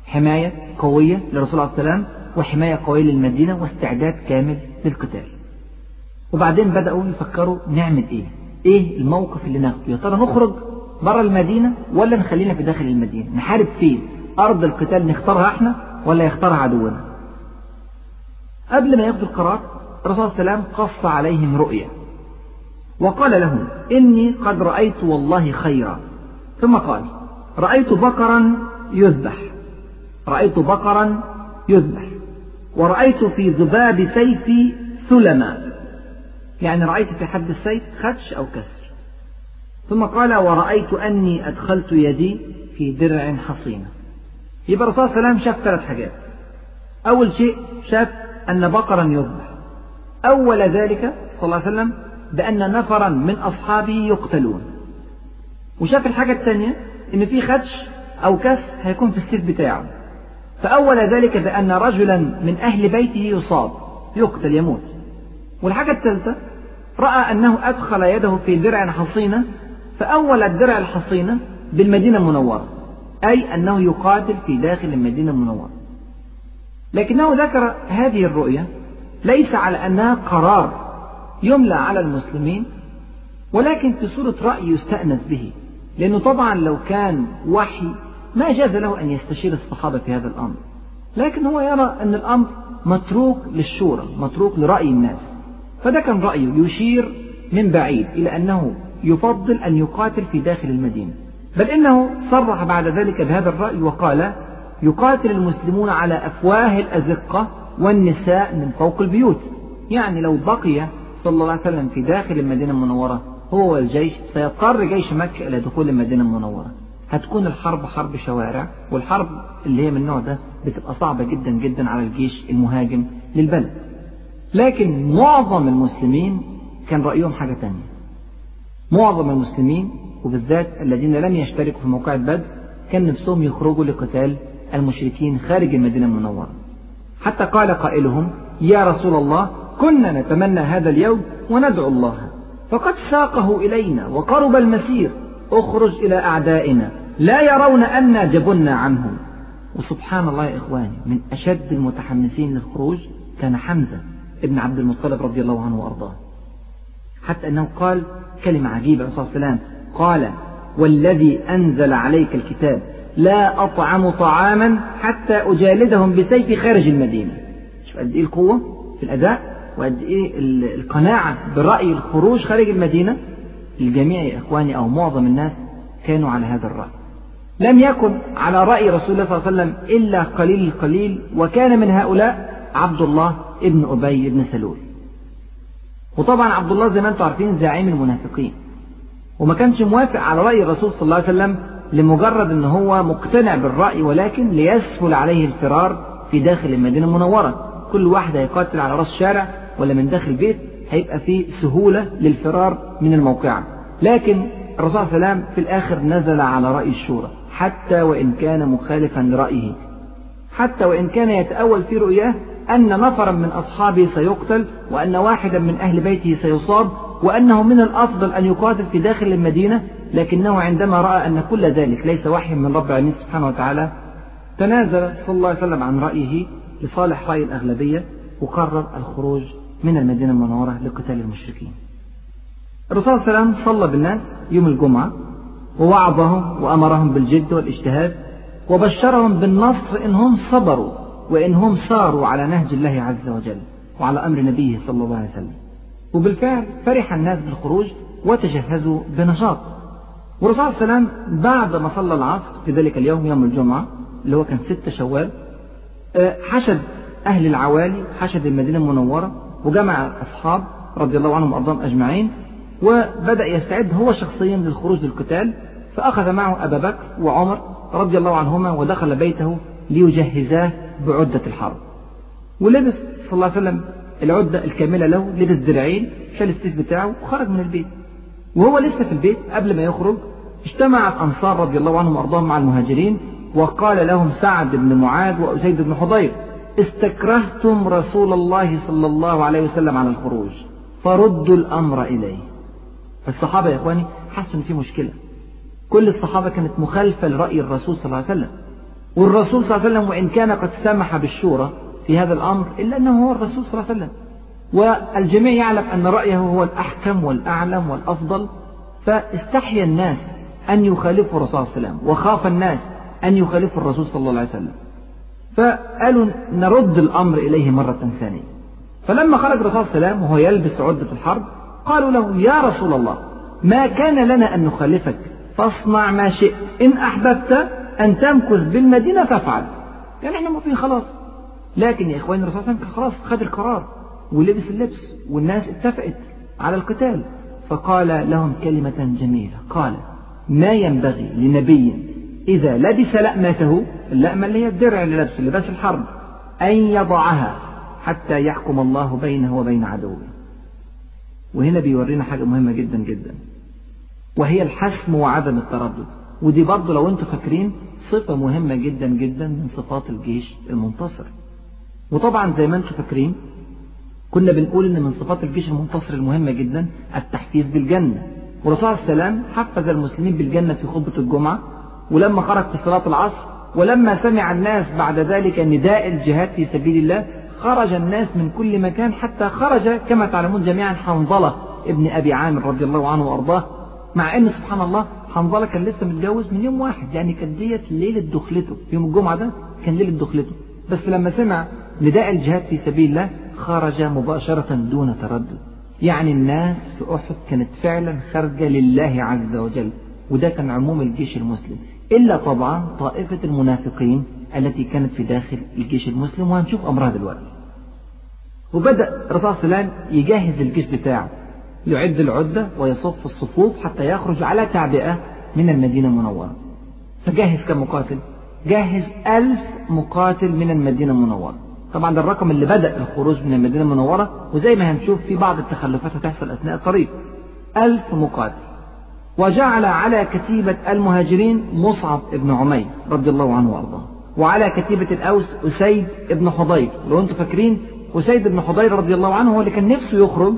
حماية 0.06 0.52
قوية 0.78 1.22
للرسول 1.33 1.61
عليه 1.61 1.70
السلام 1.70 2.04
وحماية 2.37 2.81
قوية 2.87 3.03
للمدينة 3.03 3.62
واستعداد 3.62 4.14
كامل 4.29 4.59
للقتال. 4.85 5.25
وبعدين 6.33 6.69
بدأوا 6.71 7.05
يفكروا 7.05 7.59
نعمل 7.69 8.05
إيه؟ 8.09 8.25
إيه 8.66 8.99
الموقف 9.01 9.45
اللي 9.45 9.59
ناخده؟ 9.59 9.83
يا 9.87 9.97
ترى 9.97 10.16
نخرج 10.16 10.53
بره 11.03 11.21
المدينة 11.21 11.73
ولا 11.95 12.16
نخلينا 12.16 12.55
في 12.55 12.62
داخل 12.62 12.85
المدينة؟ 12.85 13.37
نحارب 13.37 13.66
فين؟ 13.81 14.03
أرض 14.38 14.64
القتال 14.64 15.07
نختارها 15.07 15.47
إحنا 15.49 16.03
ولا 16.07 16.25
يختارها 16.25 16.57
عدونا؟ 16.57 17.05
قبل 18.71 18.97
ما 18.97 19.03
ياخدوا 19.03 19.29
القرار 19.29 19.61
الرسول 20.07 20.31
صلى 20.31 20.40
الله 20.40 20.53
عليه 20.53 20.62
وسلم 20.62 20.75
قص 20.77 21.07
عليهم 21.07 21.57
رؤيا 21.57 21.88
وقال 23.01 23.40
لهم 23.40 23.69
إني 23.93 24.31
قد 24.31 24.62
رأيت 24.62 25.05
والله 25.05 25.53
خيرا. 25.53 26.01
ثم 26.61 26.77
قال 26.77 27.05
رأيت 27.59 27.93
بقرا 27.93 28.53
يذبح. 28.93 29.37
رأيت 30.29 30.59
بقرا 30.59 31.21
يذبح. 31.69 32.10
ورأيت 32.76 33.24
في 33.37 33.50
ذباب 33.50 34.11
سيفي 34.14 34.74
ثلما 35.09 35.72
يعني 36.62 36.85
رأيت 36.85 37.09
في 37.12 37.26
حد 37.26 37.50
السيف 37.50 37.83
خدش 38.02 38.33
أو 38.33 38.46
كسر. 38.46 38.90
ثم 39.88 40.04
قال 40.04 40.35
ورأيت 40.35 40.92
أني 40.92 41.48
أدخلت 41.48 41.92
يدي 41.92 42.40
في 42.76 42.92
درع 42.92 43.35
حصينة. 43.48 43.87
يبقى 44.68 44.88
الرسول 44.88 45.09
صلى 45.09 45.16
الله 45.16 45.28
عليه 45.28 45.38
وسلم 45.38 45.52
شاف 45.52 45.64
ثلاث 45.64 45.80
حاجات. 45.80 46.12
أول 47.06 47.33
شيء 47.33 47.56
شاف 47.90 48.09
أن 48.48 48.68
بقرا 48.68 49.04
يذبح. 49.04 49.50
أول 50.24 50.62
ذلك 50.62 51.14
صلى 51.37 51.42
الله 51.42 51.56
عليه 51.56 51.66
وسلم 51.66 51.92
بأن 52.33 52.72
نفرا 52.72 53.09
من 53.09 53.35
أصحابه 53.35 53.94
يقتلون. 53.94 54.62
وشاف 55.80 56.06
الحاجة 56.06 56.33
الثانية 56.33 56.76
إن 57.14 57.26
في 57.26 57.42
خدش 57.42 57.83
أو 58.24 58.38
كسر 58.38 58.64
هيكون 58.83 59.11
في 59.11 59.16
السيف 59.18 59.44
بتاعه. 59.44 60.00
فأول 60.62 60.96
ذلك 61.14 61.37
بأن 61.37 61.73
رجلا 61.73 62.16
من 62.18 62.57
أهل 62.57 62.88
بيته 62.88 63.20
يصاب 63.20 63.70
يقتل 64.16 64.55
يموت. 64.55 64.83
والحاجة 65.62 65.90
الثالثة 65.92 66.37
رأى 67.01 67.33
أنه 67.33 67.68
أدخل 67.68 68.03
يده 68.03 68.37
في 68.37 68.57
درع 68.57 68.90
حصينة 68.90 69.44
فأول 69.99 70.42
الدرع 70.42 70.79
الحصينة 70.79 71.38
بالمدينة 71.73 72.18
المنورة 72.18 72.68
أي 73.29 73.55
أنه 73.55 73.83
يقاتل 73.83 74.35
في 74.46 74.57
داخل 74.57 74.88
المدينة 74.88 75.31
المنورة. 75.31 75.70
لكنه 76.94 77.35
ذكر 77.35 77.75
هذه 77.88 78.25
الرؤية 78.25 78.66
ليس 79.25 79.55
على 79.55 79.77
أنها 79.87 80.14
قرار 80.14 80.90
يملى 81.42 81.75
على 81.75 82.01
المسلمين 82.01 82.64
ولكن 83.53 83.92
في 83.92 84.09
صورة 84.09 84.35
رأي 84.42 84.68
يستأنس 84.68 85.25
به. 85.25 85.53
لأنه 85.99 86.18
طبعا 86.18 86.55
لو 86.55 86.79
كان 86.88 87.27
وحي 87.49 87.94
ما 88.37 88.53
جاز 88.53 88.77
له 88.77 89.01
أن 89.01 89.11
يستشير 89.11 89.53
الصحابة 89.53 89.99
في 89.99 90.12
هذا 90.12 90.29
الأمر. 90.29 90.55
لكن 91.16 91.47
هو 91.47 91.61
يرى 91.61 91.97
أن 92.01 92.14
الأمر 92.14 92.47
متروك 92.87 93.38
للشورى 93.53 94.05
متروك 94.19 94.59
لرأي 94.59 94.88
الناس. 94.88 95.35
فده 95.83 96.01
كان 96.01 96.21
رأيه 96.21 96.53
يشير 96.55 97.12
من 97.53 97.71
بعيد 97.71 98.07
إلى 98.07 98.37
أنه 98.37 98.75
يفضل 99.05 99.55
أن 99.55 99.77
يقاتل 99.77 100.25
في 100.25 100.40
داخل 100.40 100.69
المدينة. 100.69 101.11
بل 101.57 101.64
إنه 101.64 102.11
صرح 102.31 102.64
بعد 102.64 102.85
ذلك 102.87 103.23
بهذا 103.23 103.49
الرأي 103.49 103.83
وقال 103.83 104.33
يقاتل 104.83 105.31
المسلمون 105.31 105.88
على 105.88 106.14
أفواه 106.14 106.79
الأزقة 106.79 107.49
والنساء 107.79 108.57
من 108.57 108.71
فوق 108.79 109.01
البيوت. 109.03 109.40
يعني 109.90 110.21
لو 110.21 110.37
بقي 110.37 110.87
صلى 111.12 111.33
الله 111.33 111.51
عليه 111.51 111.61
وسلم 111.61 111.88
في 111.88 112.03
داخل 112.03 112.38
المدينة 112.38 112.73
المنورة 112.73 113.23
هو 113.51 113.73
والجيش 113.73 114.12
سيضطر 114.33 114.85
جيش 114.85 115.12
مكة 115.12 115.47
إلى 115.49 115.61
دخول 115.61 115.88
المدينة 115.88 116.25
المنورة. 116.25 116.71
هتكون 117.11 117.46
الحرب 117.46 117.87
حرب 117.87 118.16
شوارع 118.16 118.68
والحرب 118.92 119.29
اللي 119.66 119.87
هي 119.87 119.90
من 119.90 119.96
النوع 119.96 120.20
ده 120.20 120.38
بتبقى 120.66 120.94
صعبة 120.94 121.25
جدا 121.25 121.51
جدا 121.51 121.88
على 121.88 122.03
الجيش 122.03 122.44
المهاجم 122.51 123.05
للبلد. 123.37 123.70
لكن 124.55 125.12
معظم 125.12 125.68
المسلمين 125.68 126.42
كان 126.88 127.03
رأيهم 127.03 127.33
حاجة 127.33 127.57
تانية. 127.61 127.90
معظم 128.92 129.31
المسلمين 129.31 129.90
وبالذات 130.25 130.66
الذين 130.81 131.16
لم 131.16 131.35
يشتركوا 131.35 131.81
في 131.81 131.88
موقع 131.88 132.16
بدر 132.16 132.40
كان 132.92 133.07
نفسهم 133.07 133.42
يخرجوا 133.42 133.85
لقتال 133.85 134.37
المشركين 134.75 135.38
خارج 135.38 135.75
المدينة 135.75 136.07
المنورة. 136.07 136.49
حتى 137.20 137.44
قال 137.44 137.70
قائلهم 137.70 138.29
يا 138.61 138.85
رسول 138.85 139.14
الله 139.14 139.51
كنا 139.81 140.20
نتمنى 140.20 140.61
هذا 140.61 140.90
اليوم 140.90 141.20
وندعو 141.51 141.88
الله. 141.88 142.14
فقد 142.70 142.94
ساقه 143.11 143.57
إلينا 143.57 144.07
وقرب 144.07 144.57
المسير. 144.57 145.11
اخرج 145.53 145.94
إلى 145.94 146.18
أعدائنا. 146.18 147.00
لا 147.20 147.40
يرون 147.42 147.83
أنا 147.83 148.24
جبنا 148.24 148.74
عنهم 148.74 149.16
وسبحان 149.76 150.28
الله 150.28 150.44
يا 150.44 150.56
إخواني 150.56 150.96
من 151.06 151.20
أشد 151.33 151.72
المتحمسين 151.72 152.54
للخروج 152.54 152.98
كان 153.40 153.56
حمزة 153.56 154.00
ابن 154.44 154.59
عبد 154.59 154.78
المطلب 154.78 155.22
رضي 155.22 155.40
الله 155.40 155.64
عنه 155.64 155.80
وأرضاه. 155.80 156.12
حتى 157.26 157.48
أنه 157.48 157.68
قال 157.76 158.02
كلمة 158.44 158.68
عجيبة 158.68 159.02
عليه 159.02 159.12
الصلاة 159.12 159.24
والسلام. 159.24 159.59
قال 159.94 160.30
والذي 160.78 161.40
أنزل 161.48 161.92
عليك 161.92 162.35
الكتاب 162.35 162.83
لا 163.16 163.64
أطعم 163.64 164.11
طعاما 164.11 164.78
حتى 165.00 165.35
أجالدهم 165.35 166.12
بسيفي 166.12 166.56
خارج 166.56 166.88
المدينة. 166.88 167.33
شوف 167.87 168.00
قد 168.00 168.11
إيه 168.11 168.22
القوة 168.22 168.61
في 169.00 169.02
الأداء 169.02 169.40
وقد 169.78 170.02
إيه 170.02 170.33
القناعة 170.74 171.54
برأي 171.56 171.92
الخروج 171.92 172.44
خارج 172.44 172.68
المدينة. 172.68 173.16
الجميع 173.80 174.22
يا 174.22 174.38
إخواني 174.38 174.76
أو 174.76 174.88
معظم 174.88 175.26
الناس 175.26 175.52
كانوا 176.06 176.30
على 176.30 176.46
هذا 176.46 176.66
الرأي. 176.66 177.00
لم 177.61 177.79
يكن 177.79 178.18
على 178.37 178.64
رأي 178.64 178.90
رسول 178.90 179.11
الله 179.11 179.25
صلى 179.25 179.37
الله 179.37 179.46
عليه 179.46 179.53
وسلم 179.73 179.96
إلا 179.96 180.23
قليل 180.23 180.64
القليل 180.64 181.20
وكان 181.37 181.79
من 181.81 181.90
هؤلاء 181.90 182.51
عبد 182.75 183.01
الله 183.01 183.37
ابن 183.62 183.85
أبي 183.85 184.31
بن 184.31 184.44
سلول. 184.44 184.77
وطبعا 186.16 186.49
عبد 186.49 186.70
الله 186.70 186.88
زي 186.88 187.01
ما 187.01 187.09
أنتم 187.09 187.25
عارفين 187.25 187.59
زعيم 187.59 187.88
المنافقين. 187.88 188.53
وما 189.38 189.55
كانش 189.55 189.83
موافق 189.83 190.20
على 190.20 190.40
رأي 190.42 190.62
الرسول 190.62 190.92
صلى 190.92 191.03
الله 191.03 191.14
عليه 191.14 191.25
وسلم 191.25 191.57
لمجرد 191.92 192.51
إن 192.51 192.64
هو 192.64 193.03
مقتنع 193.03 193.57
بالرأي 193.57 194.03
ولكن 194.03 194.51
ليسهل 194.51 195.14
عليه 195.14 195.46
الفرار 195.46 196.20
في 196.31 196.40
داخل 196.40 196.68
المدينة 196.68 197.07
المنورة. 197.07 197.66
كل 197.92 198.07
واحد 198.07 198.37
هيقاتل 198.37 198.81
على 198.81 198.96
رأس 198.96 199.14
شارع 199.18 199.49
ولا 199.79 199.94
من 199.94 200.09
داخل 200.09 200.37
بيت 200.37 200.57
هيبقى 200.90 201.18
فيه 201.20 201.46
سهولة 201.62 202.07
للفرار 202.20 202.96
من 203.01 203.14
الموقعة. 203.14 203.64
لكن 204.03 204.46
الرسول 204.79 205.07
صلى 205.07 205.16
الله 205.16 205.27
عليه 205.27 205.37
وسلم 205.40 205.55
في 205.55 205.61
الآخر 205.61 205.99
نزل 205.99 206.40
على 206.40 206.73
رأي 206.75 206.88
الشورى. 206.88 207.31
حتى 207.61 208.03
وإن 208.03 208.33
كان 208.33 208.68
مخالفا 208.68 209.20
لرأيه. 209.20 209.73
حتى 210.53 210.85
وإن 210.85 211.09
كان 211.09 211.31
يتأول 211.31 211.83
في 211.83 211.96
رؤياه 211.96 212.35
أن 212.70 212.88
نفرا 213.01 213.33
من 213.33 213.49
أصحابه 213.49 214.07
سيقتل 214.07 214.66
وأن 214.90 215.16
واحدا 215.16 215.59
من 215.59 215.75
أهل 215.75 216.01
بيته 216.01 216.35
سيصاب 216.35 216.90
وأنه 217.23 217.62
من 217.62 217.81
الأفضل 217.81 218.33
أن 218.33 218.46
يقاتل 218.46 218.85
في 218.87 218.99
داخل 218.99 219.27
المدينة 219.27 219.83
لكنه 220.14 220.61
عندما 220.61 221.01
رأى 221.01 221.27
أن 221.27 221.40
كل 221.51 221.64
ذلك 221.64 222.07
ليس 222.07 222.27
وحي 222.27 222.55
من 222.55 222.77
رب 222.77 222.87
العالمين 222.87 223.12
سبحانه 223.12 223.46
وتعالى 223.46 223.92
تنازل 224.59 225.16
صلى 225.27 225.37
الله 225.37 225.49
عليه 225.49 225.59
وسلم 225.59 225.83
عن 225.83 225.99
رأيه 225.99 226.46
لصالح 226.83 227.31
رأي 227.31 227.44
الأغلبية 227.44 228.05
وقرر 228.40 228.96
الخروج 228.96 229.42
من 229.85 229.96
المدينة 229.96 230.33
المنورة 230.33 230.79
لقتال 230.85 231.20
المشركين. 231.20 231.73
الرسول 232.92 233.20
صلى 233.20 233.29
الله 233.29 233.38
عليه 233.38 233.51
وسلم 233.51 233.64
صلى 233.64 233.87
بالناس 233.87 234.20
يوم 234.51 234.66
الجمعة. 234.66 235.13
ووعظهم 235.79 236.62
وأمرهم 236.62 237.12
بالجد 237.12 237.52
والاجتهاد 237.52 238.14
وبشرهم 238.71 239.40
بالنصر 239.40 240.04
إنهم 240.04 240.37
صبروا 240.37 240.92
وإنهم 241.31 241.77
ساروا 241.77 242.27
على 242.27 242.46
نهج 242.46 242.75
الله 242.75 243.02
عز 243.02 243.29
وجل 243.29 243.60
وعلى 244.00 244.27
أمر 244.27 244.42
نبيه 244.42 244.79
صلى 244.87 245.04
الله 245.04 245.16
عليه 245.16 245.29
وسلم. 245.29 245.52
وبالفعل 246.14 246.66
فرح 246.87 247.12
الناس 247.12 247.40
بالخروج 247.40 247.87
وتجهزوا 248.25 249.00
بنشاط. 249.16 249.58
والرسول 250.40 250.64
عليه 250.64 250.77
وسلم 250.77 251.08
بعد 251.29 251.77
ما 251.77 251.88
صلى 251.88 252.14
العصر 252.14 252.60
في 252.64 252.73
ذلك 252.73 252.98
اليوم 252.98 253.27
يوم 253.27 253.44
الجمعة 253.44 253.87
اللي 254.25 254.37
هو 254.37 254.44
كان 254.44 254.58
ستة 254.58 254.90
شوال 254.90 255.31
حشد 256.50 256.81
أهل 257.27 257.46
العوالي 257.46 258.04
حشد 258.21 258.46
المدينة 258.46 258.79
المنورة 258.79 259.33
وجمع 259.64 260.06
الأصحاب 260.06 260.64
رضي 260.96 261.16
الله 261.16 261.35
عنهم 261.35 261.52
وأرضاهم 261.52 261.81
أجمعين 261.81 262.31
وبدأ 262.83 263.46
يستعد 263.46 263.94
هو 263.94 264.12
شخصيا 264.12 264.56
للخروج 264.56 264.98
للقتال 265.04 265.52
فأخذ 265.96 266.33
معه 266.33 266.64
أبا 266.64 266.78
بكر 266.78 267.04
وعمر 267.20 267.60
رضي 267.94 268.18
الله 268.18 268.37
عنهما 268.37 268.70
ودخل 268.70 269.16
بيته 269.16 269.56
ليجهزاه 269.90 270.72
بعدة 271.06 271.40
الحرب. 271.46 271.76
ولبس 272.60 272.94
صلى 273.24 273.33
الله 273.33 273.46
عليه 273.46 273.56
وسلم 273.60 273.81
العدة 274.22 274.64
الكاملة 274.64 275.06
له 275.06 275.31
لبس 275.37 275.66
درعين 275.66 276.10
شال 276.38 276.48
السيف 276.48 276.78
بتاعه 276.78 277.14
وخرج 277.22 277.48
من 277.48 277.60
البيت. 277.60 277.87
وهو 278.56 278.78
لسه 278.78 279.04
في 279.04 279.12
البيت 279.12 279.38
قبل 279.52 279.76
ما 279.76 279.83
يخرج 279.83 280.16
اجتمع 280.66 281.08
الأنصار 281.08 281.56
رضي 281.60 281.78
الله 281.78 281.98
عنهم 281.98 282.16
وأرضاهم 282.16 282.44
مع 282.44 282.58
المهاجرين 282.58 283.18
وقال 283.54 284.06
لهم 284.06 284.31
سعد 284.31 284.76
بن 284.76 284.94
معاذ 284.94 285.42
وأسيد 285.42 285.83
بن 285.83 285.94
حضير 285.94 286.33
استكرهتم 286.78 287.88
رسول 287.88 288.33
الله 288.33 288.78
صلى 288.87 289.06
الله 289.06 289.44
عليه 289.44 289.60
وسلم 289.60 289.96
على 289.96 290.08
الخروج 290.08 290.50
فردوا 291.04 291.56
الأمر 291.56 292.04
إليه. 292.04 292.50
الصحابة 293.29 293.68
يا 293.68 293.77
إخواني 293.77 294.04
حسوا 294.33 294.54
إن 294.54 294.62
في 294.62 294.75
مشكلة. 294.75 295.10
كل 295.90 296.08
الصحابة 296.08 296.48
كانت 296.48 296.73
مخالفة 296.79 297.29
لرأي 297.29 297.60
الرسول 297.60 297.96
صلى 297.96 298.04
الله 298.04 298.16
عليه 298.16 298.27
وسلم. 298.27 298.48
والرسول 299.16 299.64
صلى 299.64 299.77
الله 299.77 299.87
عليه 299.87 299.98
وسلم 299.98 300.08
وإن 300.10 300.29
كان 300.29 300.52
قد 300.52 300.71
سمح 300.85 301.16
بالشورى 301.16 301.73
في 302.06 302.18
هذا 302.18 302.33
الأمر 302.33 302.66
إلا 302.79 302.96
أنه 302.96 303.27
هو 303.29 303.33
الرسول 303.33 303.64
صلى 303.64 303.81
الله 303.81 303.85
عليه 303.90 303.94
وسلم. 303.94 304.10
والجميع 304.73 305.52
يعلم 305.52 305.85
أن 305.85 306.06
رأيه 306.06 306.38
هو 306.38 306.64
الأحكم 306.64 307.25
والأعلم 307.25 307.90
والأفضل. 307.90 308.48
فاستحيا 309.06 309.85
الناس 309.85 310.18
أن 310.71 310.85
يخالفوا 310.85 311.38
الرسول 311.38 311.50
صلى 311.50 311.60
الله 311.60 311.73
عليه 311.77 311.88
وسلم 311.88 312.08
وخاف 312.08 312.46
الناس 312.46 312.79
أن 313.25 313.37
يخالفوا 313.37 313.83
الرسول 313.83 314.06
صلى 314.06 314.29
الله 314.29 314.40
عليه 314.40 314.50
وسلم. 314.50 314.73
فقالوا 315.56 316.27
نرد 316.52 316.98
الأمر 316.98 317.38
إليه 317.38 317.71
مرة 317.71 318.10
ثانية. 318.21 318.42
فلما 319.06 319.38
خرج 319.38 319.60
الرسول 319.60 319.85
صلى 319.85 319.94
الله 319.94 320.06
عليه 320.06 320.16
وسلم 320.16 320.23
وهو 320.23 320.38
يلبس 320.38 320.81
عدة 320.81 321.12
الحرب 321.12 321.42
قالوا 321.91 322.11
له 322.11 322.37
يا 322.37 322.61
رسول 322.61 322.93
الله 322.93 323.19
ما 323.63 323.87
كان 323.87 324.29
لنا 324.29 324.55
أن 324.55 324.65
نخالفك 324.65 325.19
فاصنع 325.57 326.11
ما 326.11 326.29
شئت 326.29 326.55
إن 326.83 326.93
أحببت 326.93 327.69
أن 328.01 328.19
تمكث 328.19 328.63
بالمدينة 328.73 329.25
فافعل. 329.25 329.65
يعني 330.23 330.37
إحنا 330.37 330.51
موافقين 330.51 330.77
خلاص. 330.77 331.05
لكن 331.77 332.11
يا 332.11 332.17
إخواني 332.17 332.43
الرسول 332.43 332.63
صلى 332.63 332.71
الله 332.71 332.81
عليه 332.81 332.91
وسلم 332.91 332.97
خلاص 332.97 333.13
خد 333.25 333.43
القرار 333.43 333.88
ولبس 334.33 334.71
اللبس 334.71 335.15
والناس 335.31 335.69
اتفقت 335.69 336.17
على 336.61 336.77
القتال. 336.77 337.25
فقال 337.69 338.31
لهم 338.31 338.53
كلمة 338.65 339.17
جميلة 339.21 339.57
قال 339.71 339.95
ما 340.49 340.73
ينبغي 340.73 341.33
لنبي 341.37 341.95
إذا 342.49 342.79
لبس 342.79 343.15
لأمته 343.15 343.85
اللأمة 344.13 344.47
اللي 344.47 344.65
هي 344.65 344.69
الدرع 344.69 345.03
اللي 345.03 345.23
لبسه 345.23 345.41
لباس 345.41 345.69
الحرب 345.71 346.05
أن 346.63 346.77
يضعها 346.77 347.55
حتى 348.03 348.45
يحكم 348.45 348.81
الله 348.81 349.17
بينه 349.17 349.57
وبين 349.59 349.85
عدوه. 349.85 350.29
وهنا 351.55 351.81
بيورينا 351.81 352.25
حاجة 352.25 352.44
مهمة 352.44 352.73
جدا 352.73 352.98
جدا. 352.98 353.35
وهي 354.37 354.63
الحسم 354.63 355.15
وعدم 355.15 355.59
التردد. 355.59 356.07
ودي 356.42 356.65
برضه 356.65 356.94
لو 356.94 357.09
أنتم 357.09 357.25
فاكرين 357.25 357.73
صفة 358.11 358.37
مهمة 358.37 358.75
جدا 358.75 359.07
جدا 359.07 359.48
من 359.48 359.69
صفات 359.77 360.11
الجيش 360.11 360.55
المنتصر. 360.71 361.25
وطبعا 362.11 362.53
زي 362.57 362.67
ما 362.67 362.77
أنتم 362.77 362.88
فاكرين 362.88 363.35
كنا 364.31 364.53
بنقول 364.53 364.87
إن 364.87 365.03
من 365.03 365.13
صفات 365.13 365.44
الجيش 365.44 365.69
المنتصر 365.69 366.15
المهمة 366.15 366.51
جدا 366.51 366.87
التحفيز 367.17 367.67
بالجنة. 367.69 368.23
والرسول 368.65 368.88
عليه 368.88 368.98
السلام 369.03 369.42
حفز 369.55 369.88
المسلمين 369.88 370.37
بالجنة 370.37 370.75
في 370.75 370.87
خطبة 370.87 371.19
الجمعة 371.19 371.59
ولما 372.11 372.42
خرج 372.42 372.65
في 372.65 372.79
صلاة 372.85 373.07
العصر 373.07 373.51
ولما 373.77 374.23
سمع 374.23 374.53
الناس 374.53 374.87
بعد 374.98 375.19
ذلك 375.19 375.59
نداء 375.59 376.09
الجهاد 376.09 376.48
في 376.48 376.67
سبيل 376.67 376.96
الله 376.96 377.27
خرج 377.63 377.92
الناس 377.92 378.29
من 378.37 378.50
كل 378.50 378.79
مكان 378.81 379.13
حتى 379.13 379.48
خرج 379.48 379.88
كما 380.08 380.27
تعلمون 380.27 380.65
جميعا 380.65 380.94
حنظلة 380.94 381.54
ابن 381.87 382.06
أبي 382.06 382.33
عامر 382.33 382.63
رضي 382.65 382.85
الله 382.85 383.08
عنه 383.08 383.29
وأرضاه 383.29 383.65
مع 384.15 384.37
أن 384.37 384.48
سبحان 384.48 384.81
الله 384.81 385.06
حنظلة 385.35 385.67
كان 385.67 385.85
لسه 385.85 386.06
متجوز 386.06 386.52
من 386.52 386.65
يوم 386.65 386.81
واحد 386.81 387.15
يعني 387.15 387.33
كانت 387.33 387.58
ديت 387.58 387.92
ليلة 387.92 388.21
دخلته 388.21 388.77
يوم 388.92 389.04
الجمعة 389.04 389.37
ده 389.37 389.50
كان 389.85 389.94
ليلة 389.94 390.19
دخلته. 390.19 390.52
بس 390.90 391.08
لما 391.08 391.31
سمع 391.31 391.67
نداء 392.02 392.31
الجهاد 392.31 392.63
في 392.63 392.77
سبيل 392.77 393.11
الله 393.11 393.31
خرج 393.56 394.02
مباشرة 394.02 394.75
دون 394.75 395.15
تردد. 395.23 395.58
يعني 396.02 396.33
الناس 396.33 396.77
في 396.98 397.15
أحد 397.15 397.35
كانت 397.50 397.69
فعلا 397.83 398.19
خارجة 398.33 398.69
لله 398.69 399.15
عز 399.19 399.56
وجل 399.56 399.90
وده 400.31 400.48
كان 400.48 400.71
عموم 400.71 401.00
الجيش 401.00 401.37
المسلم. 401.37 401.77
إلا 402.13 402.37
طبعا 402.37 402.96
طائفة 402.98 403.38
المنافقين 403.44 404.25
التي 404.56 404.85
كانت 404.85 405.13
في 405.13 405.23
داخل 405.23 405.58
الجيش 405.77 406.08
المسلم 406.08 406.50
وهنشوف 406.50 406.87
أمرها 406.87 407.11
دلوقتي. 407.11 407.50
وبدأ 408.75 409.08
الرسول 409.31 409.54
صلى 409.54 409.64
الله 409.64 409.77
عليه 409.77 409.87
وسلم 409.88 409.90
يجهز 410.18 410.60
الجيش 410.60 410.87
بتاعه 410.87 411.29
يعد 411.87 412.21
العدة 412.21 412.68
ويصف 412.79 413.14
الصفوف 413.27 413.73
حتى 413.85 414.08
يخرج 414.10 414.42
على 414.42 414.66
تعبئة 414.66 415.18
من 415.56 415.71
المدينة 415.71 416.08
المنورة. 416.08 416.50
فجهز 417.27 417.66
كم 417.68 417.83
مقاتل؟ 417.83 418.18
جهز 418.66 419.02
ألف 419.27 419.60
مقاتل 419.90 420.52
من 420.56 420.71
المدينة 420.71 421.12
المنورة. 421.12 421.54
طبعا 421.94 422.14
ده 422.14 422.21
الرقم 422.21 422.50
اللي 422.50 422.66
بدأ 422.66 422.96
الخروج 422.96 423.42
من 423.42 423.54
المدينة 423.54 423.83
المنورة 423.83 424.50
وزي 424.54 424.75
ما 424.77 424.90
هنشوف 424.92 425.21
في 425.21 425.37
بعض 425.37 425.58
التخلفات 425.58 426.16
هتحصل 426.16 426.50
أثناء 426.50 426.75
الطريق. 426.75 427.08
ألف 427.77 428.14
مقاتل. 428.14 428.54
وجعل 429.38 429.85
على 429.85 430.25
كتيبة 430.33 430.77
المهاجرين 430.88 431.64
مصعب 431.75 432.21
بن 432.33 432.50
عمير 432.50 432.87
رضي 433.10 433.31
الله 433.31 433.54
عنه 433.54 433.73
وأرضاه 433.75 434.02
وعلى 434.37 434.71
كتيبة 434.71 435.10
الأوس 435.10 435.44
أسيد 435.66 436.06
بن 436.31 436.50
حضير. 436.50 436.90
لو 437.08 437.21
أنتم 437.21 437.35
فاكرين 437.35 437.79
أسيد 438.15 438.48
بن 438.48 438.61
حضير 438.61 438.92
رضي 438.92 439.15
الله 439.15 439.35
عنه 439.35 439.54
هو 439.56 439.61
اللي 439.61 439.71
كان 439.71 439.88
نفسه 439.88 440.19
يخرج 440.19 440.54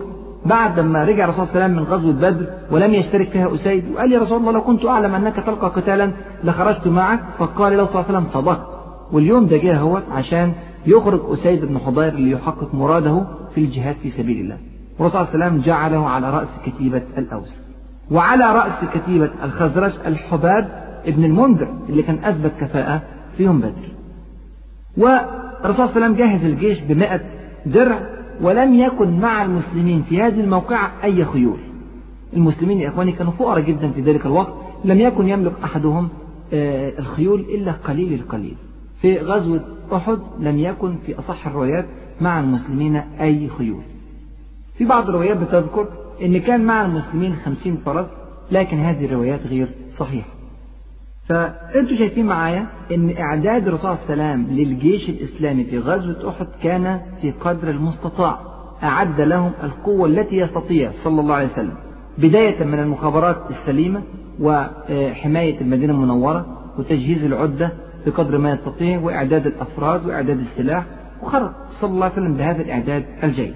بعد 0.46 0.80
ما 0.80 1.05
رجع 1.05 1.24
الرسول 1.24 1.46
صلى 1.46 1.55
الله 1.55 1.62
عليه 1.64 1.74
وسلم 1.74 1.76
من 1.76 1.92
غزوة 1.92 2.12
بدر 2.30 2.46
ولم 2.70 2.94
يشترك 2.94 3.28
فيها 3.28 3.55
أسيد. 3.55 3.90
وقال 3.94 4.12
يا 4.12 4.18
رسول 4.18 4.38
الله 4.38 4.53
لو 4.53 4.61
كنت 4.62 4.84
أعلم 4.84 5.14
أنك 5.14 5.36
تلقى 5.36 5.68
قتالا 5.68 6.12
لخرجت 6.44 6.86
معك. 6.88 7.20
فقال 7.38 7.76
له 7.76 7.84
صلى 7.84 7.94
الله 7.94 8.05
عليه 8.09 8.18
وسلم 8.18 8.42
صدقت 8.42 8.66
واليوم 9.12 9.46
ده 9.46 9.57
جه 9.57 9.78
هو 9.78 10.00
عشان 10.11 10.53
يخرج 10.86 11.20
أسيد 11.32 11.64
بن 11.64 11.78
حضير 11.78 12.14
ليحقق 12.14 12.74
مراده 12.74 13.24
في 13.55 13.61
الجهاد 13.61 13.96
في 14.03 14.11
سبيل 14.11 14.40
الله. 14.40 14.59
والرسول 14.98 15.26
صلى 15.26 15.34
الله 15.34 15.44
عليه 15.44 15.55
وسلم 15.55 15.64
جعله 15.66 16.09
على 16.09 16.30
رأس 16.30 16.48
كتيبة 16.66 17.03
الأوس. 17.18 17.55
وعلى 18.11 18.44
رأس 18.44 18.84
كتيبة 18.94 19.30
الخزرج 19.44 19.92
الحباب 20.07 20.82
ابن 21.07 21.24
المنذر 21.24 21.74
اللي 21.88 22.03
كان 22.03 22.18
أثبت 22.24 22.53
كفاءة 22.61 23.03
في 23.36 23.42
يوم 23.44 23.59
بدر 23.59 23.92
والرسول 24.96 25.88
صلى 25.88 25.96
الله 25.96 25.96
عليه 25.96 26.07
وسلم 26.07 26.14
جهز 26.14 26.44
الجيش 26.44 26.80
بمئة 26.80 27.20
درع 27.66 28.06
ولم 28.40 28.74
يكن 28.74 29.20
مع 29.20 29.44
المسلمين 29.44 30.02
في 30.02 30.20
هذه 30.22 30.40
الموقعة 30.40 30.92
أي 31.04 31.24
خيول. 31.24 31.58
المسلمين 32.36 32.78
يا 32.80 32.88
إخواني 32.88 33.12
كانوا 33.12 33.32
فقراء 33.32 33.60
جدا 33.60 33.90
في 33.90 34.00
ذلك 34.00 34.26
الوقت 34.26 34.52
لم 34.84 35.00
يكن 35.00 35.28
يملك 35.28 35.52
أحدهم 35.64 36.08
الخيول 36.98 37.40
إلا 37.40 37.72
قليل 37.72 38.12
القليل. 38.12 38.54
في 39.00 39.18
غزوة 39.18 39.60
أحد 39.92 40.18
لم 40.40 40.58
يكن 40.58 40.96
في 41.06 41.18
أصح 41.18 41.46
الروايات 41.46 41.86
مع 42.20 42.40
المسلمين 42.40 42.96
أي 42.96 43.48
خيول. 43.48 43.82
في 44.78 44.84
بعض 44.84 45.08
الروايات 45.08 45.36
بتذكر 45.36 45.88
أن 46.22 46.38
كان 46.38 46.64
مع 46.64 46.84
المسلمين 46.84 47.36
خمسين 47.36 47.76
فرس 47.76 48.06
لكن 48.50 48.76
هذه 48.78 49.04
الروايات 49.04 49.46
غير 49.46 49.68
صحيحة. 49.96 50.28
فأنتوا 51.28 51.96
شايفين 51.96 52.26
معايا 52.26 52.66
أن 52.94 53.16
إعداد 53.16 53.68
الرسول 53.68 53.96
صلى 53.96 54.12
الله 54.14 54.24
عليه 54.24 54.42
وسلم 54.42 54.56
للجيش 54.56 55.08
الإسلامي 55.08 55.64
في 55.64 55.78
غزوة 55.78 56.28
أحد 56.30 56.46
كان 56.62 57.00
في 57.20 57.30
قدر 57.30 57.70
المستطاع 57.70 58.38
أعد 58.82 59.20
لهم 59.20 59.52
القوة 59.62 60.06
التي 60.08 60.36
يستطيع 60.36 60.90
صلى 61.04 61.20
الله 61.20 61.34
عليه 61.34 61.52
وسلم 61.52 61.74
بداية 62.18 62.64
من 62.64 62.78
المخابرات 62.78 63.36
السليمة 63.50 64.02
وحماية 64.40 65.60
المدينة 65.60 65.92
المنورة 65.92 66.46
وتجهيز 66.78 67.24
العدة 67.24 67.70
بقدر 68.06 68.38
ما 68.38 68.52
يستطيع 68.52 68.98
وإعداد 69.00 69.46
الأفراد 69.46 70.06
وإعداد 70.06 70.38
السلاح 70.38 70.84
وخرج 71.22 71.50
صلى 71.80 71.90
الله 71.90 72.04
عليه 72.04 72.14
وسلم 72.14 72.34
بهذا 72.34 72.62
الإعداد 72.62 73.04
الجيد. 73.24 73.54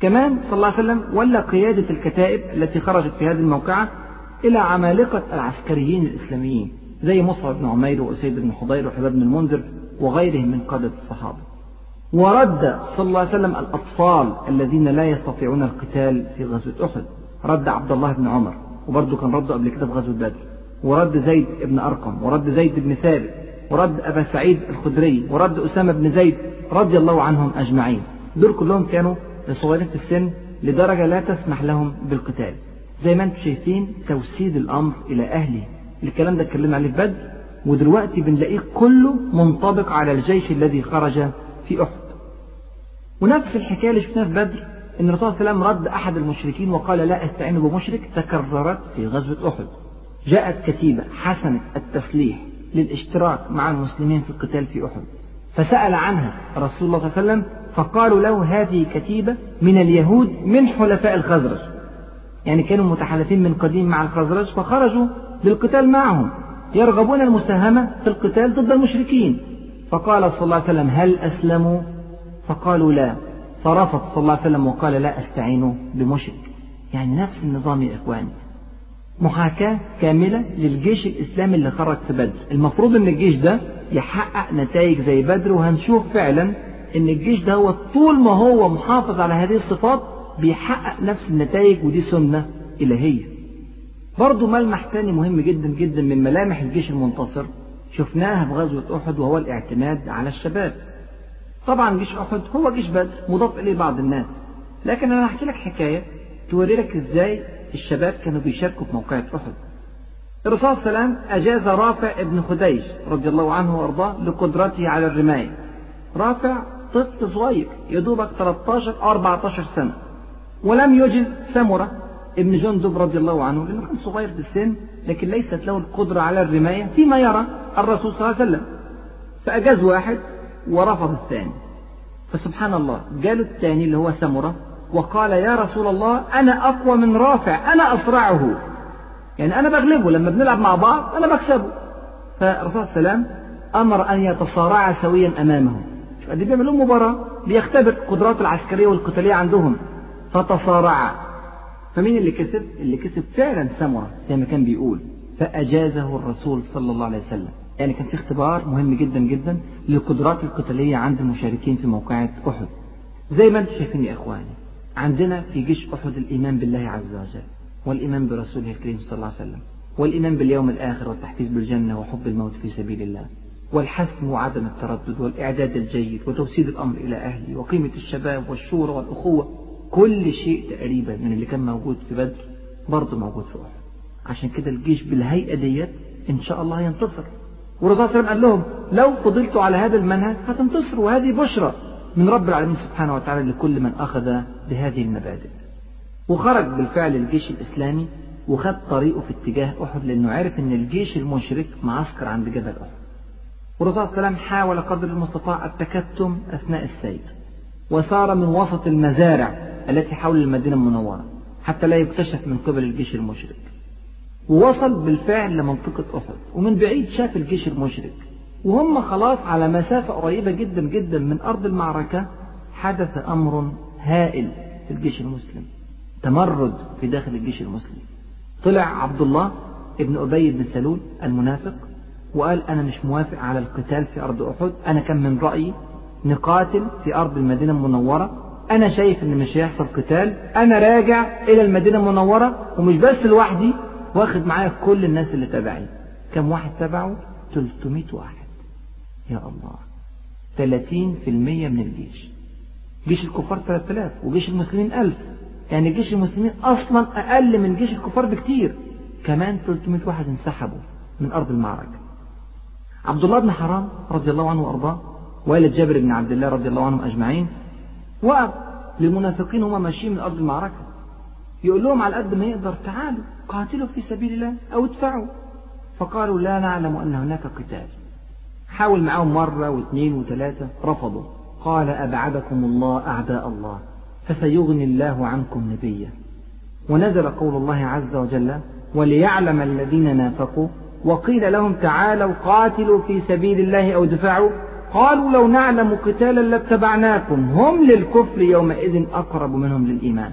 كمان 0.00 0.38
صلى 0.42 0.52
الله 0.52 0.66
عليه 0.66 0.76
وسلم 0.76 1.02
ولى 1.16 1.38
قيادة 1.38 1.90
الكتائب 1.90 2.40
التي 2.54 2.80
خرجت 2.80 3.12
في 3.18 3.24
هذه 3.24 3.32
الموقعة 3.38 3.88
إلى 4.44 4.58
عمالقة 4.58 5.22
العسكريين 5.32 6.06
الإسلاميين 6.06 6.72
زي 7.02 7.22
مصعب 7.22 7.54
بن 7.54 7.66
عمير 7.66 8.02
وأسيد 8.02 8.40
بن 8.40 8.52
حضير 8.52 8.88
وحباب 8.88 9.12
بن 9.12 9.22
المنذر 9.22 9.62
وغيرهم 10.00 10.48
من 10.48 10.60
قادة 10.60 10.90
الصحابة. 11.02 11.38
ورد 12.12 12.78
صلى 12.96 13.08
الله 13.08 13.20
عليه 13.20 13.28
وسلم 13.28 13.56
الأطفال 13.56 14.34
الذين 14.48 14.88
لا 14.88 15.04
يستطيعون 15.04 15.62
القتال 15.62 16.26
في 16.36 16.44
غزوة 16.44 16.84
أحد. 16.84 17.04
رد 17.44 17.68
عبد 17.68 17.92
الله 17.92 18.12
بن 18.12 18.26
عمر 18.26 18.54
وبرضه 18.88 19.16
كان 19.16 19.32
رده 19.32 19.54
قبل 19.54 19.68
كده 19.68 19.86
في 19.86 19.92
غزوة 19.92 20.14
بدر. 20.14 20.32
ورد 20.84 21.18
زيد 21.18 21.46
بن 21.64 21.78
أرقم 21.78 22.22
ورد 22.22 22.50
زيد 22.50 22.74
بن 22.76 22.94
ثابت 22.94 23.30
ورد 23.70 24.00
أبا 24.00 24.22
سعيد 24.22 24.58
الخدري 24.68 25.26
ورد 25.30 25.58
أسامة 25.58 25.92
بن 25.92 26.10
زيد 26.10 26.36
رضي 26.72 26.98
الله 26.98 27.22
عنهم 27.22 27.50
أجمعين. 27.56 28.02
دول 28.36 28.52
كلهم 28.52 28.86
كانوا 28.86 29.14
صغيرين 29.62 29.88
في 29.88 29.94
السن 29.94 30.30
لدرجة 30.62 31.06
لا 31.06 31.20
تسمح 31.20 31.62
لهم 31.62 31.94
بالقتال. 32.10 32.54
زي 33.04 33.14
ما 33.14 33.24
أنتم 33.24 33.36
شايفين 33.44 33.94
توسيد 34.08 34.56
الأمر 34.56 34.92
إلى 35.10 35.24
أهله 35.24 35.66
الكلام 36.02 36.36
ده 36.36 36.42
اتكلمنا 36.42 36.76
عليه 36.76 36.88
في 36.92 36.96
بدر 36.98 37.30
ودلوقتي 37.66 38.20
بنلاقيه 38.20 38.60
كله 38.74 39.12
منطبق 39.32 39.92
على 39.92 40.12
الجيش 40.12 40.50
الذي 40.50 40.82
خرج 40.82 41.28
في 41.68 41.82
أحد. 41.82 42.04
ونفس 43.20 43.56
الحكاية 43.56 43.90
اللي 43.90 44.00
شفناها 44.00 44.24
في 44.24 44.32
بدر 44.34 44.66
إن 45.00 45.08
الرسول 45.08 45.32
صلى 45.32 45.40
الله 45.40 45.50
عليه 45.50 45.50
وسلم 45.50 45.62
رد 45.62 45.86
أحد 45.86 46.16
المشركين 46.16 46.70
وقال 46.70 46.98
لا 46.98 47.24
أستعين 47.24 47.60
بمشرك 47.60 48.00
تكررت 48.16 48.78
في 48.96 49.06
غزوة 49.06 49.48
أحد. 49.48 49.66
جاءت 50.26 50.70
كتيبة 50.70 51.04
حسنة 51.22 51.60
التسليح 51.76 52.38
للاشتراك 52.74 53.50
مع 53.50 53.70
المسلمين 53.70 54.20
في 54.22 54.30
القتال 54.30 54.66
في 54.66 54.84
أحد. 54.86 55.02
فسأل 55.54 55.94
عنها 55.94 56.40
رسول 56.56 56.86
الله 56.88 56.98
صلى 56.98 57.08
الله 57.08 57.32
عليه 57.32 57.42
وسلم 57.42 57.44
فقالوا 57.74 58.20
له 58.20 58.60
هذه 58.62 58.86
كتيبة 58.94 59.36
من 59.62 59.78
اليهود 59.80 60.30
من 60.44 60.66
حلفاء 60.66 61.14
الخزرج. 61.14 61.73
يعني 62.46 62.62
كانوا 62.62 62.84
متحالفين 62.84 63.42
من 63.42 63.54
قديم 63.54 63.86
مع 63.86 64.02
الخزرج 64.02 64.44
فخرجوا 64.46 65.06
للقتال 65.44 65.88
معهم. 65.88 66.30
يرغبون 66.74 67.20
المساهمة 67.20 67.90
في 68.04 68.06
القتال 68.06 68.54
ضد 68.54 68.70
المشركين. 68.70 69.38
فقال 69.90 70.32
صلى 70.32 70.42
الله 70.42 70.54
عليه 70.54 70.64
وسلم 70.64 70.90
هل 70.90 71.18
أسلموا 71.18 71.80
فقالوا 72.48 72.92
لا. 72.92 73.14
فرفض 73.64 74.00
صلى 74.14 74.22
الله 74.22 74.32
عليه 74.32 74.42
وسلم 74.42 74.66
وقال 74.66 74.92
لا 74.92 75.18
أستعين 75.18 75.74
بمشرك. 75.94 76.34
يعني 76.94 77.16
نفس 77.16 77.44
النظام 77.44 77.82
يا 77.82 77.94
إخواني. 77.94 78.28
محاكاة 79.20 79.78
كاملة 80.00 80.44
للجيش 80.58 81.06
الإسلامي 81.06 81.54
اللي 81.54 81.70
خرج 81.70 81.96
في 82.06 82.12
بدر. 82.12 82.32
المفروض 82.52 82.96
أن 82.96 83.08
الجيش 83.08 83.36
ده 83.36 83.60
يحقق 83.92 84.52
نتائج 84.52 85.00
زي 85.00 85.22
بدر 85.22 85.52
وهنشوف 85.52 86.12
فعلا 86.14 86.42
أن 86.96 87.08
الجيش 87.08 87.42
ده 87.42 87.54
هو 87.54 87.70
طول 87.94 88.18
ما 88.18 88.30
هو 88.30 88.68
محافظ 88.68 89.20
على 89.20 89.34
هذه 89.34 89.56
الصفات 89.56 90.02
بيحقق 90.40 91.02
نفس 91.02 91.30
النتائج 91.30 91.84
ودي 91.84 92.00
سنة 92.00 92.46
إلهية. 92.80 93.24
برضه 94.18 94.46
ملمح 94.46 94.84
تاني 94.84 95.12
مهم 95.12 95.40
جدا 95.40 95.68
جدا 95.68 96.02
من 96.02 96.22
ملامح 96.22 96.60
الجيش 96.60 96.90
المنتصر. 96.90 97.44
شفناها 97.92 98.44
في 98.44 98.52
غزوة 98.52 98.96
أحد 98.96 99.18
وهو 99.18 99.38
الاعتماد 99.38 100.08
على 100.08 100.28
الشباب. 100.28 100.74
طبعا 101.66 101.98
جيش 101.98 102.14
أحد 102.16 102.40
هو 102.56 102.70
جيش 102.70 102.86
بدر 102.86 103.10
مضاف 103.28 103.58
إليه 103.58 103.74
بعض 103.74 103.98
الناس. 103.98 104.36
لكن 104.84 105.12
أنا 105.12 105.26
هحكي 105.26 105.44
لك 105.44 105.54
حكاية 105.54 106.02
توري 106.50 106.76
لك 106.76 106.96
إزاي 106.96 107.42
الشباب 107.74 108.12
كانوا 108.12 108.40
بيشاركوا 108.40 108.86
في 108.86 108.92
موقعة 108.92 109.24
أحد. 109.34 109.52
الرسول 110.46 110.76
صلى 110.76 110.86
الله 110.86 110.98
عليه 110.98 111.08
وسلم 111.08 111.18
أجاز 111.28 111.68
رافع 111.68 112.20
ابن 112.20 112.40
خديج 112.40 112.82
رضي 113.08 113.28
الله 113.28 113.52
عنه 113.52 113.80
وأرضاه 113.80 114.24
لقدرته 114.24 114.88
على 114.88 115.06
الرماية. 115.06 115.50
رافع 116.16 116.62
طفل 116.94 117.28
صغير 117.28 117.66
يدوبك 117.90 118.28
13 118.38 119.02
أو 119.02 119.10
14 119.10 119.64
سنة. 119.64 119.92
ولم 120.64 120.94
يجز 120.94 121.26
سمرة 121.54 121.90
ابن 122.38 122.56
جندب 122.56 122.98
رضي 122.98 123.18
الله 123.18 123.44
عنه 123.44 123.66
لأنه 123.66 123.86
كان 123.86 123.96
صغير 123.96 124.28
في 124.28 124.38
السن 124.38 124.74
لكن 125.08 125.28
ليست 125.28 125.54
له 125.66 125.78
القدرة 125.78 126.20
على 126.20 126.42
الرماية 126.42 126.86
فيما 126.96 127.18
يرى 127.18 127.46
الرسول 127.78 128.12
صلى 128.12 128.20
الله 128.20 128.40
عليه 128.40 128.44
وسلم. 128.44 128.60
فأجاز 129.46 129.82
واحد 129.82 130.18
ورفض 130.70 131.10
الثاني. 131.10 131.50
فسبحان 132.32 132.74
الله 132.74 133.00
جاله 133.22 133.40
الثاني 133.40 133.84
اللي 133.84 133.96
هو 133.96 134.12
سمرة 134.12 134.54
وقال 134.92 135.30
يا 135.30 135.54
رسول 135.54 135.86
الله 135.86 136.22
أنا 136.34 136.68
أقوى 136.68 136.96
من 136.96 137.16
رافع 137.16 137.72
أنا 137.72 137.94
أسرعه. 137.94 138.60
يعني 139.38 139.58
أنا 139.58 139.68
بغلبه 139.68 140.10
لما 140.10 140.30
بنلعب 140.30 140.58
مع 140.58 140.74
بعض 140.74 141.14
أنا 141.14 141.34
بكسبه. 141.34 141.70
فالرسول 142.40 142.84
صلى 142.86 142.96
الله 142.96 143.10
عليه 143.10 143.20
وسلم 143.20 143.26
أمر 143.74 144.08
أن 144.10 144.20
يتصارعا 144.20 144.94
سويا 145.02 145.32
أمامه 145.40 145.80
قد 146.30 146.38
بيعملوا 146.38 146.72
مباراة 146.72 147.16
بيختبر 147.46 147.90
القدرات 147.90 148.40
العسكرية 148.40 148.86
والقتالية 148.86 149.34
عندهم. 149.34 149.76
فتصارعا 150.34 151.14
فمين 151.94 152.16
اللي 152.16 152.30
كسب؟ 152.30 152.62
اللي 152.80 152.96
كسب 152.96 153.24
فعلا 153.36 153.68
سمرة 153.78 154.10
زي 154.28 154.36
ما 154.36 154.44
كان 154.44 154.64
بيقول. 154.64 155.00
فأجازه 155.38 156.16
الرسول 156.16 156.62
صلى 156.62 156.92
الله 156.92 157.06
عليه 157.06 157.18
وسلم. 157.18 157.48
يعني 157.78 157.92
كان 157.92 158.06
في 158.06 158.14
اختبار 158.14 158.68
مهم 158.68 158.94
جدا 158.94 159.18
جدا 159.18 159.60
للقدرات 159.88 160.44
القتالية 160.44 160.96
عند 160.96 161.20
المشاركين 161.20 161.76
في 161.76 161.86
موقعة 161.86 162.30
أحد. 162.48 162.66
زي 163.32 163.50
ما 163.50 163.58
أنتم 163.60 163.72
شايفين 163.72 164.04
يا 164.04 164.12
إخواني 164.12 164.44
عندنا 164.96 165.40
في 165.40 165.62
جيش 165.62 165.88
أحد 165.94 166.16
الإيمان 166.16 166.58
بالله 166.58 166.78
عز 166.88 167.14
وجل 167.14 167.42
والإيمان 167.86 168.28
برسوله 168.28 168.70
الكريم 168.70 168.98
صلى 168.98 169.12
الله 169.16 169.26
عليه 169.26 169.36
وسلم 169.36 169.58
والإيمان 169.98 170.36
باليوم 170.36 170.70
الآخر 170.70 171.08
والتحفيز 171.08 171.48
بالجنة 171.48 172.00
وحب 172.00 172.26
الموت 172.26 172.52
في 172.62 172.70
سبيل 172.70 173.02
الله 173.02 173.26
والحسم 173.72 174.30
وعدم 174.30 174.66
التردد 174.66 175.20
والإعداد 175.20 175.76
الجيد 175.76 176.20
وتوسيد 176.26 176.68
الأمر 176.68 176.96
إلى 176.96 177.16
أهله 177.16 177.56
وقيمة 177.56 177.90
الشباب 177.96 178.50
والشورى 178.50 178.92
والأخوة. 178.92 179.63
كل 179.94 180.32
شيء 180.32 180.70
تقريبا 180.70 181.16
من 181.16 181.32
اللي 181.32 181.46
كان 181.46 181.66
موجود 181.66 181.96
في 182.08 182.14
بدر 182.14 182.36
برضه 182.88 183.18
موجود 183.18 183.44
في 183.44 183.58
أحد. 183.58 183.84
عشان 184.26 184.48
كده 184.48 184.70
الجيش 184.70 185.02
بالهيئة 185.02 185.54
ديت 185.54 185.88
إن 186.30 186.40
شاء 186.40 186.62
الله 186.62 186.80
ينتصر. 186.80 187.22
والرسول 187.80 188.08
صلى 188.08 188.20
الله 188.20 188.30
عليه 188.30 188.38
وسلم 188.38 188.48
قال 188.48 188.60
لهم 188.60 188.62
لو 188.92 189.14
فضلتوا 189.24 189.62
على 189.62 189.76
هذا 189.76 189.96
المنهج 189.96 190.36
هتنتصروا 190.48 191.06
وهذه 191.06 191.32
بشرى 191.32 191.72
من 192.16 192.28
رب 192.28 192.48
العالمين 192.48 192.76
سبحانه 192.76 193.14
وتعالى 193.14 193.50
لكل 193.50 193.80
من 193.80 193.92
أخذ 193.98 194.24
بهذه 194.70 195.02
المبادئ. 195.02 195.48
وخرج 196.28 196.64
بالفعل 196.64 197.16
الجيش 197.16 197.50
الإسلامي 197.50 198.06
وخد 198.48 198.76
طريقه 198.90 199.20
في 199.20 199.30
اتجاه 199.30 199.74
أحد 199.84 200.04
لأنه 200.04 200.32
عرف 200.32 200.58
أن 200.58 200.72
الجيش 200.72 201.16
المشرك 201.16 201.66
معسكر 201.82 202.28
عند 202.28 202.48
جبل 202.48 202.68
أحد. 202.82 202.90
والرسول 203.80 204.02
صلى 204.06 204.12
الله 204.12 204.18
عليه 204.26 204.28
وسلم 204.28 204.36
حاول 204.48 204.80
قدر 204.80 205.08
المستطاع 205.08 205.64
التكتم 205.66 206.38
أثناء 206.50 206.84
السير. 206.84 207.20
وسار 207.90 208.34
من 208.34 208.48
وسط 208.48 208.86
المزارع 208.86 209.73
التي 209.88 210.14
حول 210.14 210.42
المدينة 210.42 210.76
المنورة 210.76 211.24
حتى 211.62 211.86
لا 211.86 211.96
يكتشف 211.96 212.46
من 212.46 212.58
قبل 212.66 212.84
الجيش 212.84 213.14
المشرك. 213.14 213.56
ووصل 214.48 215.04
بالفعل 215.04 215.56
لمنطقة 215.56 216.18
أحد 216.18 216.34
ومن 216.54 216.74
بعيد 216.74 217.08
شاف 217.08 217.36
الجيش 217.36 217.68
المشرك. 217.68 218.12
وهم 218.64 219.00
خلاص 219.02 219.38
على 219.38 219.68
مسافة 219.68 220.14
قريبة 220.14 220.50
جدا 220.50 220.82
جدا 220.82 221.18
من 221.18 221.40
أرض 221.40 221.66
المعركة 221.66 222.26
حدث 222.72 223.18
أمر 223.28 223.72
هائل 224.00 224.48
في 224.88 224.94
الجيش 224.94 225.20
المسلم 225.20 225.64
تمرد 226.22 226.74
في 227.00 227.06
داخل 227.06 227.34
الجيش 227.34 227.62
المسلم. 227.62 227.98
طلع 228.64 229.02
عبد 229.02 229.20
الله 229.20 229.52
ابن 230.00 230.16
أبي 230.16 230.50
بن 230.50 230.64
سلول 230.64 230.98
المنافق 231.22 231.74
وقال 232.34 232.62
أنا 232.62 232.82
مش 232.82 233.04
موافق 233.04 233.38
على 233.38 233.58
القتال 233.58 234.04
في 234.06 234.20
أرض 234.20 234.42
أحد 234.42 234.72
أنا 234.86 235.00
كان 235.00 235.22
من 235.22 235.38
رأيي 235.38 235.72
نقاتل 236.24 236.84
في 237.04 237.14
أرض 237.14 237.38
المدينة 237.38 237.72
المنورة 237.72 238.43
أنا 238.70 238.88
شايف 238.96 239.22
إن 239.22 239.36
مش 239.38 239.56
هيحصل 239.56 239.86
قتال. 239.86 240.28
أنا 240.56 240.78
راجع 240.78 241.42
إلى 241.42 241.62
المدينة 241.62 241.98
المنورة 241.98 242.74
ومش 242.78 242.96
بس 242.96 243.26
لوحدي 243.26 243.72
واخد 244.14 244.46
معايا 244.46 244.68
كل 244.84 245.04
الناس 245.04 245.34
اللي 245.34 245.46
تبعي. 245.46 245.86
كم 246.34 246.50
واحد 246.50 246.70
تبعه؟ 246.80 247.16
300 247.54 248.04
واحد. 248.12 248.44
يا 249.30 249.38
الله. 249.38 249.74
30% 250.58 251.28
من 251.68 251.80
الجيش. 251.80 252.30
جيش 253.08 253.24
الكفار 253.24 253.58
3000 253.66 254.12
وجيش 254.24 254.48
المسلمين 254.48 254.92
1000 254.92 255.14
يعني 255.70 255.90
جيش 255.90 256.12
المسلمين 256.12 256.50
أصلا 256.62 257.06
أقل 257.16 257.58
من 257.58 257.76
جيش 257.76 257.90
الكفار 257.90 258.26
بكتير. 258.26 258.74
كمان 259.24 259.58
300 259.66 260.00
واحد 260.06 260.28
انسحبوا 260.28 260.78
من 261.20 261.32
أرض 261.32 261.50
المعركة. 261.50 261.98
عبد 263.04 263.24
الله 263.24 263.38
بن 263.38 263.50
حرام 263.50 263.88
رضي 264.10 264.30
الله 264.30 264.50
عنه 264.50 264.62
وأرضاه 264.62 265.00
والد 265.46 265.74
جابر 265.74 265.98
بن 265.98 266.10
عبد 266.10 266.32
الله 266.32 266.48
رضي 266.48 266.68
الله 266.68 266.86
عنهم 266.86 267.00
أجمعين 267.00 267.46
وقف. 268.24 268.50
للمنافقين 269.00 269.62
وهم 269.62 269.82
ماشيين 269.82 270.12
من 270.12 270.18
أرض 270.18 270.36
المعركة. 270.36 270.74
يقول 271.64 271.84
لهم 271.84 272.02
على 272.02 272.16
قد 272.16 272.34
ما 272.34 272.44
يقدر 272.44 272.74
تعالوا 272.84 273.24
قاتلوا 273.48 273.86
في 273.86 274.00
سبيل 274.00 274.32
الله 274.32 274.54
أو 274.74 274.84
ادفعوا. 274.84 275.26
فقالوا 275.98 276.40
لا 276.40 276.60
نعلم 276.60 276.96
أن 276.96 277.14
هناك 277.14 277.46
قتال. 277.46 277.86
حاول 278.68 279.02
معهم 279.02 279.34
مرة 279.34 279.70
واثنين 279.70 280.14
وثلاثة 280.14 280.66
رفضوا. 280.84 281.22
قال 281.64 281.88
أبعدكم 281.88 282.64
الله 282.64 283.06
أعداء 283.06 283.48
الله 283.48 283.78
فسيغني 284.26 284.84
الله 284.84 285.26
عنكم 285.26 285.72
نبيه 285.72 286.08
ونزل 286.88 287.28
قول 287.28 287.54
الله 287.56 287.86
عز 287.86 288.16
وجل 288.16 288.54
وليعلم 288.94 289.60
الذين 289.60 290.16
نافقوا. 290.16 290.68
وقيل 291.04 291.52
لهم 291.52 291.72
تعالوا 291.72 292.32
قاتلوا 292.44 293.02
في 293.02 293.20
سبيل 293.20 293.60
الله 293.60 293.92
أو 293.92 294.04
دفعوا 294.04 294.50
قالوا 294.94 295.30
لو 295.30 295.46
نعلم 295.46 295.94
قتالا 295.94 296.40
لاتبعناكم 296.40 297.40
هم 297.40 297.84
للكفر 297.84 298.42
يومئذ 298.42 299.04
أقرب 299.12 299.54
منهم 299.54 299.86
للإيمان. 299.86 300.32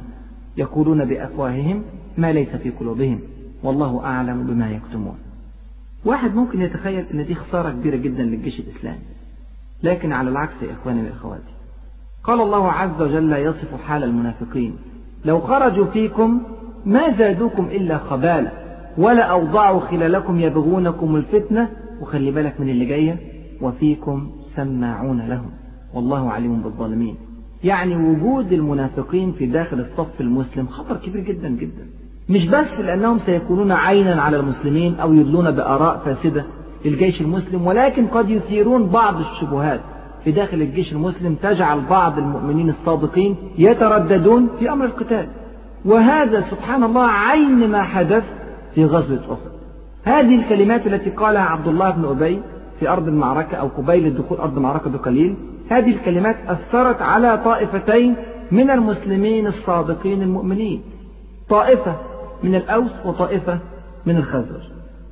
يقولون 0.58 1.06
بأفواههم 1.06 1.84
ما 2.18 2.32
ليس 2.32 2.56
في 2.56 2.70
قلوبهم 2.70 3.20
والله 3.64 4.06
أعلم 4.06 4.44
بما 4.48 4.72
يكتمون. 4.72 5.18
واحد 6.06 6.36
ممكن 6.36 6.62
يتخيل 6.62 7.06
أن 7.14 7.26
دي 7.26 7.36
خسارة 7.36 7.72
كبيرة 7.72 7.96
جدا 7.96 8.24
للجيش 8.24 8.60
الإسلامي. 8.60 9.00
لكن 9.84 10.14
على 10.14 10.30
العكس 10.30 10.64
يا 10.64 10.72
إخواني 10.74 11.04
وإخواتي. 11.04 11.54
قال 12.24 12.42
الله 12.42 12.72
عز 12.72 13.02
وجل 13.02 13.34
يصف 13.34 13.82
حال 13.82 14.04
المنافقين. 14.04 14.76
لو 15.26 15.40
خرجوا 15.40 15.86
فيكم 15.86 16.42
ما 16.86 17.18
زادوكم 17.18 17.66
إلا 17.66 17.98
خبالا 17.98 18.52
ولا 18.98 19.24
أوضعوا 19.24 19.80
خلالكم 19.80 20.40
يبغونكم 20.40 21.16
الفتنة. 21.16 21.70
وخلي 22.02 22.32
بالك 22.32 22.60
من 22.60 22.70
اللي 22.70 22.86
جاية. 22.86 23.18
وفيكم 23.62 24.32
سماعون 24.56 25.22
لهم. 25.22 25.52
والله 25.94 26.32
عليم 26.32 26.62
بالظالمين. 26.62 27.16
يعني 27.64 27.96
وجود 27.96 28.54
المنافقين 28.54 29.32
في 29.32 29.46
داخل 29.46 29.80
الصف 29.80 30.22
المسلم 30.22 30.68
خطر 30.68 30.98
كبير 30.98 31.24
جدا 31.24 31.50
جدا. 31.50 31.86
مش 32.30 32.48
بس 32.48 32.72
لأنهم 32.80 33.20
سيكونون 33.26 33.72
عينا 33.72 34.22
على 34.22 34.38
المسلمين 34.40 34.96
أو 35.00 35.14
يدلون 35.14 35.52
بآراء 35.52 35.98
فاسدة 36.06 36.46
للجيش 36.86 37.22
المسلم 37.22 37.68
ولكن 37.68 38.08
قد 38.08 38.30
يثيرون 38.30 38.90
بعض 38.90 39.16
الشبهات. 39.18 39.80
في 40.24 40.32
داخل 40.32 40.62
الجيش 40.62 40.94
المسلم 40.94 41.36
تجعل 41.36 41.82
بعض 41.90 42.18
المؤمنين 42.18 42.70
الصادقين 42.70 43.36
يترددون 43.58 44.50
في 44.60 44.72
أمر 44.72 44.86
القتال. 44.86 45.28
وهذا 45.86 46.42
سبحان 46.42 46.84
الله 46.84 47.06
عين 47.06 47.70
ما 47.70 47.84
حدث 47.84 48.24
في 48.76 48.86
غزوة 48.86 49.34
أحد. 49.34 49.52
هذه 50.04 50.36
الكلمات 50.36 50.88
التي 50.88 51.10
قالها 51.10 51.42
عبد 51.42 51.68
الله 51.68 51.90
بن 51.90 52.06
أبي 52.06 52.42
في 52.82 52.90
أرض 52.90 53.08
المعركة 53.08 53.58
أو 53.58 53.68
قبيل 53.68 54.08
الدخول 54.08 54.38
أرض 54.38 54.58
المعركة 54.58 54.90
بقليل 54.90 55.36
هذه 55.70 55.96
الكلمات 55.96 56.36
أثرت 56.48 57.02
على 57.02 57.42
طائفتين 57.46 58.16
من 58.52 58.70
المسلمين 58.70 59.48
الصادقين 59.48 60.22
المؤمنين. 60.22 60.82
طائفة 61.50 61.96
من 62.44 62.56
الأوس 62.56 62.92
وطائفة 63.06 63.60
من 64.06 64.18
الخزرج. 64.18 64.62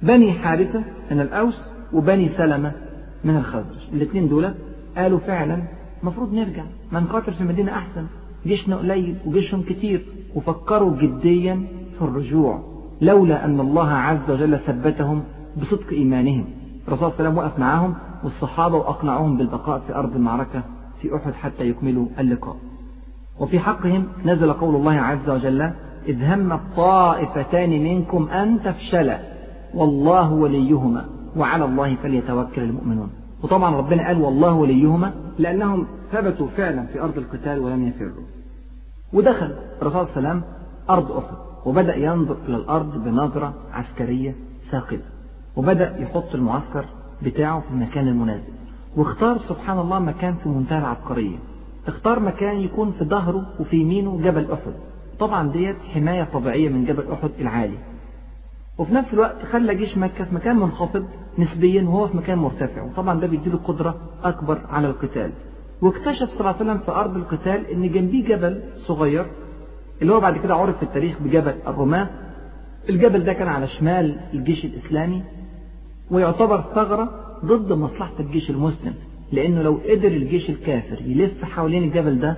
بني 0.03 0.33
حارثة 0.33 0.83
من 1.11 1.21
الأوس 1.21 1.61
وبني 1.93 2.29
سلمة 2.29 2.71
من 3.23 3.37
الخزرج. 3.37 3.93
الاثنين 3.93 4.27
دول 4.27 4.53
قالوا 4.97 5.19
فعلا 5.19 5.63
المفروض 6.01 6.33
نرجع. 6.33 6.63
ما 6.91 6.99
نقاتل 6.99 7.33
في 7.33 7.41
المدينة 7.41 7.71
أحسن. 7.71 8.05
جيشنا 8.45 8.77
قليل 8.77 9.15
وجيشهم 9.25 9.61
كتير 9.61 10.05
وفكروا 10.35 11.01
جديا 11.01 11.63
في 11.97 12.01
الرجوع. 12.01 12.63
لولا 13.01 13.45
أن 13.45 13.59
الله 13.59 13.89
عز 13.89 14.31
وجل 14.31 14.59
ثبتهم 14.59 15.23
بصدق 15.61 15.89
إيمانهم. 15.91 16.58
الرسول 16.89 17.11
صلى 17.11 17.19
الله 17.19 17.29
عليه 17.29 17.29
وسلم 17.29 17.37
وقف 17.37 17.59
معهم 17.59 17.95
والصحابة 18.23 18.75
وأقنعوهم 18.75 19.37
بالبقاء 19.37 19.79
في 19.79 19.95
أرض 19.95 20.15
المعركة 20.15 20.63
في 21.01 21.15
أحد 21.15 21.33
حتى 21.33 21.63
يكملوا 21.69 22.07
اللقاء. 22.19 22.55
وفي 23.39 23.59
حقهم 23.59 24.07
نزل 24.25 24.53
قول 24.53 24.75
الله 24.75 24.93
عز 24.93 25.29
وجل 25.29 25.61
إذ 26.07 26.23
هم 26.23 26.53
الطائفتان 26.53 27.69
منكم 27.69 28.29
أن 28.29 28.63
تفشلا 28.63 29.19
والله 29.73 30.33
وليهما 30.33 31.05
وعلى 31.37 31.65
الله 31.65 31.95
فليتوكل 31.95 32.61
المؤمنون. 32.61 33.09
وطبعا 33.43 33.75
ربنا 33.75 34.07
قال 34.07 34.21
والله 34.21 34.53
وليهما 34.53 35.13
لأنهم 35.39 35.87
ثبتوا 36.11 36.47
فعلا 36.47 36.85
في 36.85 37.01
أرض 37.01 37.17
القتال 37.17 37.59
ولم 37.59 37.87
يفروا. 37.87 38.25
ودخل 39.13 39.55
الرسول 39.81 40.07
صلى 40.07 40.17
الله 40.17 40.29
عليه 40.29 40.29
وسلم 40.29 40.43
أرض 40.89 41.11
أحد 41.11 41.35
وبدأ 41.65 41.95
ينظر 41.95 42.37
إلى 42.47 42.55
الأرض 42.55 43.03
بنظرة 43.03 43.53
عسكرية 43.73 44.35
ثاقبة. 44.71 45.18
وبدأ 45.55 45.97
يحط 45.99 46.35
المعسكر 46.35 46.85
بتاعه 47.23 47.59
في 47.59 47.69
المكان 47.71 48.07
المناسب. 48.07 48.53
واختار 48.97 49.37
سبحان 49.37 49.79
الله 49.79 49.99
مكان 49.99 50.35
في 50.43 50.49
منتهى 50.49 50.79
العبقرية. 50.79 51.37
اختار 51.87 52.19
مكان 52.19 52.57
يكون 52.57 52.91
في 52.91 53.05
ظهره 53.05 53.45
وفي 53.59 53.77
يمينه 53.77 54.21
جبل 54.21 54.51
أحد. 54.51 54.73
طبعا 55.19 55.51
ديت 55.51 55.75
حماية 55.93 56.23
طبيعية 56.23 56.69
من 56.69 56.85
جبل 56.85 57.11
أحد 57.11 57.29
العالي. 57.39 57.77
وفي 58.77 58.93
نفس 58.93 59.13
الوقت 59.13 59.45
خلى 59.45 59.75
جيش 59.75 59.97
مكة 59.97 60.23
في 60.25 60.35
مكان 60.35 60.55
منخفض 60.55 61.05
نسبيا 61.39 61.83
وهو 61.83 62.07
في 62.07 62.17
مكان 62.17 62.37
مرتفع. 62.37 62.83
وطبعا 62.83 63.19
ده 63.19 63.27
بيديله 63.27 63.57
قدرة 63.57 63.95
أكبر 64.23 64.61
على 64.69 64.87
القتال. 64.87 65.31
واكتشف 65.81 66.29
صلى 66.29 66.39
الله 66.39 66.47
عليه 66.47 66.57
وسلم 66.61 66.77
في 66.77 66.91
أرض 66.91 67.15
القتال 67.17 67.65
إن 67.67 67.91
جنبيه 67.91 68.23
جبل 68.25 68.61
صغير 68.87 69.25
اللي 70.01 70.13
هو 70.13 70.19
بعد 70.19 70.37
كده 70.37 70.55
عرف 70.55 70.77
في 70.77 70.83
التاريخ 70.83 71.19
بجبل 71.21 71.55
الرماة 71.67 72.09
الجبل 72.89 73.23
ده 73.23 73.33
كان 73.33 73.47
على 73.47 73.67
شمال 73.67 74.19
الجيش 74.33 74.65
الإسلامي. 74.65 75.23
ويعتبر 76.11 76.61
ثغرة 76.75 77.09
ضد 77.45 77.73
مصلحة 77.73 78.13
الجيش 78.19 78.49
المسلم 78.49 78.93
لأنه 79.31 79.61
لو 79.61 79.79
قدر 79.89 80.07
الجيش 80.07 80.49
الكافر 80.49 81.01
يلف 81.05 81.45
حوالين 81.45 81.83
الجبل 81.83 82.19
ده 82.19 82.37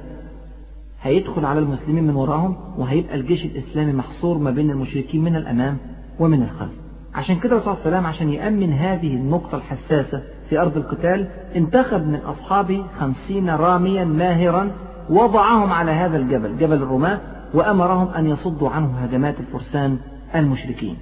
هيدخل 1.02 1.46
على 1.46 1.60
المسلمين 1.60 2.04
من 2.04 2.16
وراهم 2.16 2.56
وهيبقى 2.78 3.16
الجيش 3.16 3.46
الإسلامي 3.46 3.94
محصور 3.94 4.38
ما 4.38 4.52
بين 4.52 4.72
المشركين 4.72 5.24
من 5.24 5.36
الأمام 5.36 5.78
ومن 6.20 6.44
الخلف. 6.44 6.72
عشان 7.16 7.40
كده 7.40 7.52
الرسول 7.52 7.76
صلى 7.76 7.86
الله 7.86 7.98
عليه 7.98 7.98
وسلم 7.98 8.06
عشان 8.06 8.30
يأمن 8.30 8.74
هذه 8.74 9.14
النقطة 9.16 9.56
الحساسة 9.58 10.24
في 10.50 10.60
أرض 10.60 10.78
القتال 10.78 11.28
انتخب 11.56 12.08
من 12.08 12.16
أصحابه 12.16 12.86
خمسين 13.00 13.50
راميا 13.50 14.06
ماهرا 14.06 14.72
وضعهم 15.10 15.72
على 15.74 15.92
هذا 15.92 16.18
الجبل 16.18 16.58
جبل 16.58 16.76
الرماة 16.76 17.20
وأمرهم 17.54 18.08
أن 18.08 18.26
يصدوا 18.26 18.70
عنه 18.70 18.98
هجمات 18.98 19.40
الفرسان 19.40 19.98
المشركين. 20.36 20.98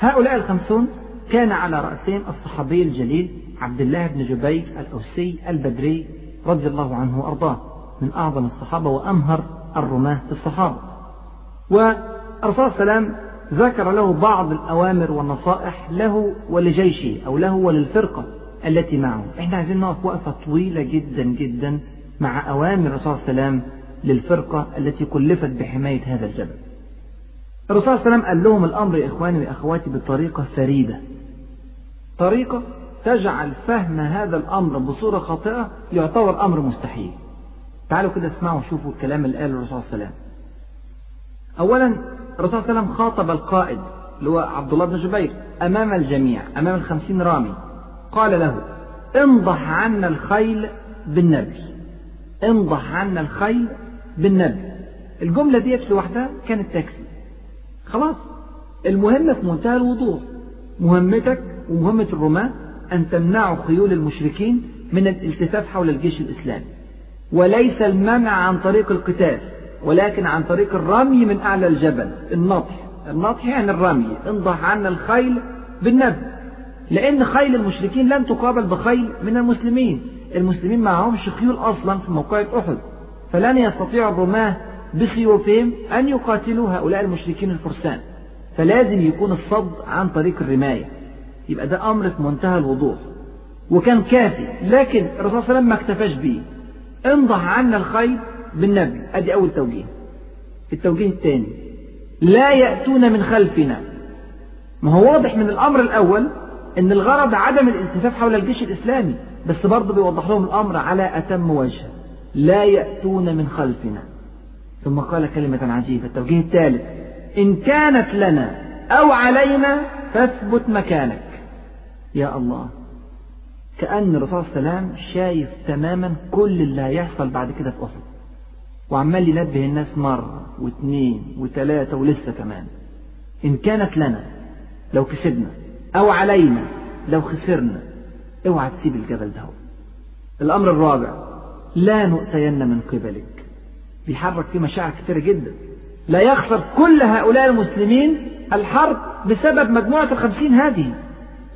هؤلاء 0.00 0.34
الخمسون 0.36 0.88
كان 1.32 1.52
على 1.52 1.80
رأسهم 1.80 2.22
الصحابي 2.28 2.82
الجليل 2.82 3.30
عبد 3.60 3.80
الله 3.80 4.06
بن 4.06 4.24
جبير 4.24 4.64
الأوسي 4.80 5.38
البدري 5.48 6.06
رضي 6.46 6.66
الله 6.66 6.94
عنه 6.94 7.20
وأرضاه 7.20 7.60
من 8.00 8.12
أعظم 8.12 8.44
الصحابة 8.44 8.90
وأمهر 8.90 9.44
الرماة 9.76 10.20
في 10.26 10.32
الصحابة. 10.32 10.76
والرسول 11.70 12.70
صلى 12.70 13.10
ذكر 13.54 13.90
له 13.90 14.12
بعض 14.12 14.52
الأوامر 14.52 15.12
والنصائح 15.12 15.90
له 15.90 16.34
ولجيشه 16.50 17.26
أو 17.26 17.38
له 17.38 17.54
وللفرقة 17.54 18.24
التي 18.66 18.98
معه. 18.98 19.24
إحنا 19.38 19.56
عايزين 19.56 19.80
نقف 19.80 20.04
وقفة 20.04 20.34
طويلة 20.46 20.82
جدا 20.82 21.22
جدا 21.22 21.80
مع 22.20 22.50
أوامر 22.50 22.86
الرسول 22.86 23.16
صلى 23.16 23.30
الله 23.30 23.42
عليه 23.42 23.60
للفرقة 24.04 24.66
التي 24.78 25.04
كلفت 25.04 25.50
بحماية 25.50 26.14
هذا 26.14 26.26
الجبل. 26.26 26.54
الرسول 27.70 27.84
صلى 27.86 27.94
الله 27.94 28.06
عليه 28.06 28.16
وسلم 28.16 28.26
قال 28.26 28.42
لهم 28.42 28.64
الأمر 28.64 28.98
يا 28.98 29.06
إخواني 29.06 29.38
وأخواتي 29.38 29.90
بطريقة 29.90 30.44
فريدة. 30.56 31.00
طريقة 32.18 32.62
تجعل 33.04 33.52
فهم 33.66 34.00
هذا 34.00 34.36
الأمر 34.36 34.78
بصورة 34.78 35.18
خاطئة 35.18 35.70
يعتبر 35.92 36.44
أمر 36.44 36.60
مستحيل. 36.60 37.12
تعالوا 37.88 38.10
كده 38.10 38.26
اسمعوا 38.26 38.60
وشوفوا 38.60 38.90
الكلام 38.90 39.24
اللي 39.24 39.38
قاله 39.38 39.54
الرسول 39.54 39.68
صلى 39.68 39.78
الله 39.78 39.92
عليه 39.92 40.04
وسلم. 40.04 40.12
أولا 41.60 41.86
الرسول 42.38 42.62
صلى 42.62 42.70
الله 42.70 42.80
عليه 42.80 42.80
وسلم 42.80 42.94
خاطب 42.94 43.30
القائد 43.30 43.78
اللي 44.18 44.30
هو 44.30 44.38
عبد 44.38 44.72
الله 44.72 44.84
بن 44.84 44.98
جبير 44.98 45.32
أمام 45.62 45.94
الجميع 45.94 46.42
أمام 46.58 46.74
الخمسين 46.74 47.22
رامي. 47.22 47.54
قال 48.12 48.40
له 48.40 48.62
انضح 49.16 49.70
عنا 49.70 50.08
الخيل 50.08 50.68
بالنبي. 51.06 51.64
انضح 52.44 52.92
عنا 52.92 53.20
الخيل 53.20 53.68
بالنبي. 54.18 54.72
الجملة 55.22 55.58
ديت 55.58 55.90
لوحدها 55.90 56.30
كانت 56.48 56.74
تكفي. 56.74 57.04
خلاص 57.86 58.16
المهمة 58.86 59.34
في 59.34 59.46
منتهى 59.46 59.76
الوضوح. 59.76 60.20
مهمتك 60.80 61.42
ومهمة 61.70 62.06
الرماة 62.12 62.50
أن 62.92 63.10
تمنعوا 63.10 63.56
خيول 63.66 63.92
المشركين 63.92 64.62
من 64.92 65.06
الالتفاف 65.06 65.66
حول 65.66 65.90
الجيش 65.90 66.20
الإسلامي. 66.20 66.64
وليس 67.32 67.82
المنع 67.82 68.30
عن 68.30 68.58
طريق 68.58 68.90
القتال 68.90 69.38
ولكن 69.84 70.26
عن 70.26 70.42
طريق 70.42 70.74
الرمي 70.74 71.24
من 71.24 71.40
أعلى 71.40 71.66
الجبل 71.66 72.10
النطح. 72.32 72.74
النطح 73.10 73.46
يعني 73.46 73.70
الرمي. 73.70 74.16
انضح 74.28 74.64
عنا 74.64 74.88
الخيل 74.88 75.40
بالنبي 75.82 76.36
لأن 76.90 77.24
خيل 77.24 77.54
المشركين 77.54 78.08
لن 78.08 78.26
تقابل 78.26 78.62
بخيل 78.62 79.08
من 79.22 79.36
المسلمين. 79.36 80.02
المسلمين 80.34 80.80
معهمش 80.80 81.28
خيول 81.28 81.56
أصلا 81.56 81.98
في 81.98 82.10
موقعة 82.10 82.58
أحد. 82.58 82.78
فلن 83.32 83.58
يستطيع 83.58 84.08
الرماة 84.08 84.56
بسيوفهم 84.94 85.72
أن 85.92 86.08
يقاتلوا 86.08 86.68
هؤلاء 86.70 87.04
المشركين 87.04 87.50
الفرسان. 87.50 87.98
فلازم 88.56 89.00
يكون 89.00 89.32
الصد 89.32 89.70
عن 89.86 90.08
طريق 90.08 90.34
الرماية. 90.40 90.95
يبقى 91.48 91.66
ده 91.66 91.90
أمر 91.90 92.10
في 92.10 92.22
منتهى 92.22 92.58
الوضوح 92.58 92.96
وكان 93.70 94.02
كافي 94.02 94.48
لكن 94.62 95.06
الرسول 95.06 95.20
صلى 95.20 95.28
الله 95.28 95.44
عليه 95.44 95.44
وسلم 95.58 95.68
ما 95.68 95.74
اكتفاش 95.74 96.12
بيه. 96.12 96.40
انضح 97.06 97.44
عنا 97.44 97.76
الخيل 97.76 98.18
بالنبي 98.54 99.00
أدي 99.14 99.34
أول 99.34 99.50
توجيه. 99.54 99.84
التوجيه 100.72 101.08
الثاني 101.08 101.46
لا 102.20 102.52
يأتون 102.52 103.12
من 103.12 103.22
خلفنا. 103.22 103.80
ما 104.82 104.92
هو 104.92 105.12
واضح 105.12 105.36
من 105.36 105.48
الأمر 105.48 105.80
الأول 105.80 106.28
إن 106.78 106.92
الغرض 106.92 107.34
عدم 107.34 107.68
الالتفاف 107.68 108.14
حول 108.14 108.34
الجيش 108.34 108.62
الإسلامي 108.62 109.14
بس 109.46 109.66
برضه 109.66 109.94
بيوضح 109.94 110.28
لهم 110.28 110.44
الأمر 110.44 110.76
على 110.76 111.10
أتم 111.18 111.50
وجه. 111.50 111.84
لا 112.34 112.64
يأتون 112.64 113.36
من 113.36 113.48
خلفنا. 113.48 114.02
ثم 114.82 115.00
قال 115.00 115.34
كلمة 115.34 115.72
عجيبة 115.72 116.06
التوجيه 116.06 116.40
الثالث 116.40 116.82
إن 117.38 117.56
كانت 117.56 118.14
لنا 118.14 118.50
أو 118.90 119.12
علينا 119.12 119.82
فاثبت 120.14 120.68
مكانك. 120.68 121.25
يا 122.16 122.36
الله. 122.36 122.68
كأن 123.78 124.16
الرسول 124.16 124.44
صلى 124.44 124.56
الله 124.56 124.70
عليه 124.70 124.86
وسلم 124.86 124.96
شايف 125.14 125.48
تماما 125.66 126.14
كل 126.30 126.62
اللي 126.62 126.82
هيحصل 126.82 127.30
بعد 127.30 127.52
كده 127.52 127.70
في 127.70 127.84
أحد. 127.84 128.00
وعمال 128.90 129.28
ينبه 129.28 129.64
الناس 129.64 129.98
مرة 129.98 130.46
واثنين 130.60 131.36
وثلاثة 131.38 131.96
ولسه 131.96 132.32
كمان. 132.32 132.64
إن 133.44 133.56
كانت 133.56 133.96
لنا 133.96 134.24
لو 134.94 135.04
كسبنا 135.04 135.50
أو 135.96 136.10
علينا 136.10 136.64
لو 137.08 137.20
خسرنا 137.20 137.80
اوعى 138.46 138.70
تسيب 138.70 138.94
الجبل 138.94 139.30
ده 139.30 139.42
الأمر 140.40 140.70
الرابع 140.70 141.26
لا 141.74 142.06
نؤتين 142.06 142.68
من 142.68 142.80
قبلك. 142.80 143.44
بيحرك 144.06 144.46
فيه 144.46 144.58
مشاعر 144.58 144.90
كثيرة 144.90 145.18
جدا. 145.18 145.52
لا 146.08 146.20
يخسر 146.20 146.64
كل 146.76 147.02
هؤلاء 147.02 147.50
المسلمين 147.50 148.28
الحرب 148.52 148.96
بسبب 149.26 149.70
مجموعة 149.70 150.12
الخمسين 150.12 150.54
هذه. 150.54 150.94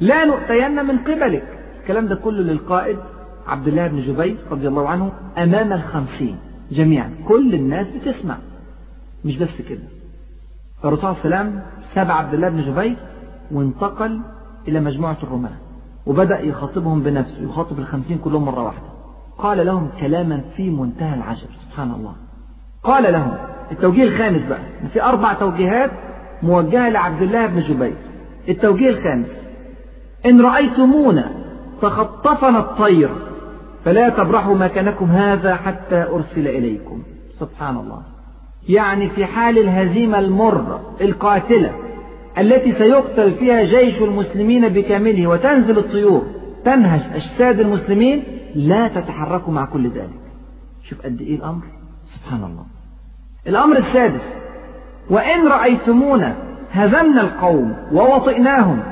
لا 0.00 0.24
نؤتين 0.24 0.86
من 0.86 0.98
قبلك. 0.98 1.58
الكلام 1.80 2.06
ده 2.06 2.14
كله 2.14 2.42
للقائد 2.42 2.98
عبد 3.46 3.68
الله 3.68 3.88
بن 3.88 4.00
جبير 4.00 4.36
رضي 4.50 4.68
الله 4.68 4.88
عنه 4.88 5.12
أمام 5.38 5.72
الخمسين 5.72 6.36
جميعا. 6.70 7.14
كل 7.28 7.54
الناس 7.54 7.86
بتسمع. 7.90 8.38
مش 9.24 9.38
بس 9.38 9.62
كده. 9.68 9.82
الرسول 10.84 11.16
صلى 11.16 11.24
الله 11.24 11.36
عليه 11.36 11.48
وسلم 11.50 11.62
ساب 11.94 12.10
عبد 12.10 12.34
الله 12.34 12.48
بن 12.48 12.62
جبير 12.62 12.96
وانتقل 13.52 14.20
إلى 14.68 14.80
مجموعة 14.80 15.16
الرماة. 15.22 15.56
وبدأ 16.06 16.40
يخاطبهم 16.40 17.02
بنفسه 17.02 17.42
يخاطب 17.42 17.78
الخمسين 17.78 18.18
كلهم 18.18 18.44
مرة 18.44 18.62
واحدة. 18.62 18.88
قال 19.38 19.66
لهم 19.66 19.90
كلاما 20.00 20.40
في 20.56 20.70
منتهى 20.70 21.14
العجب. 21.14 21.48
سبحان 21.54 21.90
الله. 21.90 22.12
قال 22.82 23.12
لهم 23.12 23.34
التوجيه 23.72 24.04
الخامس 24.04 24.42
بقى. 24.46 24.62
في 24.92 25.02
أربع 25.02 25.32
توجيهات 25.32 25.90
موجهة 26.42 26.88
لعبد 26.88 27.22
الله 27.22 27.46
بن 27.46 27.60
جبير. 27.60 27.96
التوجيه 28.48 28.90
الخامس. 28.90 29.49
إن 30.26 30.40
رأيتمونا 30.40 31.30
تخطفنا 31.82 32.58
الطير 32.58 33.10
فلا 33.84 34.08
تبرحوا 34.08 34.54
مكانكم 34.54 35.06
هذا 35.06 35.56
حتى 35.56 36.02
أرسل 36.02 36.48
إليكم. 36.48 37.02
سبحان 37.38 37.76
الله. 37.76 38.02
يعني 38.68 39.10
في 39.10 39.24
حال 39.24 39.58
الهزيمة 39.58 40.18
المرة 40.18 40.96
القاتلة 41.00 41.72
التي 42.38 42.72
سيقتل 42.74 43.34
فيها 43.34 43.64
جيش 43.64 43.98
المسلمين 43.98 44.68
بكامله 44.68 45.26
وتنزل 45.26 45.78
الطيور 45.78 46.22
تنهش 46.64 47.02
أجساد 47.14 47.60
المسلمين 47.60 48.22
لا 48.54 48.88
تتحركوا 48.88 49.52
مع 49.52 49.64
كل 49.64 49.88
ذلك. 49.88 50.20
شوف 50.88 51.02
قد 51.02 51.20
إيه 51.20 51.36
الأمر. 51.36 51.62
سبحان 52.04 52.44
الله. 52.44 52.64
الأمر 53.46 53.76
السادس 53.76 54.24
وإن 55.10 55.48
رأيتمونا 55.48 56.36
هزمنا 56.72 57.20
القوم 57.20 57.76
ووطئناهم 57.92 58.82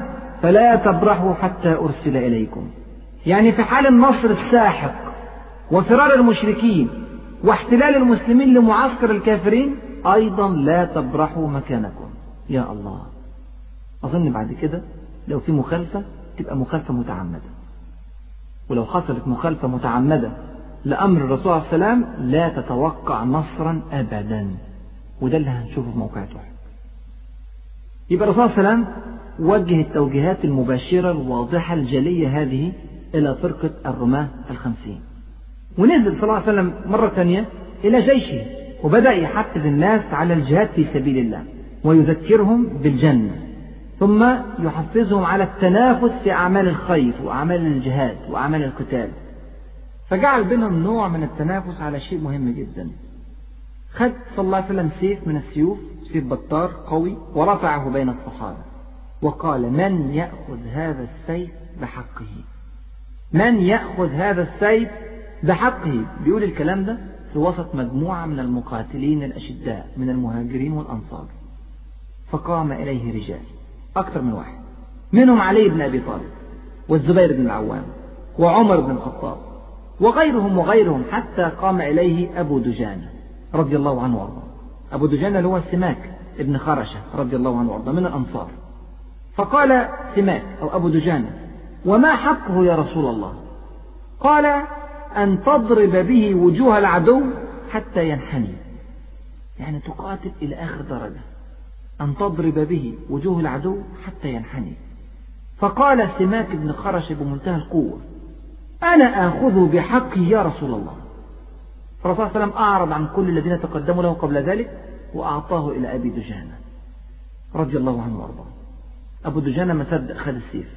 فلا 0.42 0.76
تبرحوا 0.76 1.34
حتى 1.34 1.74
أرسل 1.74 2.16
إليكم. 2.16 2.68
يعني 3.26 3.52
في 3.52 3.62
حال 3.62 3.86
النصر 3.86 4.30
الساحق 4.30 4.94
وفرار 5.70 6.14
المشركين 6.14 6.88
واحتلال 7.44 7.96
المسلمين 7.96 8.54
لمعسكر 8.54 9.10
الكافرين 9.10 9.76
أيضا 10.06 10.48
لا 10.48 10.84
تبرحوا 10.84 11.48
مكانكم. 11.48 12.10
يا 12.50 12.72
الله. 12.72 13.02
أظن 14.04 14.32
بعد 14.32 14.52
كده 14.52 14.82
لو 15.28 15.40
في 15.40 15.52
مخالفة 15.52 16.02
تبقى 16.38 16.56
مخالفة 16.56 16.94
متعمدة. 16.94 17.50
ولو 18.68 18.84
حصلت 18.84 19.28
مخالفة 19.28 19.68
متعمدة 19.68 20.30
لأمر 20.84 21.20
الرسول 21.24 21.52
عليه 21.52 21.64
السلام 21.64 22.04
لا 22.18 22.48
تتوقع 22.48 23.24
نصرا 23.24 23.82
أبدا. 23.92 24.50
وده 25.20 25.36
اللي 25.36 25.50
هنشوفه 25.50 25.90
في 25.90 25.98
موقع 25.98 26.24
تحفة 26.24 26.47
يبقى 28.10 28.28
الرسول 28.28 28.50
صلى 28.50 28.58
الله 28.58 28.68
عليه 28.70 28.80
وسلم 28.82 28.94
وجه 29.38 29.80
التوجيهات 29.80 30.44
المباشرة 30.44 31.10
الواضحة 31.10 31.74
الجلية 31.74 32.42
هذه 32.42 32.72
إلى 33.14 33.34
فرقة 33.42 33.70
الرماة 33.86 34.28
الخمسين. 34.50 35.00
ونزل 35.78 36.12
صلى 36.12 36.22
الله 36.22 36.34
عليه 36.34 36.42
وسلم 36.42 36.72
مرة 36.86 37.08
ثانية 37.08 37.44
إلى 37.84 38.00
جيشه 38.00 38.44
وبدأ 38.84 39.10
يحفز 39.10 39.66
الناس 39.66 40.14
على 40.14 40.34
الجهاد 40.34 40.68
في 40.68 40.84
سبيل 40.94 41.18
الله 41.18 41.44
ويذكرهم 41.84 42.66
بالجنة 42.66 43.36
ثم 44.00 44.22
يحفزهم 44.58 45.24
على 45.24 45.44
التنافس 45.44 46.22
في 46.22 46.32
أعمال 46.32 46.68
الخير 46.68 47.12
وأعمال 47.24 47.66
الجهاد 47.66 48.16
وأعمال 48.30 48.64
القتال. 48.64 49.08
فجعل 50.08 50.44
بينهم 50.44 50.82
نوع 50.82 51.08
من 51.08 51.22
التنافس 51.22 51.80
على 51.80 52.00
شيء 52.00 52.18
مهم 52.20 52.54
جدا. 52.54 52.90
خد 53.94 54.12
صلى 54.36 54.44
الله 54.44 54.56
عليه 54.56 54.66
وسلم 54.66 54.90
سيف 55.00 55.26
من 55.26 55.36
السيوف 55.36 55.78
سيف 56.12 56.24
بطار 56.24 56.70
قوي 56.86 57.16
ورفعه 57.34 57.90
بين 57.90 58.08
الصحابة 58.08 58.58
وقال 59.22 59.72
من 59.72 60.14
يأخذ 60.14 60.66
هذا 60.72 61.02
السيف 61.02 61.50
بحقه؟ 61.80 62.26
من 63.32 63.56
يأخذ 63.60 64.08
هذا 64.10 64.42
السيف 64.42 64.88
بحقه؟ 65.42 66.04
بيقول 66.24 66.42
الكلام 66.44 66.84
ده 66.84 66.98
في 67.32 67.38
وسط 67.38 67.74
مجموعة 67.74 68.26
من 68.26 68.38
المقاتلين 68.38 69.22
الأشداء 69.22 69.88
من 69.96 70.10
المهاجرين 70.10 70.72
والأنصار. 70.72 71.26
فقام 72.30 72.72
إليه 72.72 73.14
رجال 73.14 73.40
أكثر 73.96 74.22
من 74.22 74.32
واحد. 74.32 74.58
منهم 75.12 75.40
علي 75.40 75.68
بن 75.68 75.80
أبي 75.82 76.00
طالب 76.00 76.30
والزبير 76.88 77.32
بن 77.32 77.46
العوام 77.46 77.84
وعمر 78.38 78.80
بن 78.80 78.90
الخطاب 78.90 79.36
وغيرهم 80.00 80.58
وغيرهم 80.58 81.04
حتى 81.10 81.42
قام 81.42 81.80
إليه 81.80 82.40
أبو 82.40 82.58
دجانة 82.58 83.10
رضي 83.54 83.76
الله 83.76 84.02
عنه 84.02 84.16
وأرضاه. 84.16 84.47
أبو 84.92 85.06
دجانة 85.06 85.38
اللي 85.38 85.48
هو 85.48 85.60
سماك 85.60 86.10
ابن 86.38 86.58
خرشة 86.58 87.00
رضي 87.14 87.36
الله 87.36 87.58
عنه 87.58 87.72
وأرضاه 87.72 87.92
من 87.92 88.06
الأنصار. 88.06 88.50
فقال 89.34 89.88
سماك 90.14 90.42
أو 90.62 90.76
أبو 90.76 90.88
دجانة 90.88 91.30
وما 91.86 92.16
حقه 92.16 92.64
يا 92.64 92.76
رسول 92.76 93.06
الله؟ 93.06 93.34
قال 94.20 94.46
أن 95.16 95.42
تضرب 95.42 95.96
به 96.06 96.34
وجوه 96.34 96.78
العدو 96.78 97.22
حتى 97.70 98.08
ينحني. 98.08 98.54
يعني 99.60 99.80
تقاتل 99.80 100.30
إلى 100.42 100.54
آخر 100.54 100.80
درجة. 100.80 101.20
أن 102.00 102.14
تضرب 102.16 102.58
به 102.58 102.94
وجوه 103.10 103.40
العدو 103.40 103.76
حتى 104.06 104.34
ينحني. 104.34 104.72
فقال 105.58 106.08
سماك 106.18 106.56
بن 106.56 106.72
خرش 106.72 107.12
بمنتهى 107.12 107.56
القوة 107.56 107.98
أنا 108.82 109.28
آخذه 109.28 109.70
بحقه 109.72 110.20
يا 110.20 110.42
رسول 110.42 110.74
الله. 110.74 110.94
فالرسول 112.02 112.28
صلى 112.28 112.30
الله 112.30 112.42
عليه 112.42 112.46
وسلم 112.46 112.64
أعرض 112.64 112.92
عن 112.92 113.08
كل 113.16 113.28
الذين 113.28 113.60
تقدموا 113.60 114.02
له 114.02 114.12
قبل 114.12 114.36
ذلك 114.36 114.70
وأعطاه 115.14 115.70
إلى 115.70 115.94
أبي 115.94 116.10
دجانة 116.10 116.58
رضي 117.54 117.76
الله 117.76 118.02
عنه 118.02 118.20
وأرضاه. 118.20 118.46
أبو 119.24 119.40
دجانة 119.40 119.74
ما 119.74 119.84
صدق 119.84 120.16
خد 120.16 120.34
السيف. 120.34 120.68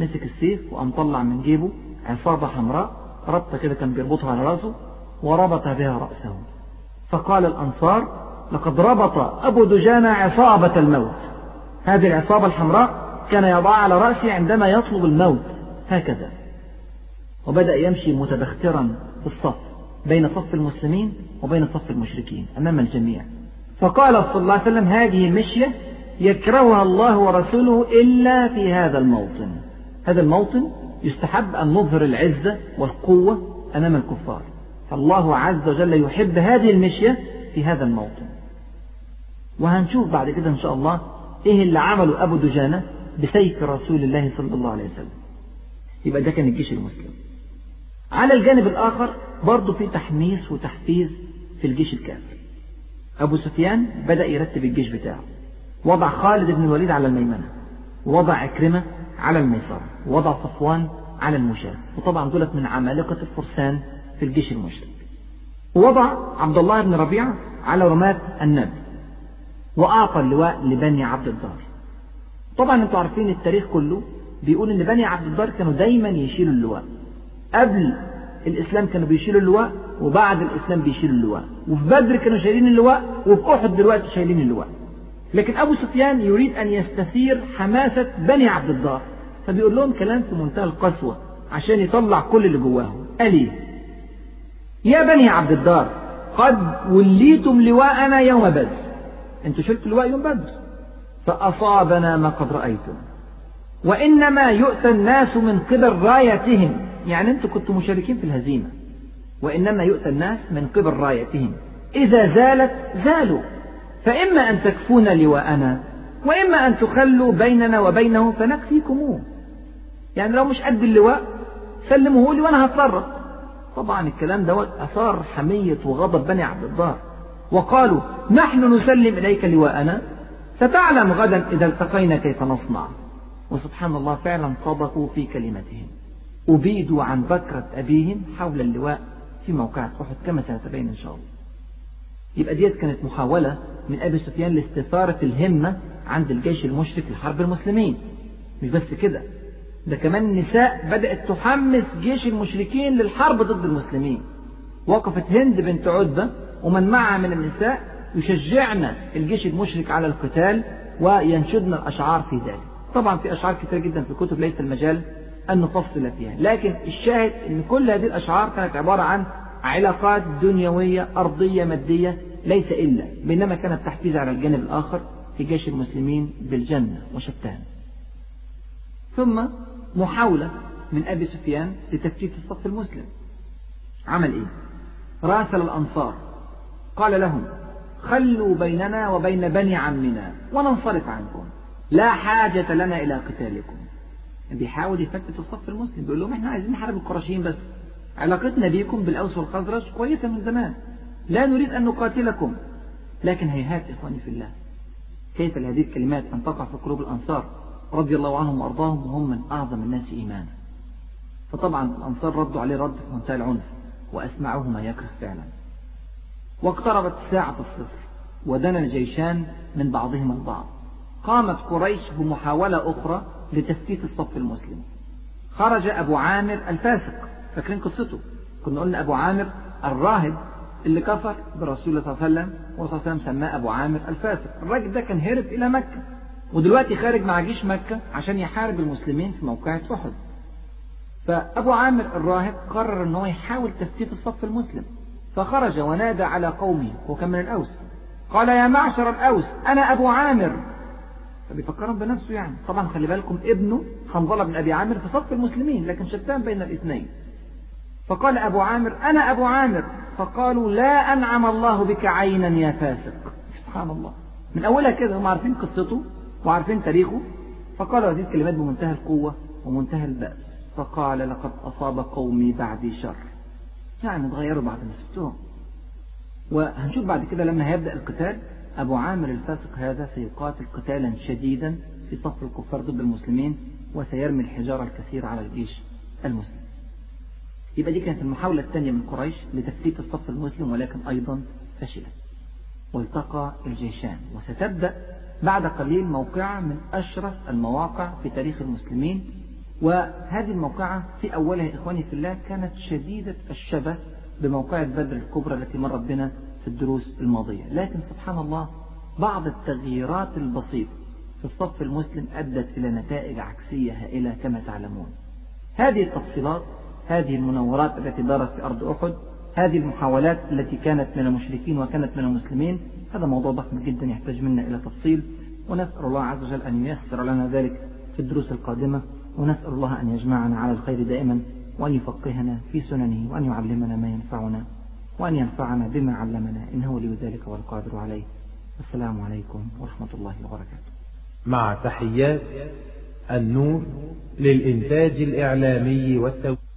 مسك 0.00 0.22
السيف 0.22 0.72
وقام 0.72 0.90
طلع 0.90 1.22
من 1.22 1.42
جيبه 1.42 1.70
عصابة 2.06 2.46
حمراء 2.46 2.90
ربطة 3.28 3.58
كده 3.58 3.74
كان 3.74 3.92
بيربطها 3.92 4.30
على 4.30 4.44
رأسه 4.44 4.74
وربط 5.22 5.64
بها 5.64 5.98
رأسه. 5.98 6.36
فقال 7.08 7.46
الأنصار 7.46 8.22
لقد 8.52 8.80
ربط 8.80 9.44
أبو 9.44 9.64
دجانة 9.64 10.08
عصابة 10.08 10.78
الموت. 10.78 11.30
هذه 11.84 12.06
العصابة 12.06 12.46
الحمراء 12.46 13.02
كان 13.30 13.44
يضعها 13.44 13.76
على 13.76 13.98
رأسه 13.98 14.32
عندما 14.32 14.68
يطلب 14.68 15.04
الموت. 15.04 15.60
هكذا. 15.88 16.30
وبدأ 17.46 17.74
يمشي 17.74 18.12
متبخترا 18.12 18.94
في 19.20 19.26
الصف. 19.26 19.71
بين 20.06 20.28
صف 20.28 20.54
المسلمين 20.54 21.12
وبين 21.42 21.66
صف 21.66 21.90
المشركين 21.90 22.46
أمام 22.58 22.78
الجميع. 22.78 23.24
فقال 23.80 24.24
صلى 24.32 24.42
الله 24.42 24.52
عليه 24.52 24.62
وسلم 24.62 24.84
هذه 24.84 25.28
المشية 25.28 25.72
يكرهها 26.20 26.82
الله 26.82 27.18
ورسوله 27.18 28.00
إلا 28.00 28.48
في 28.48 28.72
هذا 28.72 28.98
الموطن. 28.98 29.50
هذا 30.04 30.20
الموطن 30.20 30.70
يستحب 31.02 31.54
أن 31.54 31.68
نظهر 31.74 32.04
العزة 32.04 32.58
والقوة 32.78 33.64
أمام 33.76 33.96
الكفار. 33.96 34.42
فالله 34.90 35.36
عز 35.36 35.68
وجل 35.68 36.02
يحب 36.04 36.38
هذه 36.38 36.70
المشية 36.70 37.18
في 37.54 37.64
هذا 37.64 37.84
الموطن. 37.84 38.26
وهنشوف 39.60 40.08
بعد 40.08 40.30
كده 40.30 40.50
إن 40.50 40.58
شاء 40.58 40.74
الله 40.74 41.00
إيه 41.46 41.62
اللي 41.62 41.78
عمله 41.78 42.22
أبو 42.22 42.36
دجانة 42.36 42.82
بسيف 43.22 43.62
رسول 43.62 44.04
الله 44.04 44.30
صلى 44.36 44.54
الله 44.54 44.70
عليه 44.70 44.84
وسلم. 44.84 45.08
يبقى 46.04 46.22
ده 46.22 46.30
كان 46.30 46.48
الجيش 46.48 46.72
المسلم. 46.72 47.10
على 48.12 48.34
الجانب 48.34 48.66
الآخر 48.66 49.14
برضه 49.44 49.72
في 49.72 49.86
تحميس 49.86 50.52
وتحفيز 50.52 51.10
في 51.60 51.66
الجيش 51.66 51.94
الكافر. 51.94 52.36
أبو 53.20 53.36
سفيان 53.36 53.86
بدأ 54.08 54.26
يرتب 54.26 54.64
الجيش 54.64 54.88
بتاعه. 54.88 55.20
وضع 55.84 56.08
خالد 56.08 56.50
بن 56.50 56.64
الوليد 56.64 56.90
على 56.90 57.06
الميمنة. 57.06 57.48
ووضع 58.06 58.34
عكرمة 58.34 58.84
على 59.18 59.38
الميسرة. 59.38 59.80
ووضع 60.06 60.32
صفوان 60.32 60.88
على 61.20 61.36
المشاة. 61.36 61.76
وطبعا 61.98 62.30
دولت 62.30 62.54
من 62.54 62.66
عمالقة 62.66 63.16
الفرسان 63.22 63.80
في 64.18 64.24
الجيش 64.24 64.52
المشرك 64.52 64.88
ووضع 65.74 66.16
عبد 66.42 66.58
الله 66.58 66.82
بن 66.82 66.94
ربيعة 66.94 67.34
على 67.64 67.88
رماة 67.88 68.20
النبي. 68.42 68.82
وأعطى 69.76 70.20
اللواء 70.20 70.60
لبني 70.64 71.04
عبد 71.04 71.28
الدار. 71.28 71.56
طبعا 72.58 72.82
أنتوا 72.82 72.98
عارفين 72.98 73.28
التاريخ 73.28 73.64
كله 73.72 74.02
بيقول 74.42 74.70
إن 74.70 74.84
بني 74.84 75.04
عبد 75.04 75.26
الدار 75.26 75.50
كانوا 75.50 75.72
دايما 75.72 76.08
يشيلوا 76.08 76.52
اللواء. 76.52 76.84
قبل 77.54 77.94
الإسلام 78.46 78.86
كانوا 78.86 79.08
بيشيلوا 79.08 79.40
اللواء 79.40 79.72
وبعد 80.00 80.42
الإسلام 80.42 80.80
بيشيلوا 80.80 81.16
اللواء. 81.16 81.44
وفي 81.68 81.84
بدر 81.84 82.16
كانوا 82.16 82.38
شايلين 82.38 82.66
اللواء 82.66 83.02
وفي 83.26 83.54
أحد 83.54 83.76
دلوقتي 83.76 84.08
شايلين 84.14 84.40
اللواء. 84.40 84.68
لكن 85.34 85.56
أبو 85.56 85.74
سفيان 85.74 86.20
يريد 86.20 86.56
أن 86.56 86.68
يستثير 86.68 87.44
حماسة 87.58 88.06
بني 88.18 88.48
عبد 88.48 88.70
الدار. 88.70 89.00
فبيقول 89.46 89.76
لهم 89.76 89.92
كلام 89.92 90.22
في 90.22 90.34
منتهى 90.34 90.64
القسوة 90.64 91.16
عشان 91.52 91.80
يطلع 91.80 92.20
كل 92.20 92.46
اللي 92.46 92.58
جواهم. 92.58 93.06
قال 93.20 93.32
إيه؟ 93.32 93.50
يا 94.84 95.14
بني 95.14 95.28
عبد 95.28 95.52
الدار 95.52 95.88
قد 96.36 96.58
وليتم 96.90 97.60
لواءنا 97.60 98.20
يوم 98.20 98.50
بدر. 98.50 98.76
أنتوا 99.46 99.62
شلتوا 99.62 99.90
لواء 99.90 100.10
يوم 100.10 100.22
بدر. 100.22 100.50
فأصابنا 101.26 102.16
ما 102.16 102.28
قد 102.28 102.52
رأيتم. 102.52 102.94
وإنما 103.84 104.50
يؤتى 104.50 104.90
الناس 104.90 105.36
من 105.36 105.58
قبل 105.58 105.92
رايتهم. 105.92 106.91
يعني 107.06 107.30
أنتوا 107.30 107.50
كنتوا 107.50 107.74
مشاركين 107.74 108.16
في 108.16 108.24
الهزيمة 108.24 108.68
وإنما 109.42 109.82
يؤتى 109.82 110.08
الناس 110.08 110.52
من 110.52 110.66
قبل 110.66 110.92
رايتهم. 110.92 111.52
إذا 111.94 112.34
زالت 112.34 112.72
زالوا. 113.04 113.42
فإما 114.04 114.50
أن 114.50 114.62
تكفون 114.62 115.18
لواءنا 115.18 115.80
وإما 116.26 116.66
أن 116.66 116.78
تخلوا 116.78 117.32
بيننا 117.32 117.80
وبينه 117.80 118.32
فنكفيكموه. 118.32 119.20
يعني 120.16 120.32
لو 120.36 120.44
مش 120.44 120.62
قد 120.62 120.82
اللواء 120.82 121.22
سلموه 121.88 122.34
لي 122.34 122.40
وأنا 122.40 122.66
هتصرف. 122.66 123.04
طبعا 123.76 124.08
الكلام 124.08 124.44
دوت 124.44 124.68
أثار 124.78 125.22
حمية 125.22 125.78
وغضب 125.84 126.26
بني 126.26 126.42
عبد 126.42 126.64
الدار 126.64 126.98
وقالوا 127.52 128.00
نحن 128.30 128.74
نسلم 128.74 129.18
إليك 129.18 129.44
لواءنا 129.44 130.02
ستعلم 130.54 131.12
غدا 131.12 131.48
إذا 131.52 131.66
التقينا 131.66 132.16
كيف 132.16 132.42
نصنع. 132.42 132.88
وسبحان 133.50 133.96
الله 133.96 134.14
فعلا 134.14 134.54
صدقوا 134.64 135.08
في 135.14 135.26
كلمتهم. 135.26 135.86
أبيدوا 136.48 137.02
عن 137.04 137.22
بكرة 137.22 137.66
أبيهم 137.74 138.22
حول 138.38 138.60
اللواء 138.60 139.00
في 139.46 139.52
موقع 139.52 139.84
أحد 140.00 140.16
كما 140.26 140.42
سيتبين 140.42 140.88
إن 140.88 140.94
شاء 140.96 141.12
الله. 141.12 141.24
يبقى 142.36 142.54
ديت 142.54 142.76
كانت 142.76 143.04
محاولة 143.04 143.58
من 143.88 144.00
أبي 144.00 144.18
سفيان 144.18 144.54
لاستثارة 144.54 145.18
الهمة 145.22 145.78
عند 146.06 146.30
الجيش 146.30 146.64
المشرك 146.64 147.04
لحرب 147.10 147.40
المسلمين. 147.40 147.96
مش 148.62 148.70
بس 148.70 148.94
كده 148.94 149.22
ده 149.86 149.96
كمان 149.96 150.22
النساء 150.30 150.88
بدأت 150.98 151.28
تحمس 151.28 151.84
جيش 152.00 152.26
المشركين 152.26 152.98
للحرب 152.98 153.42
ضد 153.42 153.64
المسلمين. 153.64 154.20
وقفت 154.86 155.24
هند 155.30 155.60
بنت 155.60 155.86
عتبة 155.88 156.30
ومن 156.62 156.90
معها 156.90 157.18
من 157.18 157.32
النساء 157.32 157.82
يشجعنا 158.14 158.94
الجيش 159.16 159.46
المشرك 159.46 159.90
على 159.90 160.06
القتال 160.06 160.64
وينشدنا 161.00 161.82
الأشعار 161.82 162.22
في 162.22 162.36
ذلك. 162.36 162.60
طبعا 162.94 163.16
في 163.16 163.32
أشعار 163.32 163.54
كثيرة 163.54 163.80
جدا 163.80 164.02
في 164.02 164.10
الكتب 164.10 164.40
ليس 164.40 164.60
المجال 164.60 165.02
أن 165.50 165.60
نفصل 165.60 166.10
فيها. 166.10 166.34
لكن 166.38 166.74
الشاهد 166.86 167.32
أن 167.48 167.62
كل 167.62 167.90
هذه 167.90 168.06
الأشعار 168.06 168.48
كانت 168.56 168.76
عبارة 168.76 169.02
عن 169.02 169.24
علاقات 169.62 170.22
دنيوية 170.42 171.08
أرضية 171.16 171.64
مادية 171.64 172.18
ليس 172.44 172.72
إلا 172.72 173.04
بينما 173.24 173.54
كانت 173.54 173.86
تحفيز 173.86 174.16
على 174.16 174.30
الجانب 174.30 174.60
الآخر 174.60 175.00
في 175.38 175.44
جيش 175.44 175.68
المسلمين 175.68 176.34
بالجنة 176.40 177.02
وشتان. 177.14 177.58
ثم 179.16 179.46
محاولة 179.96 180.50
من 180.92 181.06
أبي 181.06 181.26
سفيان 181.26 181.72
لتفتيت 181.92 182.32
الصف 182.36 182.66
المسلم. 182.66 183.04
عمل 184.08 184.32
إيه؟ 184.32 184.46
راسل 185.24 185.62
الأنصار. 185.62 186.14
قال 186.96 187.20
لهم 187.20 187.44
خلوا 187.98 188.54
بيننا 188.54 189.08
وبين 189.08 189.48
بني 189.48 189.76
عمنا 189.76 190.34
وننصرف 190.52 191.08
عنكم. 191.08 191.44
لا 191.90 192.12
حاجة 192.12 192.74
لنا 192.74 193.00
إلى 193.00 193.14
قتالكم. 193.14 193.76
بيحاول 194.54 195.00
يفتت 195.00 195.38
الصف 195.38 195.68
المسلم 195.68 196.04
بيقول 196.04 196.20
لهم 196.20 196.32
إحنا 196.32 196.50
عايزين 196.50 196.72
نحارب 196.72 196.96
القرشيين 196.96 197.42
بس. 197.42 197.58
علاقتنا 198.18 198.68
بيكم 198.68 199.02
بالأوس 199.02 199.38
والخزرج 199.38 199.90
كويسة 199.90 200.28
من 200.28 200.40
زمان. 200.40 200.74
لا 201.28 201.46
نريد 201.46 201.70
أن 201.72 201.84
نقاتلكم. 201.84 202.54
لكن 203.24 203.48
هيهات 203.48 203.90
إخواني 203.90 204.18
في 204.18 204.30
الله 204.30 204.50
كيف 205.36 205.58
لهذه 205.58 205.80
الكلمات 205.80 206.24
أن 206.32 206.44
تقع 206.44 206.64
في 206.64 206.76
قلوب 206.76 207.00
الأنصار 207.00 207.44
رضي 207.92 208.16
الله 208.16 208.38
عنهم 208.38 208.60
وأرضاهم 208.60 209.06
وهم 209.06 209.30
من 209.30 209.40
أعظم 209.52 209.82
الناس 209.82 210.12
إيمانا؟ 210.12 210.46
فطبعا 211.52 211.96
الأنصار 211.98 212.36
ردوا 212.36 212.60
عليه 212.60 212.76
رد 212.76 212.94
في 212.94 213.14
منتهى 213.14 213.36
العنف 213.36 213.62
وأسمعوه 214.12 214.68
ما 214.68 214.82
يكره 214.82 215.10
فعلا. 215.20 215.42
واقتربت 216.62 217.14
ساعة 217.30 217.56
الصفر 217.60 217.98
ودنا 218.46 218.78
الجيشان 218.78 219.46
من 219.76 219.90
بعضهما 219.90 220.34
البعض. 220.34 220.66
قامت 221.24 221.56
قريش 221.56 222.00
بمحاولة 222.18 222.90
أخرى 222.90 223.22
لتفتيت 223.52 224.04
الصف 224.04 224.36
المسلم. 224.36 224.82
خرج 225.50 225.86
أبو 225.86 226.16
عامر 226.16 226.60
الفاسق. 226.68 227.14
فاكرين 227.56 227.80
قصته؟ 227.80 228.18
كنا 228.64 228.80
قلنا 228.80 229.00
أبو 229.00 229.12
عامر 229.12 229.46
الراهب 229.84 230.38
اللي 230.86 231.00
كفر 231.00 231.36
برسول 231.60 231.98
الله 231.98 232.14
صلى 232.14 232.26
الله 232.26 232.40
عليه 232.40 232.50
وسلم 232.50 232.54
والرسول 232.78 233.00
صلى 233.00 233.12
الله 233.12 233.12
عليه 233.12 233.22
وسلم 233.22 233.34
سماه 233.34 233.56
أبو 233.56 233.70
عامر 233.70 234.00
الفاسق. 234.08 234.50
الراجل 234.62 234.92
ده 234.92 235.00
كان 235.00 235.20
هرب 235.20 235.44
إلى 235.44 235.68
مكة 235.68 236.02
ودلوقتي 236.52 236.96
خارج 236.96 237.22
مع 237.22 237.40
جيش 237.40 237.64
مكة 237.64 238.00
عشان 238.14 238.38
يحارب 238.38 238.80
المسلمين 238.80 239.32
في 239.32 239.46
موقعة 239.46 239.80
أحد. 239.94 240.12
فأبو 241.26 241.72
عامر 241.72 242.04
الراهب 242.04 242.54
قرر 242.70 243.02
أنه 243.02 243.28
يحاول 243.28 243.72
تفتيت 243.80 244.12
الصف 244.12 244.44
المسلم. 244.44 244.84
فخرج 245.36 245.78
ونادى 245.78 246.22
على 246.22 246.46
قومه 246.46 246.92
وكان 247.08 247.30
من 247.30 247.40
الأوس. 247.40 247.82
قال 248.30 248.48
يا 248.48 248.68
معشر 248.68 249.10
الأوس 249.10 249.44
أنا 249.66 249.92
أبو 249.92 250.08
عامر. 250.08 250.71
فبيفكرهم 251.48 251.98
بنفسه 251.98 252.34
يعني. 252.34 252.56
طبعا 252.68 252.88
خلي 252.88 253.06
بالكم 253.06 253.38
ابنه 253.44 253.84
حنظلة 254.12 254.44
بن 254.44 254.56
أبي 254.56 254.72
عامر 254.72 254.98
في 254.98 255.08
صف 255.08 255.32
المسلمين 255.32 255.86
لكن 255.86 256.06
شتان 256.06 256.42
بين 256.42 256.62
الاثنين. 256.62 257.06
فقال 258.06 258.38
أبو 258.38 258.60
عامر 258.60 258.96
أنا 259.02 259.30
أبو 259.30 259.44
عامر. 259.44 259.84
فقالوا 260.16 260.70
لا 260.70 261.12
أنعم 261.12 261.46
الله 261.46 261.84
بك 261.84 262.06
عينا 262.06 262.48
يا 262.48 262.72
فاسق. 262.72 263.34
سبحان 263.58 263.90
الله. 263.90 264.12
من 264.54 264.64
أولها 264.64 264.90
كده 264.90 265.16
هم 265.16 265.26
عارفين 265.26 265.54
قصته 265.54 266.04
وعارفين 266.44 266.82
تاريخه. 266.82 267.20
فقالوا 267.78 268.10
هذه 268.10 268.20
الكلمات 268.20 268.54
بمنتهى 268.54 268.92
القوة 268.92 269.34
ومنتهى 269.64 270.04
البأس. 270.04 270.72
فقال 270.76 271.18
لقد 271.18 271.50
أصاب 271.62 271.98
قومي 271.98 272.52
بعدي 272.52 272.92
شر. 272.92 273.16
يعني 274.04 274.26
اتغيروا 274.26 274.62
بعد 274.62 274.78
ما 274.84 274.92
سبتهم. 274.92 275.34
وهنشوف 276.52 277.04
بعد 277.04 277.24
كده 277.24 277.44
لما 277.44 277.68
هيبدأ 277.68 277.92
القتال. 277.92 278.38
أبو 278.76 278.94
عامر 278.94 279.30
الفاسق 279.30 279.78
هذا 279.78 280.06
سيقاتل 280.06 280.66
قتالا 280.74 281.16
شديدا 281.16 281.76
في 282.10 282.16
صف 282.16 282.42
الكفار 282.42 282.80
ضد 282.80 283.00
المسلمين 283.00 283.56
وسيرمي 283.94 284.42
الحجارة 284.42 284.82
الكثير 284.82 285.26
على 285.26 285.40
الجيش 285.40 285.80
المسلم. 286.24 286.60
يبقى 287.76 287.92
دي 287.92 288.00
كانت 288.00 288.22
المحاولة 288.22 288.62
الثانية 288.62 288.90
من 288.92 289.02
قريش 289.02 289.34
لتفتيت 289.54 289.98
الصف 289.98 290.30
المسلم 290.30 290.72
ولكن 290.72 291.00
أيضا 291.08 291.42
فشلت. 291.80 292.06
والتقى 292.92 293.54
الجيشان 293.66 294.16
وستبدأ 294.34 294.94
بعد 295.42 295.66
قليل 295.66 296.04
موقعة 296.04 296.60
من 296.60 296.76
أشرس 296.92 297.42
المواقع 297.48 298.14
في 298.22 298.30
تاريخ 298.30 298.62
المسلمين. 298.62 299.24
وهذه 299.82 300.50
الموقعة 300.50 301.08
في 301.20 301.34
أولها 301.34 301.74
إخواني 301.74 302.02
في 302.02 302.12
الله 302.12 302.38
كانت 302.48 302.72
شديدة 302.76 303.34
الشبه 303.50 303.96
بموقعة 304.40 304.84
بدر 304.84 305.16
الكبرى 305.16 305.54
التي 305.54 305.78
مرت 305.78 306.00
بنا 306.00 306.32
في 306.62 306.68
الدروس 306.68 307.16
الماضية. 307.20 307.64
لكن 307.72 308.00
سبحان 308.00 308.38
الله 308.38 308.68
بعض 309.18 309.46
التغييرات 309.46 310.36
البسيطة 310.36 310.90
في 311.38 311.44
الصف 311.44 311.82
المسلم 311.82 312.26
أدت 312.34 312.68
إلى 312.76 312.90
نتائج 312.90 313.38
عكسية 313.38 313.92
هائلة 313.92 314.36
كما 314.42 314.60
تعلمون. 314.66 315.06
هذه 315.74 316.02
التفصيلات 316.02 316.62
هذه 317.06 317.36
المنورات 317.36 317.98
التي 317.98 318.22
دارت 318.22 318.52
في 318.52 318.64
أرض 318.64 318.84
أحد 318.84 319.14
هذه 319.54 319.78
المحاولات 319.78 320.38
التي 320.52 320.76
كانت 320.76 321.08
من 321.16 321.26
المشركين 321.26 321.78
وكانت 321.78 322.16
من 322.16 322.24
المسلمين 322.24 322.78
هذا 323.14 323.26
موضوع 323.26 323.52
ضخم 323.52 323.78
جدا 323.78 324.06
يحتاج 324.06 324.42
منا 324.42 324.62
إلى 324.62 324.78
تفصيل. 324.78 325.22
ونسأل 325.68 326.04
الله 326.04 326.22
عز 326.22 326.44
وجل 326.44 326.62
أن 326.62 326.86
ييسر 326.86 327.22
لنا 327.22 327.48
ذلك 327.48 327.88
في 328.16 328.20
الدروس 328.22 328.52
القادمة. 328.52 329.02
ونسأل 329.38 329.72
الله 329.72 330.00
أن 330.00 330.08
يجمعنا 330.08 330.58
على 330.58 330.72
الخير 330.72 331.02
دائما 331.02 331.40
وأن 331.78 331.94
يفقهنا 331.94 332.60
في 332.72 332.80
سننه 332.80 333.32
وأن 333.32 333.44
يعلمنا 333.44 333.96
ما 333.96 334.08
ينفعنا. 334.08 334.64
وأن 335.22 335.34
ينفعنا 335.34 335.88
بما 335.88 336.14
علمنا 336.14 336.64
إنه 336.74 336.92
ولي 336.92 337.16
ذلك 337.22 337.48
والقادر 337.48 337.96
عليه. 337.96 338.22
السلام 338.80 339.20
عليكم 339.20 339.68
ورحمة 339.80 340.08
الله 340.14 340.34
وبركاته. 340.44 340.92
مع 341.46 341.74
تحيات 341.84 342.40
النور 343.30 343.82
للإنتاج 344.38 345.22
الإعلامي 345.22 346.18
والتوزيع 346.18 346.71